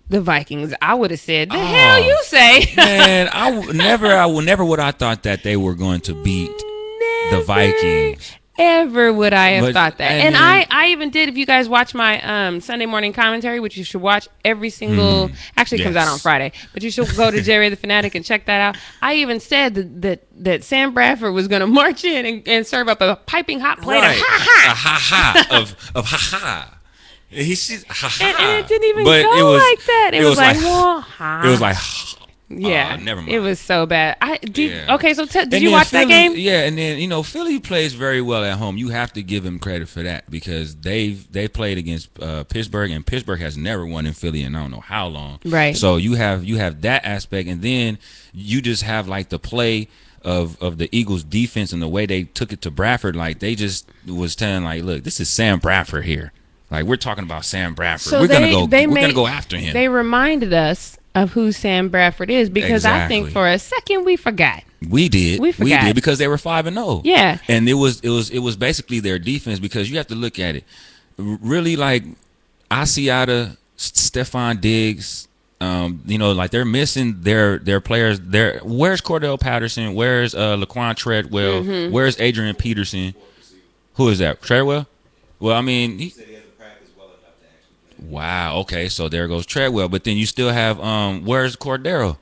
the 0.09 0.21
Vikings," 0.21 0.75
I 0.83 0.95
would 0.95 1.11
have 1.11 1.21
said, 1.21 1.51
"The 1.51 1.59
hell 1.59 2.03
Oh. 2.03 2.07
you 2.07 2.19
say?" 2.25 2.73
Man, 2.77 3.29
I 3.33 3.51
w- 3.51 3.73
never, 3.73 4.07
I 4.09 4.27
would 4.27 4.45
never 4.45 4.65
would 4.65 4.81
I 4.81 4.91
thought 4.93 5.23
that 5.25 5.43
they 5.43 5.57
were 5.57 5.75
going 5.75 6.01
to 6.03 6.15
beat 6.15 6.53
the 7.31 7.41
Vikings. 7.47 8.33
Ever 8.61 9.13
would 9.13 9.33
I 9.33 9.51
have 9.51 9.67
But, 9.67 9.75
thought 9.75 9.99
that? 9.99 10.11
I 10.11 10.15
and 10.15 10.37
I, 10.37 10.67
I 10.69 10.89
even 10.89 11.11
did. 11.11 11.29
If 11.29 11.37
you 11.37 11.47
guys 11.47 11.69
watch 11.69 11.95
my 11.95 12.21
um, 12.23 12.61
Sunday 12.61 12.87
morning 12.87 13.13
commentary, 13.13 13.61
which 13.61 13.77
you 13.77 13.85
should 13.85 14.01
watch 14.01 14.27
every 14.45 14.71
single, 14.71 15.31
actually 15.57 15.81
it 15.83 15.85
comes 15.85 15.95
out. 15.95 16.09
On 16.09 16.19
Friday, 16.19 16.51
but 16.75 16.83
you 16.83 16.91
should 16.91 17.07
go 17.17 17.31
to 17.31 17.41
J-Ray 17.41 17.69
the 17.69 17.77
Fanatic 17.77 18.17
and 18.17 18.25
check 18.25 18.47
that 18.47 18.61
out. 18.61 18.77
I 19.01 19.15
even 19.15 19.39
said 19.39 19.75
that 19.77 20.03
that, 20.03 20.27
that 20.43 20.65
Sam 20.65 20.93
Bradford 20.93 21.35
was 21.35 21.47
going 21.47 21.61
to 21.61 21.69
march 21.69 22.05
in 22.05 22.27
and, 22.27 22.49
and 22.49 22.67
serve 22.67 22.89
up 22.89 23.01
a 23.01 23.15
piping 23.27 23.61
hot 23.61 23.81
plate 23.81 24.01
Right. 24.01 24.17
of 24.17 24.23
ha 24.27 24.39
ha. 24.41 24.75
Ha 24.75 24.99
ha 25.49 25.57
of 25.61 25.77
of 25.95 26.05
ha 26.07 26.17
ha. 26.19 26.78
He 27.31 27.55
ha. 27.89 28.17
And, 28.23 28.39
and 28.39 28.65
it 28.65 28.69
didn't 28.69 28.89
even 28.89 29.05
But 29.05 29.23
go 29.23 29.53
was- 29.53 29.63
like 29.63 29.85
that. 29.85 30.11
It, 30.15 30.23
it 30.23 30.25
was, 30.25 30.31
was 30.31 30.39
like, 30.39 30.57
like- 30.57 31.05
ha. 31.05 31.43
It 31.45 31.49
was 31.49 31.61
like 31.61 31.77
yeah, 32.51 32.97
oh, 32.99 33.03
never 33.03 33.23
It 33.29 33.41
was 33.41 33.61
so 33.61 33.85
bad. 33.85 34.17
I 34.23 34.39
did. 34.39 34.71
Yeah. 34.71 34.95
Okay, 34.95 35.13
so 35.13 35.27
t- 35.27 35.33
did 35.41 35.53
And 35.55 35.63
you 35.63 35.71
watch 35.71 35.91
that 35.91 36.09
game? 36.09 36.33
Yeah, 36.35 36.65
and 36.65 36.79
then 36.79 36.99
you 36.99 37.07
know 37.07 37.23
Philly 37.23 37.59
plays 37.61 37.93
very 37.93 38.23
well 38.23 38.43
at 38.43 38.57
home. 38.57 38.79
You 38.79 38.89
have 38.89 39.13
to 39.15 39.23
give 39.23 39.45
him 39.45 39.59
credit 39.59 39.89
for 39.89 40.03
that 40.03 40.31
because 40.31 40.75
they've 40.77 41.31
they 41.31 41.47
played 41.47 41.77
against 41.77 42.09
uh, 42.23 42.45
Pittsburgh, 42.45 42.91
and 42.91 43.05
Pittsburgh 43.05 43.41
has 43.41 43.59
never 43.59 43.85
won 43.85 44.07
in 44.07 44.15
Philly 44.15 44.43
in 44.43 44.55
I 44.55 44.61
don't 44.63 44.71
know 44.71 44.81
how 44.81 45.09
long. 45.09 45.41
Right. 45.45 45.77
So 45.77 45.97
you 45.97 46.15
have 46.15 46.43
you 46.45 46.57
have 46.57 46.81
that 46.83 47.05
aspect, 47.05 47.49
and 47.51 47.61
then 47.61 47.99
you 48.33 48.63
just 48.63 48.83
have 48.83 49.09
like 49.09 49.29
the 49.29 49.39
play 49.39 49.89
of 50.23 50.61
of 50.63 50.79
the 50.79 50.89
Eagles 50.91 51.25
defense 51.25 51.75
and 51.75 51.83
the 51.83 51.89
way 51.89 52.07
they 52.07 52.23
took 52.25 52.51
it 52.51 52.63
to 52.63 52.71
Bradford. 52.71 53.15
Like 53.15 53.41
they 53.41 53.55
just 53.57 53.91
was 54.07 54.35
telling 54.35 54.65
like, 54.65 54.85
look, 54.85 55.05
this 55.05 55.21
is 55.21 55.29
Sam 55.29 55.59
Bradford 55.59 56.07
here. 56.07 56.33
Like 56.71 56.85
we're 56.85 56.97
talking 56.97 57.25
about 57.25 57.45
Sam 57.45 57.75
Bradford. 57.75 58.11
So 58.11 58.21
we're 58.21 58.27
they, 58.29 58.35
gonna 58.35 58.51
go. 58.51 58.67
They 58.67 58.87
we're 58.87 58.95
made, 58.95 59.01
gonna 59.03 59.15
go 59.15 59.27
after 59.27 59.57
him. 59.57 59.73
They 59.73 59.89
reminded 59.89 60.53
us 60.53 60.99
of 61.15 61.33
who 61.33 61.53
Sam 61.53 61.89
Bradford 61.89 62.31
is 62.31 62.51
because 62.51 62.85
I 62.85 63.09
think 63.09 63.31
for 63.31 63.49
a 63.49 63.59
second 63.59 64.05
we 64.05 64.17
forgot. 64.17 64.63
We 64.89 65.09
did. 65.09 65.41
We 65.41 65.53
forgot. 65.53 65.85
did 65.85 65.95
because 65.95 66.19
they 66.19 66.29
were 66.29 66.39
five 66.39 66.67
and 66.67 66.77
zero. 66.77 67.01
Yeah. 67.05 67.39
and 67.49 67.69
it 67.69 67.75
was 67.75 68.01
it 68.01 68.11
was 68.11 68.31
it 68.31 68.41
was 68.41 68.57
basically 68.57 69.01
their 69.01 69.19
defense 69.19 69.59
because 69.59 69.91
you 69.91 69.97
have 69.97 70.07
to 70.09 70.15
look 70.15 70.39
at 70.39 70.57
it. 70.57 70.65
Really, 71.17 71.75
like 71.77 72.05
Asiata, 72.71 73.57
Stefon 73.77 74.61
Diggs. 74.61 75.27
Um, 75.61 76.03
you 76.07 76.19
know, 76.19 76.31
like 76.31 76.53
they're 76.53 76.65
missing 76.65 77.23
their 77.23 77.59
their 77.59 77.81
players. 77.81 78.21
There, 78.21 78.61
where's 78.63 79.01
Cordarrelle 79.01 79.41
Patterson? 79.41 79.95
Where's 79.95 80.35
uh 80.35 80.57
Laquon 80.57 80.95
Treadwell? 80.95 81.63
Mm-hmm. 81.63 81.93
Where's 81.93 82.21
Adrian 82.21 82.55
Peterson? 82.55 83.15
Who 83.95 84.09
is 84.11 84.21
that? 84.21 84.41
Treadwell? 84.41 84.87
Well, 85.41 85.57
I 85.57 85.61
mean, 85.61 85.99
he, 85.99 86.15
wow. 88.01 88.59
Okay, 88.61 88.89
so 88.89 89.09
there 89.09 89.27
goes 89.29 89.47
Treadwell. 89.47 89.89
But 89.89 90.05
then 90.05 90.17
you 90.17 90.27
still 90.27 90.51
have 90.51 90.81
um, 90.81 91.25
where's 91.25 91.57
Cordero? 91.57 92.19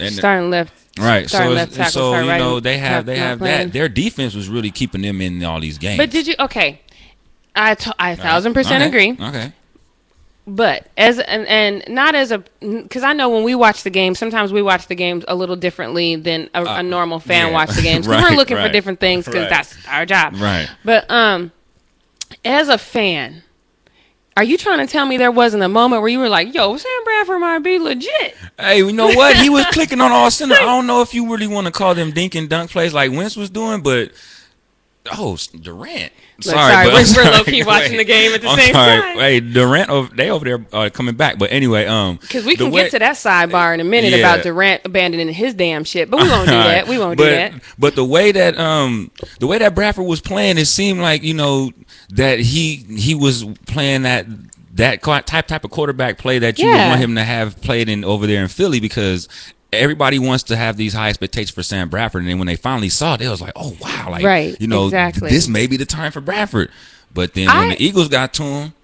And 0.00 0.12
Starting 0.12 0.50
left. 0.50 0.72
Right. 0.98 1.28
Starting 1.28 1.50
So, 1.50 1.54
left 1.54 1.74
tackle, 1.74 1.92
so 1.92 2.20
you 2.20 2.28
right- 2.28 2.38
know 2.38 2.58
they 2.60 2.78
have 2.78 2.92
left 2.92 3.06
they 3.06 3.16
have 3.16 3.38
playing. 3.38 3.68
that. 3.68 3.72
Their 3.72 3.88
defense 3.88 4.34
was 4.34 4.48
really 4.48 4.70
keeping 4.70 5.02
them 5.02 5.20
in 5.20 5.42
all 5.44 5.60
these 5.60 5.78
games. 5.78 5.98
But 5.98 6.10
did 6.10 6.26
you? 6.26 6.34
Okay, 6.38 6.80
I 7.54 7.74
t- 7.76 7.92
I 7.98 8.10
a 8.12 8.16
thousand 8.16 8.54
percent 8.54 8.82
agree. 8.82 9.12
Okay. 9.12 9.52
But 10.46 10.88
as 10.98 11.20
and, 11.20 11.46
and 11.46 11.84
not 11.88 12.14
as 12.14 12.30
a 12.32 12.38
because 12.60 13.02
I 13.04 13.12
know 13.12 13.30
when 13.30 13.44
we 13.44 13.54
watch 13.54 13.82
the 13.84 13.90
game, 13.90 14.14
sometimes 14.14 14.52
we 14.52 14.62
watch 14.62 14.88
the 14.88 14.94
games 14.96 15.24
a 15.28 15.34
little 15.34 15.56
differently 15.56 16.16
than 16.16 16.50
a, 16.54 16.64
a 16.64 16.82
normal 16.82 17.18
fan 17.20 17.46
Uh, 17.46 17.48
yeah. 17.48 17.54
watch 17.54 17.70
the 17.70 17.82
games 17.82 18.06
Right, 18.08 18.30
we're 18.30 18.36
looking 18.36 18.56
for 18.56 18.68
different 18.68 18.98
things 19.00 19.24
because 19.26 19.42
right. 19.42 19.50
that's 19.50 19.76
our 19.88 20.04
job. 20.04 20.34
Right. 20.36 20.68
But 20.84 21.10
um, 21.10 21.50
as 22.44 22.68
a 22.68 22.78
fan, 22.78 23.42
are 24.36 24.44
you 24.44 24.58
trying 24.58 24.84
to 24.84 24.90
tell 24.90 25.06
me 25.06 25.16
there 25.16 25.30
wasn't 25.30 25.62
a 25.62 25.68
moment 25.68 26.02
where 26.02 26.08
you 26.08 26.18
were 26.18 26.28
like, 26.28 26.54
"Yo, 26.54 26.76
Sam 26.76 27.04
Bradford 27.04 27.40
might 27.40 27.60
be 27.60 27.78
legit"? 27.78 28.36
Hey, 28.58 28.78
you 28.78 28.92
know 28.92 29.08
what? 29.08 29.36
He 29.36 29.48
was 29.48 29.64
clicking 29.72 30.00
on 30.00 30.10
all 30.10 30.30
center. 30.30 30.54
I 30.54 30.60
don't 30.60 30.86
know 30.86 31.02
if 31.02 31.14
you 31.14 31.30
really 31.30 31.46
want 31.46 31.66
to 31.66 31.72
call 31.72 31.94
them 31.94 32.10
dink 32.10 32.34
and 32.34 32.48
dunk 32.48 32.70
plays 32.70 32.92
like 32.92 33.12
Wentz 33.12 33.36
was 33.36 33.50
doing, 33.50 33.82
but 33.82 34.10
oh, 35.12 35.36
Durant. 35.60 36.12
sorry, 36.40 36.86
we're- 36.88 37.04
we're 37.16 37.30
low-key 37.30 37.64
watching 37.64 37.96
the 37.96 38.04
game 38.04 38.32
at 38.32 38.40
the 38.42 38.48
I'm 38.48 38.58
same 38.58 38.72
sorry. 38.74 39.00
time. 39.00 39.18
Hey, 39.18 39.40
Durant, 39.40 39.90
over, 39.90 40.14
they 40.14 40.30
over 40.30 40.44
there 40.44 40.66
uh, 40.72 40.90
coming 40.92 41.14
back. 41.14 41.38
But 41.38 41.52
anyway, 41.52 41.86
um, 41.86 42.16
Because 42.16 42.44
we 42.44 42.56
can 42.56 42.70
way- 42.70 42.82
get 42.84 42.90
to 42.92 42.98
that 43.00 43.16
sidebar 43.16 43.74
in 43.74 43.80
a 43.80 43.84
minute 43.84 44.10
Yeah. 44.12 44.18
about 44.18 44.42
Durant 44.42 44.82
abandoning 44.84 45.28
his 45.32 45.54
damn 45.54 45.84
shit, 45.84 46.10
but 46.10 46.22
we 46.22 46.28
won't 46.28 46.46
do 46.48 46.54
that. 46.54 46.88
We 46.88 46.98
won't 46.98 47.18
but, 47.18 47.24
do 47.24 47.30
that. 47.30 47.52
But 47.78 47.94
the 47.96 48.04
way 48.04 48.32
that 48.32 48.58
um 48.58 49.10
the 49.40 49.46
way 49.46 49.58
that 49.58 49.74
Bradford 49.74 50.06
was 50.06 50.20
playing, 50.20 50.58
it 50.58 50.66
seemed 50.66 51.00
like 51.00 51.22
you 51.22 51.34
know 51.34 51.70
that 52.10 52.38
he 52.40 52.76
he 52.76 53.14
was 53.14 53.44
playing 53.66 54.02
that 54.02 54.26
that 54.74 55.02
type 55.02 55.46
type 55.46 55.64
of 55.64 55.70
quarterback 55.70 56.18
play 56.18 56.38
that 56.40 56.58
you 56.58 56.66
would 56.66 56.74
want 56.74 57.00
him 57.00 57.14
to 57.14 57.22
have 57.24 57.60
played 57.60 57.88
in 57.88 58.04
over 58.04 58.26
there 58.26 58.42
in 58.42 58.48
Philly 58.48 58.80
because 58.80 59.28
everybody 59.76 60.18
wants 60.18 60.44
to 60.44 60.56
have 60.56 60.76
these 60.76 60.92
high 60.94 61.08
expectations 61.08 61.50
for 61.50 61.62
Sam 61.62 61.88
Bradford, 61.88 62.22
and 62.22 62.30
then 62.30 62.38
when 62.38 62.46
they 62.46 62.56
finally 62.56 62.88
saw 62.88 63.14
it, 63.14 63.18
they 63.18 63.28
was 63.28 63.40
like, 63.40 63.52
oh 63.56 63.76
wow, 63.80 64.08
like 64.10 64.24
Right, 64.24 64.60
you 64.60 64.66
know 64.66 64.84
exactly. 64.86 65.30
this 65.30 65.48
may 65.48 65.66
be 65.66 65.76
the 65.76 65.86
time 65.86 66.12
for 66.12 66.20
Bradford. 66.20 66.70
But 67.12 67.34
then 67.34 67.48
I- 67.48 67.58
when 67.60 67.68
the 67.70 67.84
Eagles 67.84 68.08
got 68.08 68.34
to 68.34 68.42
him, 68.42 68.74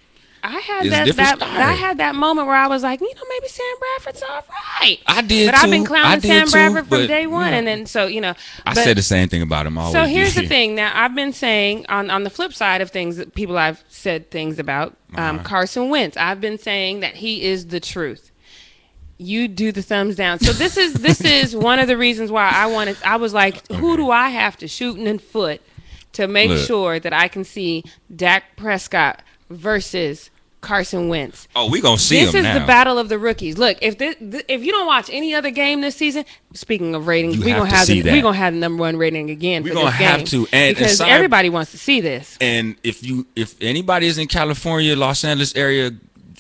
I 0.42 0.58
had 0.60 0.86
that, 0.86 1.16
that 1.16 1.36
story. 1.36 1.50
I 1.52 1.72
had 1.72 1.98
that 1.98 2.14
moment 2.14 2.46
where 2.46 2.56
I 2.56 2.66
was 2.66 2.82
like, 2.82 3.02
you 3.02 3.14
know, 3.14 3.22
maybe 3.28 3.48
Sam 3.48 3.66
Bradford's 3.78 4.22
all 4.22 4.42
right. 4.80 4.98
I 5.06 5.20
did 5.20 5.48
but 5.50 5.54
I've 5.56 5.68
been 5.70 5.82
too. 5.82 5.88
Clowning 5.88 6.20
Sam 6.22 6.46
too, 6.46 6.50
Bradford 6.52 6.86
from 6.86 7.06
day 7.08 7.26
one, 7.26 7.48
yeah. 7.52 7.58
and 7.58 7.66
then 7.66 7.84
so 7.84 8.06
you 8.06 8.22
know. 8.22 8.34
I 8.64 8.72
but- 8.74 8.84
said 8.84 8.96
the 8.96 9.02
same 9.02 9.28
thing 9.28 9.42
about 9.42 9.66
him. 9.66 9.76
I 9.76 9.92
So 9.92 10.04
here's 10.06 10.34
the 10.34 10.46
thing. 10.46 10.76
Now 10.76 10.92
I've 10.94 11.14
been 11.14 11.34
saying 11.34 11.84
on 11.90 12.10
on 12.10 12.24
the 12.24 12.30
flip 12.30 12.54
side 12.54 12.80
of 12.80 12.90
things 12.90 13.18
that 13.18 13.34
people 13.34 13.58
I've 13.58 13.84
said 13.88 14.30
things 14.30 14.58
about 14.58 14.96
um, 15.14 15.36
Uh-huh. 15.36 15.44
Carson 15.44 15.90
Wentz. 15.90 16.16
I've 16.16 16.40
been 16.40 16.56
saying 16.56 17.00
that 17.00 17.16
he 17.16 17.42
is 17.42 17.66
the 17.66 17.80
truth. 17.80 18.30
You 19.22 19.48
do 19.48 19.70
the 19.70 19.82
thumbs 19.82 20.16
down. 20.16 20.38
So 20.38 20.52
this 20.52 20.76
is 20.78 20.94
this 20.94 21.20
is 21.38 21.54
one 21.54 21.78
of 21.78 21.88
the 21.88 21.96
reasons 21.98 22.30
why 22.32 22.48
I 22.48 22.66
wanted. 22.66 22.96
I 23.04 23.16
was 23.16 23.34
like, 23.34 23.70
who 23.70 23.96
do 23.98 24.10
I 24.10 24.30
have 24.30 24.56
to 24.58 24.66
shoot 24.68 24.96
in 24.96 25.04
the 25.04 25.18
foot 25.22 25.60
to 26.14 26.26
make 26.26 26.48
Look. 26.48 26.66
sure 26.66 26.98
that 26.98 27.12
I 27.12 27.28
can 27.28 27.44
see 27.44 27.84
Dak 28.14 28.56
Prescott 28.56 29.20
versus 29.50 30.30
Carson 30.62 31.08
Wentz? 31.08 31.48
Oh, 31.54 31.68
we 31.70 31.80
gonna 31.82 31.98
see 31.98 32.24
This 32.24 32.34
is 32.34 32.42
now. 32.44 32.58
the 32.58 32.64
battle 32.66 32.98
of 32.98 33.08
the 33.10 33.18
rookies. 33.18 33.58
Look, 33.58 33.76
if 33.82 33.98
this, 33.98 34.16
th- 34.16 34.44
if 34.48 34.62
you 34.64 34.72
don't 34.72 34.86
watch 34.86 35.10
any 35.12 35.34
other 35.34 35.50
game 35.50 35.80
this 35.82 35.96
season, 35.96 36.24
speaking 36.54 36.94
of 36.94 37.06
ratings, 37.06 37.38
we 37.38 37.50
have 37.50 37.58
gonna 37.60 37.70
to 37.70 37.76
have 37.76 37.86
see 37.86 38.00
the, 38.00 38.08
that. 38.10 38.12
we 38.12 38.20
gonna 38.22 38.36
have 38.36 38.54
the 38.54 38.60
number 38.60 38.80
one 38.80 38.96
rating 38.96 39.28
again. 39.30 39.62
We 39.62 39.70
for 39.70 39.74
gonna 39.76 39.86
this 39.90 39.94
have 39.96 40.16
game. 40.20 40.26
to. 40.28 40.48
And 40.52 40.76
because 40.76 40.92
aside- 40.94 41.10
everybody 41.10 41.50
wants 41.50 41.70
to 41.72 41.78
see 41.78 42.00
this. 42.00 42.36
And 42.40 42.76
if 42.82 43.02
you 43.04 43.26
if 43.36 43.54
anybody 43.60 44.06
is 44.06 44.16
in 44.18 44.28
California, 44.28 44.96
Los 44.96 45.24
Angeles 45.24 45.54
area, 45.54 45.92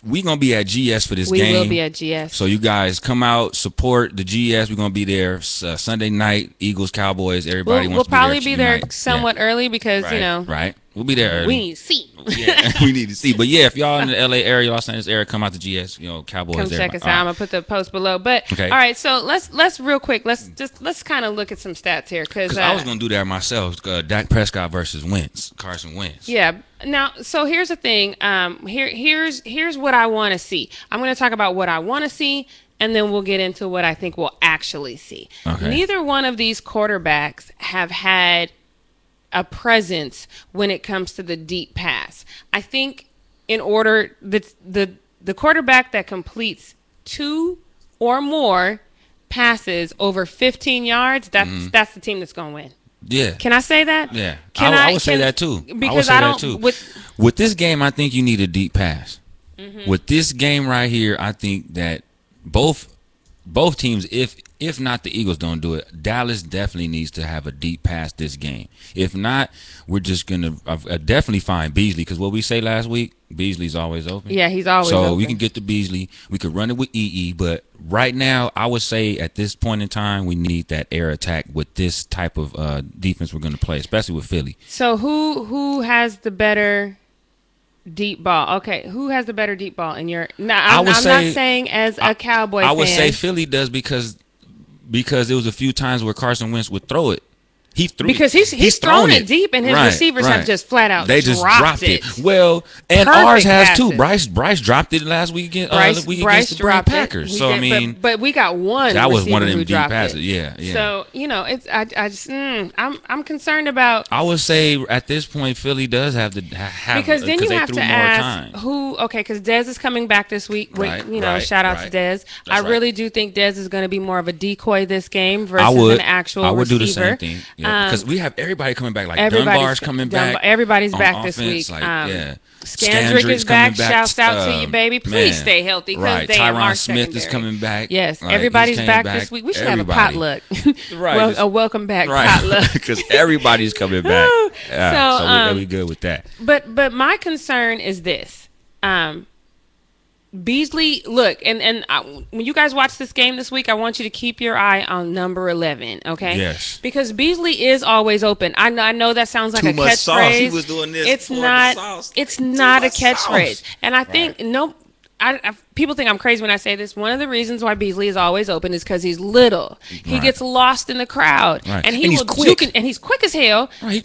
we 0.02 0.22
gonna 0.22 0.38
be 0.40 0.54
at 0.54 0.66
GS 0.66 1.06
for 1.06 1.14
this 1.14 1.30
We 1.30 1.38
game. 1.38 1.52
We 1.54 1.60
will 1.60 1.68
be 1.68 1.80
at 1.80 1.92
GS. 2.26 2.34
So 2.34 2.44
you 2.46 2.58
guys 2.58 3.00
come 3.00 3.22
out, 3.22 3.54
support 3.56 4.16
the 4.16 4.24
GS. 4.24 4.70
We're 4.70 4.76
gonna 4.76 4.90
be 4.90 5.04
there 5.04 5.36
uh, 5.36 5.76
Sunday 5.76 6.10
night. 6.10 6.52
Eagles, 6.58 6.90
Cowboys. 6.90 7.46
Everybody 7.46 7.86
we'll, 7.88 7.96
wants 7.96 7.96
we'll 7.96 8.04
to 8.04 8.10
be 8.10 8.10
probably 8.10 8.56
there. 8.56 8.76
be 8.76 8.80
there 8.80 8.90
somewhat 8.90 9.36
Yeah. 9.36 9.42
early 9.42 9.68
because 9.68 10.04
Right, 10.04 10.14
you 10.14 10.20
know 10.20 10.40
right. 10.42 10.76
We'll 10.94 11.04
be 11.04 11.14
there 11.14 11.30
early. 11.30 11.46
We 11.46 11.58
need 11.58 11.76
to 11.76 11.80
see. 11.80 12.10
yeah, 12.26 12.72
we 12.82 12.90
need 12.92 13.08
to 13.10 13.14
see. 13.14 13.32
But 13.32 13.46
yeah, 13.46 13.66
if 13.66 13.76
y'all 13.76 14.00
in 14.00 14.08
the 14.08 14.16
LA 14.28 14.38
area, 14.38 14.70
Los 14.72 14.88
Angeles 14.88 15.06
area, 15.06 15.24
come 15.24 15.44
out 15.44 15.52
to 15.52 15.58
GS. 15.58 16.00
You 16.00 16.08
know, 16.08 16.22
Cowboys. 16.24 16.56
Come 16.56 16.64
check 16.68 16.72
everybody. 16.80 16.96
us 16.96 17.02
out. 17.02 17.06
right. 17.06 17.18
I'm 17.20 17.24
gonna 17.26 17.34
put 17.34 17.50
the 17.50 17.62
post 17.62 17.92
below. 17.92 18.18
But 18.18 18.52
Okay. 18.52 18.64
all 18.64 18.76
right, 18.76 18.96
so 18.96 19.22
let's 19.24 19.52
let's 19.52 19.78
real 19.78 20.00
quick. 20.00 20.24
Let's 20.24 20.48
just 20.48 20.82
let's 20.82 21.02
kind 21.04 21.24
of 21.24 21.34
look 21.34 21.52
at 21.52 21.58
some 21.60 21.74
stats 21.74 22.08
here 22.08 22.24
because 22.24 22.48
Because 22.50 22.58
I 22.58 22.74
was 22.74 22.82
gonna 22.82 22.98
do 22.98 23.08
that 23.10 23.24
myself. 23.26 23.86
Uh, 23.86 24.02
Dak 24.02 24.28
Prescott 24.28 24.72
versus 24.72 25.04
Wentz, 25.04 25.52
Carson 25.56 25.94
Wentz. 25.94 26.28
Yeah. 26.28 26.58
Now, 26.84 27.12
so 27.22 27.44
here's 27.44 27.68
the 27.68 27.76
thing. 27.76 28.16
Um, 28.20 28.66
here, 28.66 28.88
here's 28.88 29.42
here's 29.44 29.78
what 29.78 29.94
I 29.94 30.06
want 30.08 30.32
to 30.32 30.38
see. 30.38 30.70
I'm 30.90 30.98
going 30.98 31.14
to 31.14 31.18
talk 31.18 31.32
about 31.32 31.54
what 31.54 31.68
I 31.68 31.78
want 31.78 32.04
to 32.04 32.10
see, 32.10 32.48
and 32.80 32.96
then 32.96 33.12
we'll 33.12 33.22
get 33.22 33.38
into 33.38 33.68
what 33.68 33.84
I 33.84 33.94
think 33.94 34.16
we'll 34.16 34.36
actually 34.42 34.96
see. 34.96 35.28
Okay. 35.46 35.68
Neither 35.68 36.02
one 36.02 36.24
of 36.24 36.36
these 36.36 36.60
quarterbacks 36.60 37.50
have 37.58 37.90
had 37.90 38.50
a 39.32 39.44
presence 39.44 40.26
when 40.52 40.70
it 40.70 40.82
comes 40.82 41.12
to 41.14 41.22
the 41.22 41.36
deep 41.36 41.74
pass. 41.74 42.24
I 42.52 42.60
think 42.60 43.06
in 43.48 43.60
order 43.60 44.16
the 44.22 44.44
the 44.64 44.92
the 45.22 45.34
quarterback 45.34 45.92
that 45.92 46.06
completes 46.06 46.74
two 47.04 47.58
or 47.98 48.20
more 48.20 48.80
passes 49.28 49.92
over 49.98 50.26
15 50.26 50.84
yards, 50.84 51.28
that's 51.28 51.68
that's 51.70 51.94
the 51.94 52.00
team 52.00 52.18
that's 52.20 52.32
going 52.32 52.48
to 52.50 52.54
win. 52.54 52.72
Yeah. 53.06 53.30
Can 53.32 53.52
I 53.52 53.60
say 53.60 53.84
that? 53.84 54.12
Yeah, 54.12 54.36
Can 54.52 54.74
I, 54.74 54.90
I 54.90 54.92
would 54.92 55.00
say 55.02 55.12
can- 55.12 55.20
that 55.20 55.36
too. 55.36 55.64
I 55.68 55.72
would 55.72 55.80
Because 55.80 56.06
say 56.06 56.14
I, 56.14 56.20
don't. 56.20 56.38
too. 56.38 56.56
With, 56.58 57.12
With 57.16 57.36
this 57.36 57.54
game, 57.54 57.80
I 57.82 57.90
think 57.90 58.12
you 58.12 58.22
need 58.22 58.40
a 58.42 58.46
deep 58.46 58.74
pass. 58.74 59.20
Mm-hmm. 59.58 59.88
With 59.88 60.06
this 60.06 60.32
game 60.34 60.66
right 60.66 60.90
here, 60.90 61.16
I 61.18 61.32
think 61.32 61.74
that 61.74 62.02
both 62.44 62.94
both 63.46 63.76
teams, 63.78 64.06
if 64.10 64.36
if 64.60 64.78
not 64.78 65.02
the 65.02 65.18
Eagles 65.18 65.38
don't 65.38 65.60
do 65.60 65.74
it, 65.74 66.02
Dallas 66.02 66.42
definitely 66.42 66.88
needs 66.88 67.10
to 67.12 67.26
have 67.26 67.46
a 67.46 67.52
deep 67.52 67.82
pass 67.82 68.12
this 68.12 68.36
game. 68.36 68.68
If 68.94 69.14
not, 69.16 69.50
we're 69.88 70.00
just 70.00 70.26
gonna 70.26 70.50
definitely 71.04 71.40
find 71.40 71.72
Beasley 71.74 72.02
because 72.02 72.18
what 72.18 72.30
we 72.32 72.42
say 72.42 72.60
last 72.60 72.88
week, 72.88 73.14
Beasley's 73.34 73.74
always 73.76 74.06
open. 74.06 74.32
Yeah, 74.32 74.48
he's 74.48 74.66
always 74.66 74.90
so 74.90 75.04
open. 75.04 75.16
we 75.18 75.26
can 75.26 75.36
get 75.36 75.54
to 75.54 75.60
Beasley. 75.60 76.10
We 76.28 76.38
could 76.38 76.54
run 76.54 76.68
it 76.70 76.76
with 76.76 76.90
EE, 76.92 77.32
but 77.32 77.64
right 77.88 78.14
now, 78.14 78.50
I 78.56 78.66
would 78.66 78.82
say 78.82 79.18
at 79.18 79.36
this 79.36 79.54
point 79.54 79.82
in 79.82 79.88
time, 79.88 80.26
we 80.26 80.34
need 80.34 80.68
that 80.68 80.88
air 80.92 81.10
attack 81.10 81.46
with 81.52 81.72
this 81.74 82.04
type 82.04 82.36
of 82.36 82.54
uh, 82.56 82.82
defense 82.98 83.32
we're 83.32 83.40
going 83.40 83.54
to 83.54 83.58
play, 83.64 83.78
especially 83.78 84.16
with 84.16 84.26
Philly. 84.26 84.56
So 84.66 84.96
who 84.96 85.44
who 85.44 85.80
has 85.82 86.18
the 86.18 86.32
better 86.32 86.98
deep 87.92 88.22
ball? 88.22 88.56
Okay, 88.58 88.88
who 88.88 89.08
has 89.08 89.26
the 89.26 89.32
better 89.32 89.54
deep 89.54 89.76
ball 89.76 89.94
in 89.94 90.08
your? 90.08 90.28
No, 90.36 90.54
I 90.54 90.78
I'm, 90.78 90.84
would 90.86 90.96
I'm 90.96 91.02
say- 91.02 91.26
not 91.26 91.34
saying 91.34 91.70
as 91.70 91.98
a 92.02 92.14
Cowboy 92.14 92.62
I 92.62 92.72
would 92.72 92.88
fan. 92.88 92.96
say 92.96 93.12
Philly 93.12 93.46
does 93.46 93.70
because 93.70 94.18
because 94.90 95.28
there 95.28 95.36
was 95.36 95.46
a 95.46 95.52
few 95.52 95.72
times 95.72 96.02
where 96.02 96.14
Carson 96.14 96.52
Wentz 96.52 96.70
would 96.70 96.88
throw 96.88 97.10
it. 97.10 97.22
He 97.80 97.88
threw 97.88 98.06
Because 98.06 98.32
he's- 98.32 98.50
he's 98.50 98.78
thrown 98.78 99.08
thrown 99.08 99.10
it 99.10 99.26
deep 99.26 99.50
and 99.52 99.64
his 99.64 99.74
Right, 99.74 99.86
receivers 99.86 100.26
have 100.26 100.46
just 100.46 100.68
flat 100.68 100.90
out 100.90 101.06
They 101.06 101.20
just 101.20 101.40
dropped 101.42 101.58
dropped 101.58 101.82
it. 101.82 102.04
it. 102.04 102.18
Well, 102.22 102.64
and 102.88 103.06
Perfect 103.06 103.26
ours 103.26 103.44
has 103.44 103.76
too. 103.76 103.92
Brice 103.96 104.26
Brice 104.26 104.60
dropped 104.60 104.92
it 104.92 105.02
last 105.02 105.32
week 105.32 105.40
weekend. 105.40 105.70
Brice, 105.70 105.98
uh, 105.98 106.02
week 106.06 106.22
Brice 106.22 106.34
against 106.36 106.50
the 106.50 106.56
dropped 106.56 106.88
Packers. 106.88 107.36
So 107.38 107.50
I 107.50 107.58
mean, 107.60 107.92
but, 107.92 108.02
but 108.02 108.20
we 108.20 108.32
got 108.32 108.56
one. 108.56 108.94
that 108.94 109.10
was 109.10 109.24
one 109.24 109.42
of 109.42 109.48
them 109.48 109.58
deep 109.64 109.68
passes. 109.76 110.16
It. 110.16 110.22
Yeah, 110.22 110.54
yeah. 110.58 110.72
So 110.72 111.06
you 111.12 111.28
know, 111.28 111.44
it's 111.44 111.66
I 111.68 111.86
I 111.96 112.08
just 112.08 112.28
mm, 112.28 112.70
I'm 112.76 112.98
I'm 113.08 113.22
concerned 113.22 113.68
about 113.68 114.08
I 114.10 114.22
would 114.22 114.40
say 114.40 114.82
at 114.88 115.06
this 115.06 115.26
point 115.26 115.56
Philly 115.56 115.86
does 115.86 116.14
have 116.14 116.34
to 116.34 116.42
have 116.54 117.02
because 117.04 117.22
then 117.22 117.42
you 117.42 117.50
have 117.50 117.72
to 117.72 117.80
ask 117.80 118.20
time. 118.52 118.60
who. 118.60 118.96
Okay, 118.98 119.20
because 119.20 119.40
Dez 119.40 119.68
is 119.68 119.78
coming 119.78 120.06
back 120.06 120.28
this 120.28 120.48
week. 120.48 120.76
Right, 120.76 121.06
you 121.06 121.20
know, 121.20 121.38
shout 121.38 121.64
out 121.64 121.78
to 121.84 121.90
Dez. 121.90 122.24
I 122.48 122.60
really 122.60 122.92
do 122.92 123.08
think 123.08 123.34
Dez 123.34 123.56
is 123.56 123.68
going 123.68 123.82
to 123.84 123.88
be 123.88 123.98
more 123.98 124.18
of 124.18 124.28
a 124.28 124.32
decoy 124.32 124.86
this 124.86 125.08
game 125.08 125.46
versus 125.46 125.90
an 125.90 126.00
actual 126.00 126.44
I 126.44 126.50
would 126.50 126.68
do 126.68 126.78
the 126.78 126.86
same 126.86 127.16
thing 127.16 127.38
because 127.86 128.02
Um, 128.04 128.08
we 128.08 128.18
have 128.18 128.34
everybody 128.38 128.74
coming 128.74 128.92
back. 128.92 129.06
Like 129.08 129.30
Dunbar's 129.30 129.80
coming 129.80 130.08
Dunbar- 130.08 130.34
back. 130.34 130.42
everybody's 130.44 130.92
back 130.92 131.24
this 131.24 131.38
offense, 131.38 131.68
week. 131.68 131.70
Like, 131.70 131.82
Um, 131.82 132.10
yeah. 132.10 132.34
Scandrick 132.64 133.28
is 133.30 133.44
coming 133.44 133.72
back. 133.72 133.90
Shouts 133.90 134.18
out 134.18 134.44
to 134.46 134.52
you, 134.58 134.64
Um, 134.66 134.70
baby. 134.70 134.98
Please 134.98 135.36
man. 135.36 135.42
stay 135.42 135.62
healthy, 135.62 135.96
Right. 135.96 136.28
they 136.28 136.34
Tyron 136.34 136.76
Smith 136.76 137.16
is 137.16 137.26
coming 137.26 137.56
back. 137.56 137.88
Yes, 137.90 138.20
Like, 138.20 138.34
everybody's 138.34 138.76
came 138.76 138.86
back, 138.86 139.04
this 139.06 139.30
week. 139.30 139.44
We 139.46 139.54
should 139.54 139.66
Everybody. 139.66 139.98
have 139.98 140.10
a 140.10 140.12
potluck. 140.12 140.42
Right, 140.94 141.16
well, 141.16 141.34
a 141.38 141.46
welcome 141.46 141.86
back 141.86 142.08
Right, 142.10 142.28
potluck. 142.28 142.72
because 142.74 143.02
everybody's 143.10 143.72
coming 143.72 144.02
back. 144.02 144.28
Yeah, 144.68 144.90
So, 145.18 145.18
so, 145.18 145.24
we, 145.24 145.30
um, 145.30 145.56
we 145.56 145.64
good 145.66 145.88
with 145.88 146.00
that. 146.00 146.26
But 146.40 146.74
but 146.74 146.92
my 146.92 147.16
concern 147.16 147.80
is 147.80 148.02
this. 148.02 148.48
Um, 148.82 149.26
Beasley, 150.44 151.02
look, 151.06 151.38
and 151.44 151.60
and 151.60 151.84
I, 151.88 152.00
when 152.30 152.46
you 152.46 152.54
guys 152.54 152.72
watch 152.72 152.98
this 152.98 153.12
game 153.12 153.34
this 153.34 153.50
week, 153.50 153.68
I 153.68 153.74
want 153.74 153.98
you 153.98 154.04
to 154.04 154.10
keep 154.10 154.40
your 154.40 154.56
eye 154.56 154.82
on 154.84 155.12
number 155.12 155.48
eleven, 155.50 156.00
okay? 156.06 156.36
Yes. 156.38 156.78
Because 156.80 157.12
Beasley 157.12 157.64
is 157.66 157.82
always 157.82 158.22
open. 158.22 158.54
I 158.56 158.70
know, 158.70 158.82
I 158.82 158.92
know 158.92 159.12
that 159.12 159.26
sounds 159.28 159.54
like 159.54 159.64
Too 159.64 159.70
a 159.70 159.72
much 159.72 159.88
catchphrase. 159.88 159.96
sauce. 159.98 160.34
He 160.36 160.50
was 160.50 160.66
doing 160.66 160.92
this, 160.92 161.08
It's 161.08 161.30
not. 161.30 161.74
sauce. 161.74 162.12
It's 162.14 162.36
Too 162.36 162.44
not 162.46 162.84
a 162.84 162.86
catchphrase, 162.86 163.56
sauce. 163.56 163.62
and 163.82 163.96
I 163.96 164.04
think 164.04 164.38
no. 164.38 164.74
I, 165.22 165.38
I, 165.44 165.52
people 165.74 165.94
think 165.96 166.08
I'm 166.08 166.16
crazy 166.16 166.40
when 166.40 166.50
I 166.50 166.56
say 166.56 166.76
this. 166.76 166.96
One 166.96 167.10
of 167.12 167.18
the 167.18 167.28
reasons 167.28 167.62
why 167.62 167.74
Beasley 167.74 168.08
is 168.08 168.16
always 168.16 168.48
open 168.48 168.72
is 168.72 168.82
because 168.84 169.02
he's 169.02 169.20
little. 169.20 169.78
He 169.86 170.14
Right. 170.14 170.22
gets 170.22 170.40
lost 170.40 170.88
in 170.88 170.96
the 170.96 171.04
crowd, 171.06 171.68
Right. 171.68 171.84
and 171.84 171.94
he 171.94 172.04
And 172.04 172.12
he's 172.12 172.20
will 172.20 172.26
quick. 172.26 172.48
juke 172.48 172.62
it- 172.62 172.70
and 172.74 172.86
he's 172.86 172.96
quick 172.98 173.22
as 173.22 173.34
hell. 173.34 173.68
Right. 173.82 174.02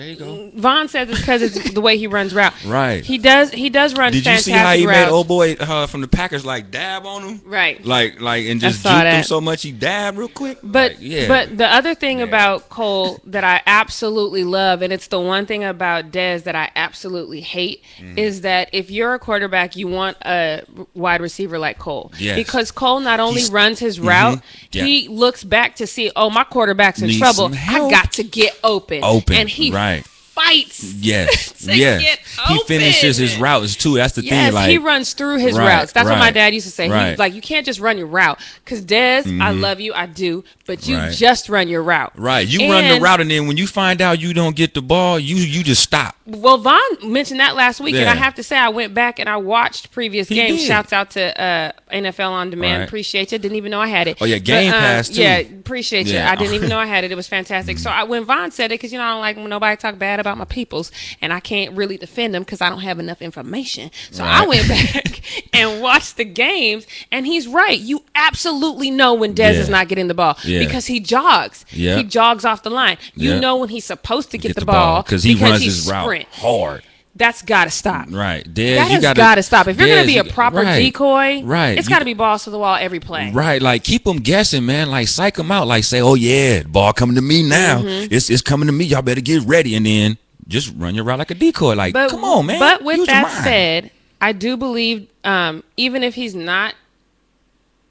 There 0.00 0.08
you 0.08 0.16
go. 0.16 0.50
Von 0.54 0.88
says 0.88 1.08
it's 1.10 1.20
because 1.20 1.42
it's 1.42 1.72
the 1.72 1.80
way 1.80 1.98
he 1.98 2.06
runs 2.06 2.34
route. 2.34 2.54
Right. 2.64 3.04
He 3.04 3.18
does. 3.18 3.50
He 3.50 3.68
does 3.70 3.94
run. 3.96 4.12
Did 4.12 4.24
you 4.26 4.36
see 4.38 4.52
how 4.52 4.72
he 4.74 4.86
routes. 4.86 4.98
made 4.98 5.08
old 5.08 5.28
boy 5.28 5.52
uh, 5.54 5.86
from 5.86 6.00
the 6.00 6.08
Packers 6.08 6.44
like 6.46 6.70
dab 6.70 7.04
on 7.04 7.22
him? 7.22 7.40
Right. 7.44 7.84
Like 7.84 8.20
like 8.20 8.46
and 8.46 8.60
just 8.60 8.84
juked 8.84 9.12
him 9.12 9.22
so 9.24 9.40
much 9.40 9.62
he 9.62 9.72
dabbed 9.72 10.16
real 10.18 10.28
quick. 10.28 10.58
But 10.62 10.92
Like, 10.92 10.96
yeah. 11.00 11.28
but 11.28 11.56
the 11.58 11.66
other 11.66 11.94
thing 11.94 12.22
about 12.22 12.68
Cole 12.68 13.20
that 13.24 13.44
I 13.44 13.60
absolutely 13.66 14.44
love, 14.44 14.82
and 14.82 14.92
it's 14.92 15.08
the 15.08 15.20
one 15.20 15.46
thing 15.46 15.64
about 15.64 16.10
Dez 16.12 16.44
that 16.44 16.54
I 16.56 16.70
absolutely 16.76 17.40
hate, 17.40 17.82
Mm. 18.00 18.16
is 18.16 18.40
that 18.42 18.70
if 18.72 18.90
you're 18.90 19.14
a 19.14 19.18
quarterback, 19.18 19.74
you 19.76 19.88
want 19.88 20.16
a 20.24 20.62
wide 20.94 21.20
receiver 21.20 21.58
like 21.58 21.78
Cole. 21.78 22.12
Yes. 22.18 22.36
Because 22.36 22.70
Cole 22.70 23.00
not 23.00 23.20
only 23.20 23.34
He's- 23.40 23.48
Mm-hmm. 23.48 23.56
runs 23.56 23.78
his 23.80 23.98
route, 23.98 24.40
Yeah. 24.72 24.84
he 24.84 25.08
looks 25.08 25.42
back 25.44 25.76
to 25.76 25.86
see, 25.86 26.10
oh, 26.14 26.30
my 26.30 26.44
quarterback's 26.44 27.00
in 27.02 27.08
Needs 27.08 27.18
trouble. 27.18 27.50
I 27.54 27.90
got 27.90 28.12
to 28.12 28.22
get 28.22 28.56
open. 28.62 29.00
Open, 29.02 29.34
And 29.36 29.48
he 29.48 29.70
right. 29.72 29.89
Fights. 29.98 30.94
Yes, 30.94 31.66
yes. 31.66 32.18
He 32.48 32.58
finishes 32.64 33.16
his 33.16 33.36
routes 33.38 33.76
too. 33.76 33.94
That's 33.94 34.14
the 34.14 34.22
Yes, 34.22 34.46
thing. 34.46 34.54
Like 34.54 34.70
he 34.70 34.78
runs 34.78 35.12
through 35.12 35.38
his 35.38 35.56
Right, 35.56 35.66
routes. 35.66 35.92
That's 35.92 36.08
what 36.08 36.18
my 36.18 36.30
dad 36.30 36.54
used 36.54 36.66
to 36.66 36.72
say. 36.72 36.86
He 36.86 36.92
right. 36.92 37.18
like 37.18 37.34
you 37.34 37.40
can't 37.40 37.66
just 37.66 37.80
run 37.80 37.98
your 37.98 38.06
route 38.06 38.38
because 38.64 38.82
Dez, 38.84 39.20
I 39.20 39.22
mm-hmm. 39.22 39.60
love 39.60 39.80
you, 39.80 39.92
I 39.92 40.06
do, 40.06 40.44
but 40.66 40.86
you 40.86 40.96
Right. 40.96 41.12
just 41.12 41.48
run 41.48 41.68
your 41.68 41.82
route. 41.82 42.12
Right, 42.16 42.46
you 42.46 42.70
run 42.70 42.88
the 42.88 43.00
route, 43.00 43.20
and 43.20 43.30
then 43.30 43.46
when 43.46 43.56
you 43.56 43.66
find 43.66 44.00
out 44.00 44.20
you 44.20 44.32
don't 44.34 44.56
get 44.56 44.74
the 44.74 44.82
ball, 44.82 45.18
you 45.18 45.36
you 45.36 45.62
just 45.62 45.82
stop. 45.82 46.16
Well, 46.30 46.58
Von 46.58 46.80
mentioned 47.02 47.40
that 47.40 47.56
last 47.56 47.80
week, 47.80 47.94
and 47.96 48.08
I 48.08 48.14
have 48.14 48.34
to 48.36 48.42
say 48.42 48.56
I 48.56 48.68
went 48.68 48.94
back 48.94 49.18
and 49.18 49.28
I 49.28 49.36
watched 49.36 49.90
previous 49.90 50.28
He 50.28 50.36
games. 50.36 50.58
did. 50.60 50.66
Shouts 50.66 50.92
out 50.92 51.10
to 51.12 51.40
uh, 51.40 51.72
NFL 51.92 52.30
on 52.30 52.50
Demand. 52.50 52.80
Right. 52.80 52.86
Appreciate 52.88 53.32
you. 53.32 53.38
Didn't 53.38 53.56
even 53.56 53.70
know 53.70 53.80
I 53.80 53.88
had 53.88 54.06
it. 54.06 54.18
Oh, 54.20 54.24
yeah, 54.26 54.38
Game 54.38 54.70
But, 54.70 54.76
um, 54.76 54.80
Pass, 54.82 55.08
too. 55.08 55.22
Yeah, 55.22 55.38
appreciate 55.38 56.06
you. 56.06 56.18
I 56.20 56.36
didn't 56.36 56.54
even 56.54 56.68
know 56.68 56.78
I 56.78 56.86
had 56.86 57.02
it. 57.04 57.10
It 57.10 57.16
was 57.16 57.26
fantastic. 57.26 57.78
So 57.78 57.90
I, 57.90 58.04
when 58.04 58.24
Von 58.24 58.50
said 58.52 58.66
it, 58.66 58.74
because 58.74 58.92
you 58.92 58.98
know 58.98 59.04
I 59.04 59.10
don't 59.10 59.20
like 59.20 59.36
when 59.36 59.48
nobody 59.48 59.76
talk 59.76 59.98
bad 59.98 60.20
about 60.20 60.38
my 60.38 60.44
peoples, 60.44 60.92
and 61.20 61.32
I 61.32 61.40
can't 61.40 61.74
really 61.76 61.96
defend 61.96 62.34
them 62.34 62.42
because 62.42 62.60
I 62.60 62.68
don't 62.68 62.80
have 62.80 62.98
enough 63.00 63.20
information. 63.22 63.90
So 64.12 64.22
I 64.24 64.46
went 64.46 64.68
back 64.68 65.20
and 65.52 65.80
watched 65.82 66.16
the 66.16 66.24
games, 66.24 66.86
and 67.10 67.26
he's 67.26 67.48
right. 67.48 67.78
You 67.78 68.04
absolutely 68.14 68.90
know 68.90 69.14
when 69.14 69.32
Dez 69.34 69.54
Yeah. 69.54 69.60
is 69.60 69.68
not 69.68 69.88
getting 69.88 70.06
the 70.08 70.14
ball 70.14 70.36
Yeah. 70.44 70.60
because 70.60 70.86
he 70.86 71.00
jogs. 71.00 71.64
Yeah. 71.70 71.96
He 71.96 72.04
jogs 72.04 72.44
off 72.44 72.62
the 72.62 72.70
line. 72.70 72.98
You 73.14 73.32
Yeah. 73.32 73.40
know 73.40 73.56
when 73.56 73.68
he's 73.68 73.84
supposed 73.84 74.30
to 74.30 74.38
get, 74.38 74.54
the, 74.54 74.64
ball 74.64 75.02
because 75.02 75.22
he 75.22 75.34
runs 75.36 75.62
he's 75.62 75.76
his 75.84 75.90
route 75.90 76.19
hard. 76.30 76.82
That's 77.16 77.42
got 77.42 77.64
to 77.64 77.70
stop. 77.70 78.06
Right, 78.08 78.44
Dez, 78.44 78.76
That 78.76 78.88
you 78.88 79.00
has 79.00 79.14
gotta, 79.14 79.42
stop. 79.42 79.66
If 79.66 79.78
you're 79.78 79.88
going 79.88 80.02
to 80.02 80.06
be 80.06 80.18
a 80.18 80.24
proper 80.24 80.58
right, 80.58 80.78
decoy, 80.78 81.42
right, 81.42 81.76
it's 81.76 81.88
got 81.88 81.98
to 81.98 82.04
be 82.04 82.14
balls 82.14 82.44
to 82.44 82.50
the 82.50 82.58
wall 82.58 82.76
every 82.76 83.00
play. 83.00 83.30
Right, 83.32 83.60
like 83.60 83.82
keep 83.82 84.04
them 84.04 84.18
guessing, 84.18 84.64
man. 84.64 84.90
Like 84.90 85.08
psych 85.08 85.34
them 85.34 85.50
out. 85.50 85.66
Like 85.66 85.84
say, 85.84 86.00
oh 86.00 86.14
yeah, 86.14 86.62
ball 86.62 86.92
coming 86.92 87.16
to 87.16 87.22
me 87.22 87.42
now. 87.42 87.82
Mm-hmm. 87.82 88.14
It's 88.14 88.30
it's 88.30 88.42
coming 88.42 88.66
to 88.66 88.72
me. 88.72 88.84
Y'all 88.84 89.02
better 89.02 89.20
get 89.20 89.42
ready, 89.42 89.74
and 89.74 89.84
then 89.84 90.18
just 90.46 90.72
run 90.76 90.94
your 90.94 91.04
route 91.04 91.18
like 91.18 91.30
a 91.30 91.34
decoy. 91.34 91.74
Like, 91.74 91.92
But 91.92 92.10
come 92.10 92.24
on, 92.24 92.46
man. 92.46 92.58
But 92.60 92.84
with 92.84 92.98
Use 92.98 93.06
that 93.08 93.42
said, 93.44 93.90
I 94.20 94.32
do 94.32 94.56
believe 94.56 95.08
um, 95.24 95.64
even 95.76 96.02
if 96.04 96.14
he's 96.14 96.34
not 96.34 96.74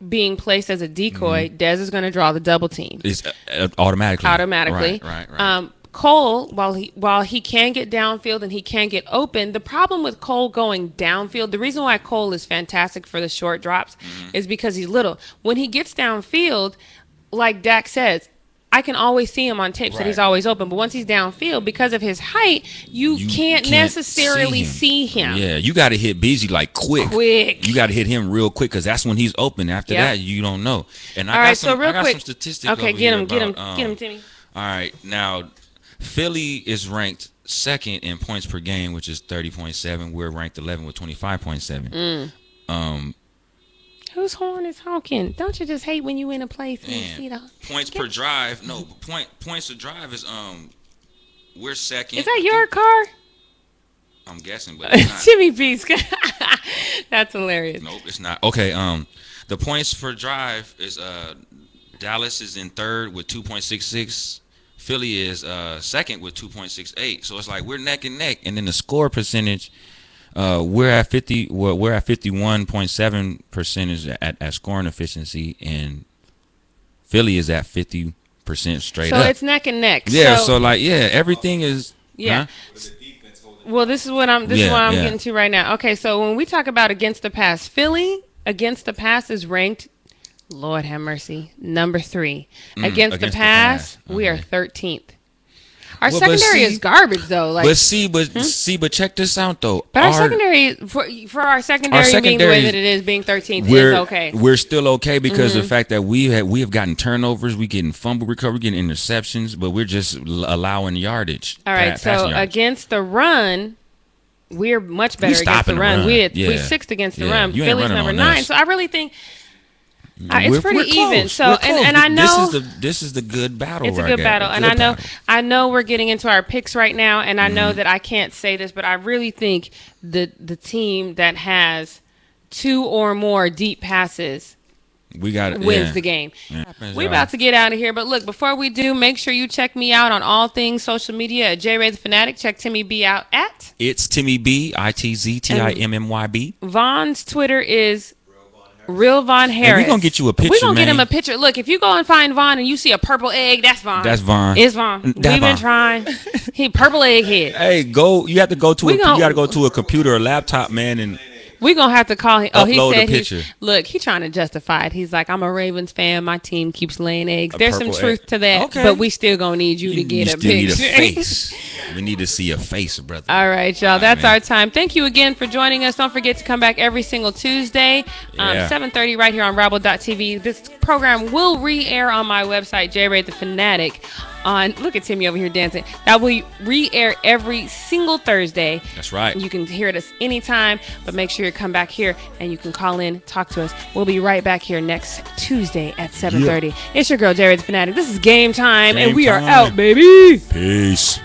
being 0.08 0.38
placed 0.38 0.70
as 0.70 0.82
a 0.82 0.88
decoy, 0.88 1.50
Mm-hmm. 1.50 1.58
Dez 1.58 1.80
is 1.80 1.90
going 1.90 2.04
to 2.04 2.12
draw 2.12 2.32
the 2.32 2.40
double 2.40 2.70
team. 2.70 3.02
it's 3.04 3.26
uh, 3.26 3.68
automatically, 3.78 4.30
automatically. 4.30 5.02
Right, 5.04 5.04
right, 5.04 5.32
right. 5.32 5.40
Um, 5.42 5.74
Cole, 5.92 6.48
while 6.50 6.74
he 6.76 6.92
while 6.94 7.24
he 7.24 7.42
can 7.42 7.74
get 7.74 7.90
downfield 7.90 8.44
and 8.44 8.52
he 8.52 8.62
can 8.62 8.90
get 8.90 9.04
open, 9.12 9.54
the 9.54 9.60
problem 9.60 10.04
with 10.04 10.20
Cole 10.20 10.50
going 10.50 10.92
downfield, 10.92 11.50
the 11.52 11.58
reason 11.60 11.82
why 11.84 11.98
Cole 11.98 12.32
is 12.34 12.46
fantastic 12.46 13.08
for 13.08 13.20
the 13.20 13.30
short 13.30 13.62
drops 13.62 13.96
Mm-hmm. 13.96 14.30
is 14.36 14.46
because 14.48 14.76
he's 14.76 14.88
little. 14.88 15.18
When 15.42 15.58
he 15.58 15.68
gets 15.68 15.94
downfield, 15.96 16.76
like 17.32 17.62
Dak 17.64 17.88
says, 17.88 18.30
I 18.72 18.84
can 18.84 18.96
always 18.96 19.34
see 19.34 19.48
him 19.48 19.60
on 19.60 19.72
tapes 19.74 19.98
that 19.98 20.06
he's 20.06 20.20
always 20.20 20.46
open. 20.46 20.70
But 20.70 20.76
once 20.76 20.94
he's 20.94 21.08
downfield, 21.08 21.66
because 21.66 21.92
of 21.92 22.04
his 22.04 22.20
height, 22.20 22.66
you, 22.88 23.16
You 23.16 23.28
can't, 23.28 23.68
necessarily 23.72 24.64
see 24.64 25.08
him. 25.08 25.36
Yeah, 25.38 25.56
you 25.58 25.74
got 25.74 25.90
to 25.90 25.98
hit 25.98 26.22
Beasley 26.22 26.50
like 26.50 26.76
quick. 26.76 27.10
Quick. 27.10 27.68
You 27.68 27.74
got 27.74 27.88
to 27.88 27.94
hit 27.94 28.06
him 28.06 28.30
real 28.30 28.52
quick 28.52 28.70
because 28.70 28.84
that's 28.84 29.08
when 29.08 29.18
he's 29.18 29.34
open. 29.40 29.72
After 29.72 29.96
Yep. 29.96 30.04
that, 30.04 30.20
you 30.20 30.44
don't 30.44 30.62
know. 30.64 30.86
And 31.16 31.32
I 31.32 31.34
All 31.34 31.40
got 31.40 31.44
right, 31.48 31.58
some, 31.58 31.70
so 31.72 31.80
real 31.80 31.90
I 31.90 31.94
got 31.94 32.02
quick. 32.02 32.12
some 32.14 32.20
statistics. 32.20 32.72
Okay, 32.74 32.94
get 32.94 33.12
him, 33.16 33.26
get 33.26 33.42
him, 33.42 33.50
about, 33.50 33.76
get 33.76 33.86
him, 33.86 33.92
um, 33.92 33.98
Timmy. 33.98 34.22
All 34.56 34.62
right, 34.62 34.94
now 35.04 35.50
Philly 36.00 36.56
is 36.58 36.88
ranked 36.88 37.30
second 37.46 38.00
in 38.00 38.18
points 38.18 38.46
per 38.46 38.60
game, 38.60 38.94
which 38.94 39.08
is 39.10 39.20
thirty 39.20 39.52
point 39.52 39.76
seven. 39.76 40.12
We're 40.12 40.32
ranked 40.32 40.58
eleven 40.58 40.86
with 40.86 40.96
twenty 40.96 41.14
five 41.14 41.42
point 41.42 41.62
seven. 41.62 41.92
Mm. 41.92 42.74
Um, 42.74 43.16
Whose 44.14 44.34
horn 44.34 44.66
is 44.66 44.80
honking? 44.80 45.34
Don't 45.34 45.60
you 45.60 45.66
just 45.66 45.86
hate 45.86 46.04
when 46.04 46.18
you 46.18 46.32
in 46.32 46.42
a 46.42 46.48
place 46.48 46.84
and 46.84 46.94
you 46.94 47.02
see 47.02 47.30
the 47.30 47.42
points 47.68 47.90
per 47.90 48.08
drive. 48.08 48.66
No, 48.68 48.84
point 49.02 49.28
points 49.40 49.70
per 49.70 49.76
drive 49.78 50.14
is 50.14 50.26
um, 50.26 50.70
we're 51.56 51.76
second. 51.76 52.20
Is 52.20 52.26
that 52.26 52.42
your 52.44 52.66
car? 52.68 53.06
I'm 54.28 54.38
guessing, 54.38 54.78
but 54.78 54.90
it's 54.94 55.10
not. 55.10 55.22
Jimmy 55.24 55.52
B's. 55.52 55.86
That's 57.10 57.34
hilarious. 57.34 57.82
Nope, 57.82 58.02
it's 58.06 58.20
not. 58.20 58.42
Okay, 58.44 58.72
um, 58.72 59.08
the 59.48 59.58
points 59.58 59.94
per 59.94 60.14
drive 60.14 60.74
is 60.78 60.98
uh, 60.98 61.36
Dallas 62.00 62.42
is 62.42 62.58
in 62.58 62.70
third 62.70 63.14
with 63.14 63.28
2.66. 63.28 64.40
Philly 64.90 65.20
is 65.20 65.44
uh 65.44 65.80
second 65.80 66.20
with 66.20 66.34
2.68. 66.34 67.24
So 67.24 67.38
it's 67.38 67.48
like 67.48 67.62
we're 67.62 67.78
neck 67.78 68.06
and 68.06 68.18
neck. 68.18 68.40
And 68.44 68.58
then 68.58 68.66
the 68.66 68.74
score 68.74 69.08
percentage, 69.08 69.72
uh, 70.36 70.64
we're 70.66 70.90
at 70.90 71.12
50. 71.12 71.50
Well, 71.52 71.78
we're 71.78 71.94
at 71.94 72.08
51.7 72.08 73.42
percentage 73.52 74.08
at, 74.08 74.36
at 74.42 74.54
scoring 74.56 74.88
efficiency, 74.88 75.56
and 75.62 76.06
Philly 77.04 77.38
is 77.38 77.52
at 77.52 77.68
50 77.68 78.16
percent 78.46 78.82
straight 78.82 79.12
So 79.12 79.18
up. 79.18 79.30
it's 79.30 79.44
neck 79.44 79.68
and 79.68 79.80
neck. 79.80 80.06
yeah. 80.08 80.38
So, 80.38 80.58
like, 80.58 80.82
yeah, 80.82 81.08
everything 81.12 81.62
is. 81.62 81.94
Yeah. 82.16 82.48
huh? 82.74 82.80
Well, 83.68 83.86
this 83.86 84.08
is 84.08 84.12
what 84.12 84.28
I'm. 84.28 84.48
This 84.48 84.60
is 84.60 84.72
what 84.72 84.82
I'm 84.82 84.94
yeah. 84.96 85.04
getting 85.04 85.20
to 85.20 85.34
right 85.34 85.52
now. 85.52 85.76
Okay, 85.76 85.94
so 85.94 86.20
when 86.20 86.36
we 86.36 86.46
talk 86.48 86.66
about 86.66 86.90
against 86.90 87.22
the 87.22 87.30
pass, 87.30 87.68
Philly 87.68 88.24
against 88.44 88.86
the 88.86 88.94
pass 88.94 89.30
is 89.30 89.46
ranked. 89.46 89.88
Lord 90.50 90.86
have 90.86 91.02
mercy, 91.02 91.52
number 91.60 92.00
three 92.00 92.48
against, 92.76 92.76
the 92.76 92.82
Mm, 92.82 92.92
against 92.94 93.20
the 93.22 93.28
pass. 93.28 93.96
pass. 93.96 93.98
We 94.08 94.28
are 94.28 94.38
thirteenth. 94.38 95.14
Our 96.02 96.12
Well, 96.12 96.20
secondary 96.22 96.60
see- 96.60 96.64
is 96.64 96.78
garbage 96.78 97.28
though. 97.28 97.52
Like, 97.52 97.66
but 97.66 97.76
see, 97.78 98.08
but 98.08 98.32
see, 98.46 98.78
but 98.78 98.92
check 98.94 99.18
this 99.18 99.38
out 99.38 99.60
though. 99.60 99.86
but 99.92 100.04
our, 100.04 100.14
secondary 100.14 100.76
for 100.76 101.06
for 101.28 101.42
our 101.42 101.62
secondary, 101.62 102.22
being 102.22 102.38
the 102.38 102.46
way 102.46 102.62
that 102.62 102.74
it 102.74 102.86
is, 102.86 103.02
being 103.02 103.22
thirteenth 103.22 103.68
is 103.68 103.72
we're 103.74 103.96
okay. 103.98 104.30
Mm-hmm. 104.32 104.40
We're 104.42 104.56
still 104.56 104.88
okay 104.90 105.20
because 105.20 105.56
of 105.58 105.64
the 105.64 105.68
fact 105.68 105.90
that 105.90 106.04
we 106.04 106.26
have 106.30 106.48
we 106.48 106.62
have 106.62 106.70
gotten 106.72 106.96
turnovers, 106.96 107.56
we 107.58 107.68
getting 107.68 107.92
fumble 107.92 108.26
recovery, 108.28 108.60
getting 108.60 108.82
interceptions, 108.88 109.60
but 109.60 109.72
we're 109.72 109.84
just 109.86 110.16
allowing 110.16 110.96
yardage. 110.96 111.58
All 111.68 111.74
right, 111.74 112.00
so 112.00 112.12
yardage. 112.30 112.38
against 112.38 112.90
the 112.92 113.02
run, 113.02 113.76
we're 114.50 114.80
much 114.80 115.18
better 115.18 115.40
against 115.42 115.66
the 115.66 115.76
run. 115.76 116.00
run. 116.00 116.08
We 116.08 116.30
we 116.34 116.54
Yeah. 116.56 116.62
sixth 116.66 116.92
against 116.92 117.20
the 117.20 117.26
Yeah, 117.26 117.32
run. 117.42 117.54
you 117.54 117.66
Philly's 117.66 117.90
number 117.90 118.14
nine. 118.14 118.40
us. 118.40 118.48
So 118.48 118.56
I 118.56 118.62
really 118.62 118.88
think 118.88 119.12
uh, 120.30 120.38
it's 120.42 120.50
We're- 120.52 120.62
pretty 120.62 120.78
we're 120.80 120.84
even. 120.86 121.20
close. 121.22 121.32
So 121.34 121.46
and, 121.46 121.86
and 121.88 121.98
I 121.98 122.08
know 122.10 122.24
this 122.24 122.38
is 122.38 122.52
the 122.52 122.80
this 122.82 123.02
is 123.02 123.14
the 123.14 123.22
good 123.22 123.58
battle. 123.58 123.88
it's 123.88 123.98
a 123.98 124.04
good 124.04 124.18
battle, 124.18 124.50
and 124.50 124.64
Good 124.66 124.72
I 124.72 124.76
know 124.76 124.96
battle. 124.96 125.10
I 125.28 125.42
know 125.42 125.70
we're 125.70 125.84
getting 125.84 126.10
into 126.10 126.30
our 126.30 126.44
picks 126.44 126.76
right 126.76 126.96
now, 126.96 127.22
and 127.22 127.40
I 127.40 127.46
Mm-hmm. 127.46 127.56
know 127.56 127.74
that 127.74 127.88
I 127.88 128.00
can't 128.00 128.34
say 128.34 128.58
this, 128.58 128.72
but 128.72 128.84
I 128.86 128.94
really 128.94 129.32
think 129.32 129.70
the 130.04 130.32
the 130.40 130.56
team 130.56 131.16
that 131.16 131.36
has 131.38 132.02
two 132.50 132.84
or 132.84 133.14
more 133.16 133.50
deep 133.50 133.80
passes 133.80 134.56
we 135.18 135.32
got 135.32 135.54
it. 135.54 135.60
wins 135.62 135.88
yeah. 135.88 135.92
the 135.94 136.02
game. 136.02 136.32
Yeah. 136.50 136.66
We're 136.96 137.08
about 137.08 137.30
to 137.30 137.38
get 137.38 137.54
out 137.56 137.74
of 137.74 137.80
here, 137.80 137.94
but 137.94 138.06
look, 138.06 138.26
before 138.26 138.56
we 138.56 138.70
do, 138.70 138.94
make 138.94 139.18
sure 139.18 139.34
you 139.34 139.48
check 139.48 139.76
me 139.76 139.92
out 139.92 140.12
on 140.12 140.22
all 140.22 140.48
things 140.48 140.84
social 140.84 141.16
media 141.16 141.54
at 141.54 141.60
J 141.60 141.78
Ray 141.80 141.90
the 141.90 141.98
Fanatic. 141.98 142.38
Check 142.38 142.58
Timmy 142.60 142.84
B 142.84 143.04
out 143.06 143.26
at 143.34 143.74
It's 143.80 144.08
Timmy 144.08 144.38
B 144.38 144.74
I 144.78 144.92
T 144.92 145.16
Z 145.16 145.40
T 145.40 145.60
I 145.60 145.72
M 145.72 145.94
M 145.96 146.10
Y 146.10 146.28
B. 146.28 146.54
Von's 146.62 147.24
Twitter 147.26 147.60
is 147.60 148.14
Real 148.90 149.22
Von 149.22 149.50
Harris. 149.50 149.84
We're 149.84 149.88
gonna 149.90 150.02
get 150.02 150.20
you 150.20 150.28
a 150.30 150.34
picture. 150.34 150.50
We're 150.52 150.60
gonna 150.62 150.80
get 150.80 150.88
him 150.88 151.00
a 151.00 151.06
picture. 151.06 151.38
Look, 151.38 151.58
if 151.58 151.68
you 151.68 151.80
go 151.80 151.98
and 151.98 152.06
find 152.06 152.34
Von 152.34 152.58
and 152.60 152.68
you 152.68 152.76
see 152.78 152.92
a 152.92 152.98
purple 152.98 153.30
egg, 153.32 153.62
that's 153.62 153.82
Von. 153.82 154.04
That's 154.04 154.22
Von. 154.22 154.58
It's 154.58 154.76
Von. 154.76 155.02
That 155.18 155.34
We've 155.34 155.42
been 155.42 155.58
trying. 155.58 156.08
He 156.54 156.70
purple 156.70 157.04
egg 157.04 157.26
head. 157.26 157.54
Hey, 157.56 157.84
go! 157.84 158.26
You 158.28 158.40
have 158.42 158.50
to 158.50 158.56
go 158.56 158.74
to 158.74 158.86
We 158.86 158.96
a 158.96 158.98
gon- 158.98 159.16
you 159.16 159.22
got 159.22 159.30
to 159.30 159.34
go 159.34 159.46
to 159.46 159.66
a 159.66 159.70
computer 159.72 160.14
or 160.16 160.20
laptop, 160.20 160.72
man, 160.72 161.00
and 161.00 161.20
We 161.62 161.74
gonna 161.74 161.94
have 161.94 162.08
to 162.08 162.16
call 162.16 162.40
him. 162.40 162.50
Oh, 162.54 162.66
he 162.66 162.78
Upload 162.78 162.92
a 162.92 162.96
said 162.96 163.10
he's 163.10 163.54
look. 163.60 163.86
He 163.86 164.00
trying 164.00 164.22
to 164.22 164.30
justify 164.30 164.86
it. 164.86 164.94
He's 164.94 165.12
like, 165.12 165.30
I'm 165.30 165.44
a 165.44 165.52
Ravens 165.52 165.92
fan. 165.92 166.24
My 166.24 166.38
team 166.38 166.72
keeps 166.72 167.00
laying 167.00 167.30
eggs. 167.30 167.56
There's 167.58 167.78
some 167.78 167.92
truth 167.92 168.22
egg. 168.22 168.28
to 168.28 168.38
that, 168.40 168.62
Okay. 168.66 168.84
but 168.84 168.98
we 168.98 169.10
still 169.10 169.38
gonna 169.38 169.58
need 169.58 169.80
you, 169.80 169.92
to 169.94 170.02
you 170.02 170.04
get 170.08 170.28
a 170.28 170.32
still 170.40 170.52
need 170.52 170.72
a 170.72 170.76
picture. 170.76 170.96
face. 170.98 171.54
we 171.96 172.02
need 172.02 172.20
to 172.20 172.28
see 172.28 172.52
a 172.52 172.58
face, 172.58 173.00
brother. 173.00 173.26
All 173.30 173.50
right, 173.50 173.80
y'all. 173.82 174.00
That's 174.00 174.24
man. 174.24 174.34
our 174.36 174.40
time. 174.40 174.72
Thank 174.72 174.96
you 174.96 175.06
again 175.06 175.36
for 175.36 175.48
joining 175.48 175.84
us. 175.84 175.96
Don't 175.98 176.14
forget 176.14 176.38
to 176.38 176.44
come 176.44 176.60
back 176.60 176.78
every 176.80 177.02
single 177.04 177.32
Tuesday, 177.32 178.00
um, 178.38 178.56
Yeah. 178.56 178.70
7.30 178.70 179.18
right 179.18 179.34
here 179.34 179.44
on 179.44 179.56
Rabble.tv. 179.56 180.42
This 180.42 180.70
program 180.82 181.32
will 181.32 181.60
re-air 181.60 182.10
on 182.10 182.26
my 182.28 182.44
website, 182.44 182.92
J-Ray 182.92 183.22
the 183.24 183.32
Fanatic. 183.32 184.02
On 184.46 184.72
Look 184.74 184.96
at 184.96 185.04
Timmy 185.04 185.28
over 185.28 185.38
here 185.38 185.50
dancing. 185.50 185.84
That 186.06 186.22
will 186.22 186.42
re-air 186.62 187.16
every 187.24 187.68
single 187.68 188.18
Thursday. 188.18 188.82
That's 188.96 189.12
right. 189.12 189.36
You 189.36 189.50
can 189.50 189.66
hear 189.66 189.88
it 189.88 189.96
us 189.96 190.12
anytime, 190.22 190.80
but 191.06 191.14
make 191.14 191.30
sure 191.30 191.46
you 191.46 191.52
come 191.52 191.72
back 191.72 191.90
here 191.90 192.16
and 192.40 192.52
you 192.52 192.58
can 192.58 192.72
call 192.72 193.00
in, 193.00 193.20
talk 193.22 193.50
to 193.50 193.64
us. 193.64 193.74
We'll 193.94 194.06
be 194.06 194.20
right 194.20 194.44
back 194.44 194.62
here 194.62 194.82
next 194.82 195.26
Tuesday 195.38 195.94
at 195.98 196.12
7.30. 196.12 196.76
It's 196.94 197.10
your 197.10 197.20
girl, 197.20 197.34
J-Ray 197.34 197.58
the 197.58 197.64
Fanatic. 197.64 197.96
This 197.96 198.10
is 198.10 198.20
game 198.20 198.54
time, 198.54 198.98
and 198.98 199.10
Game 199.10 199.16
we 199.16 199.28
are 199.28 199.40
out, 199.40 199.76
baby. 199.76 200.42
Peace. 200.52 201.20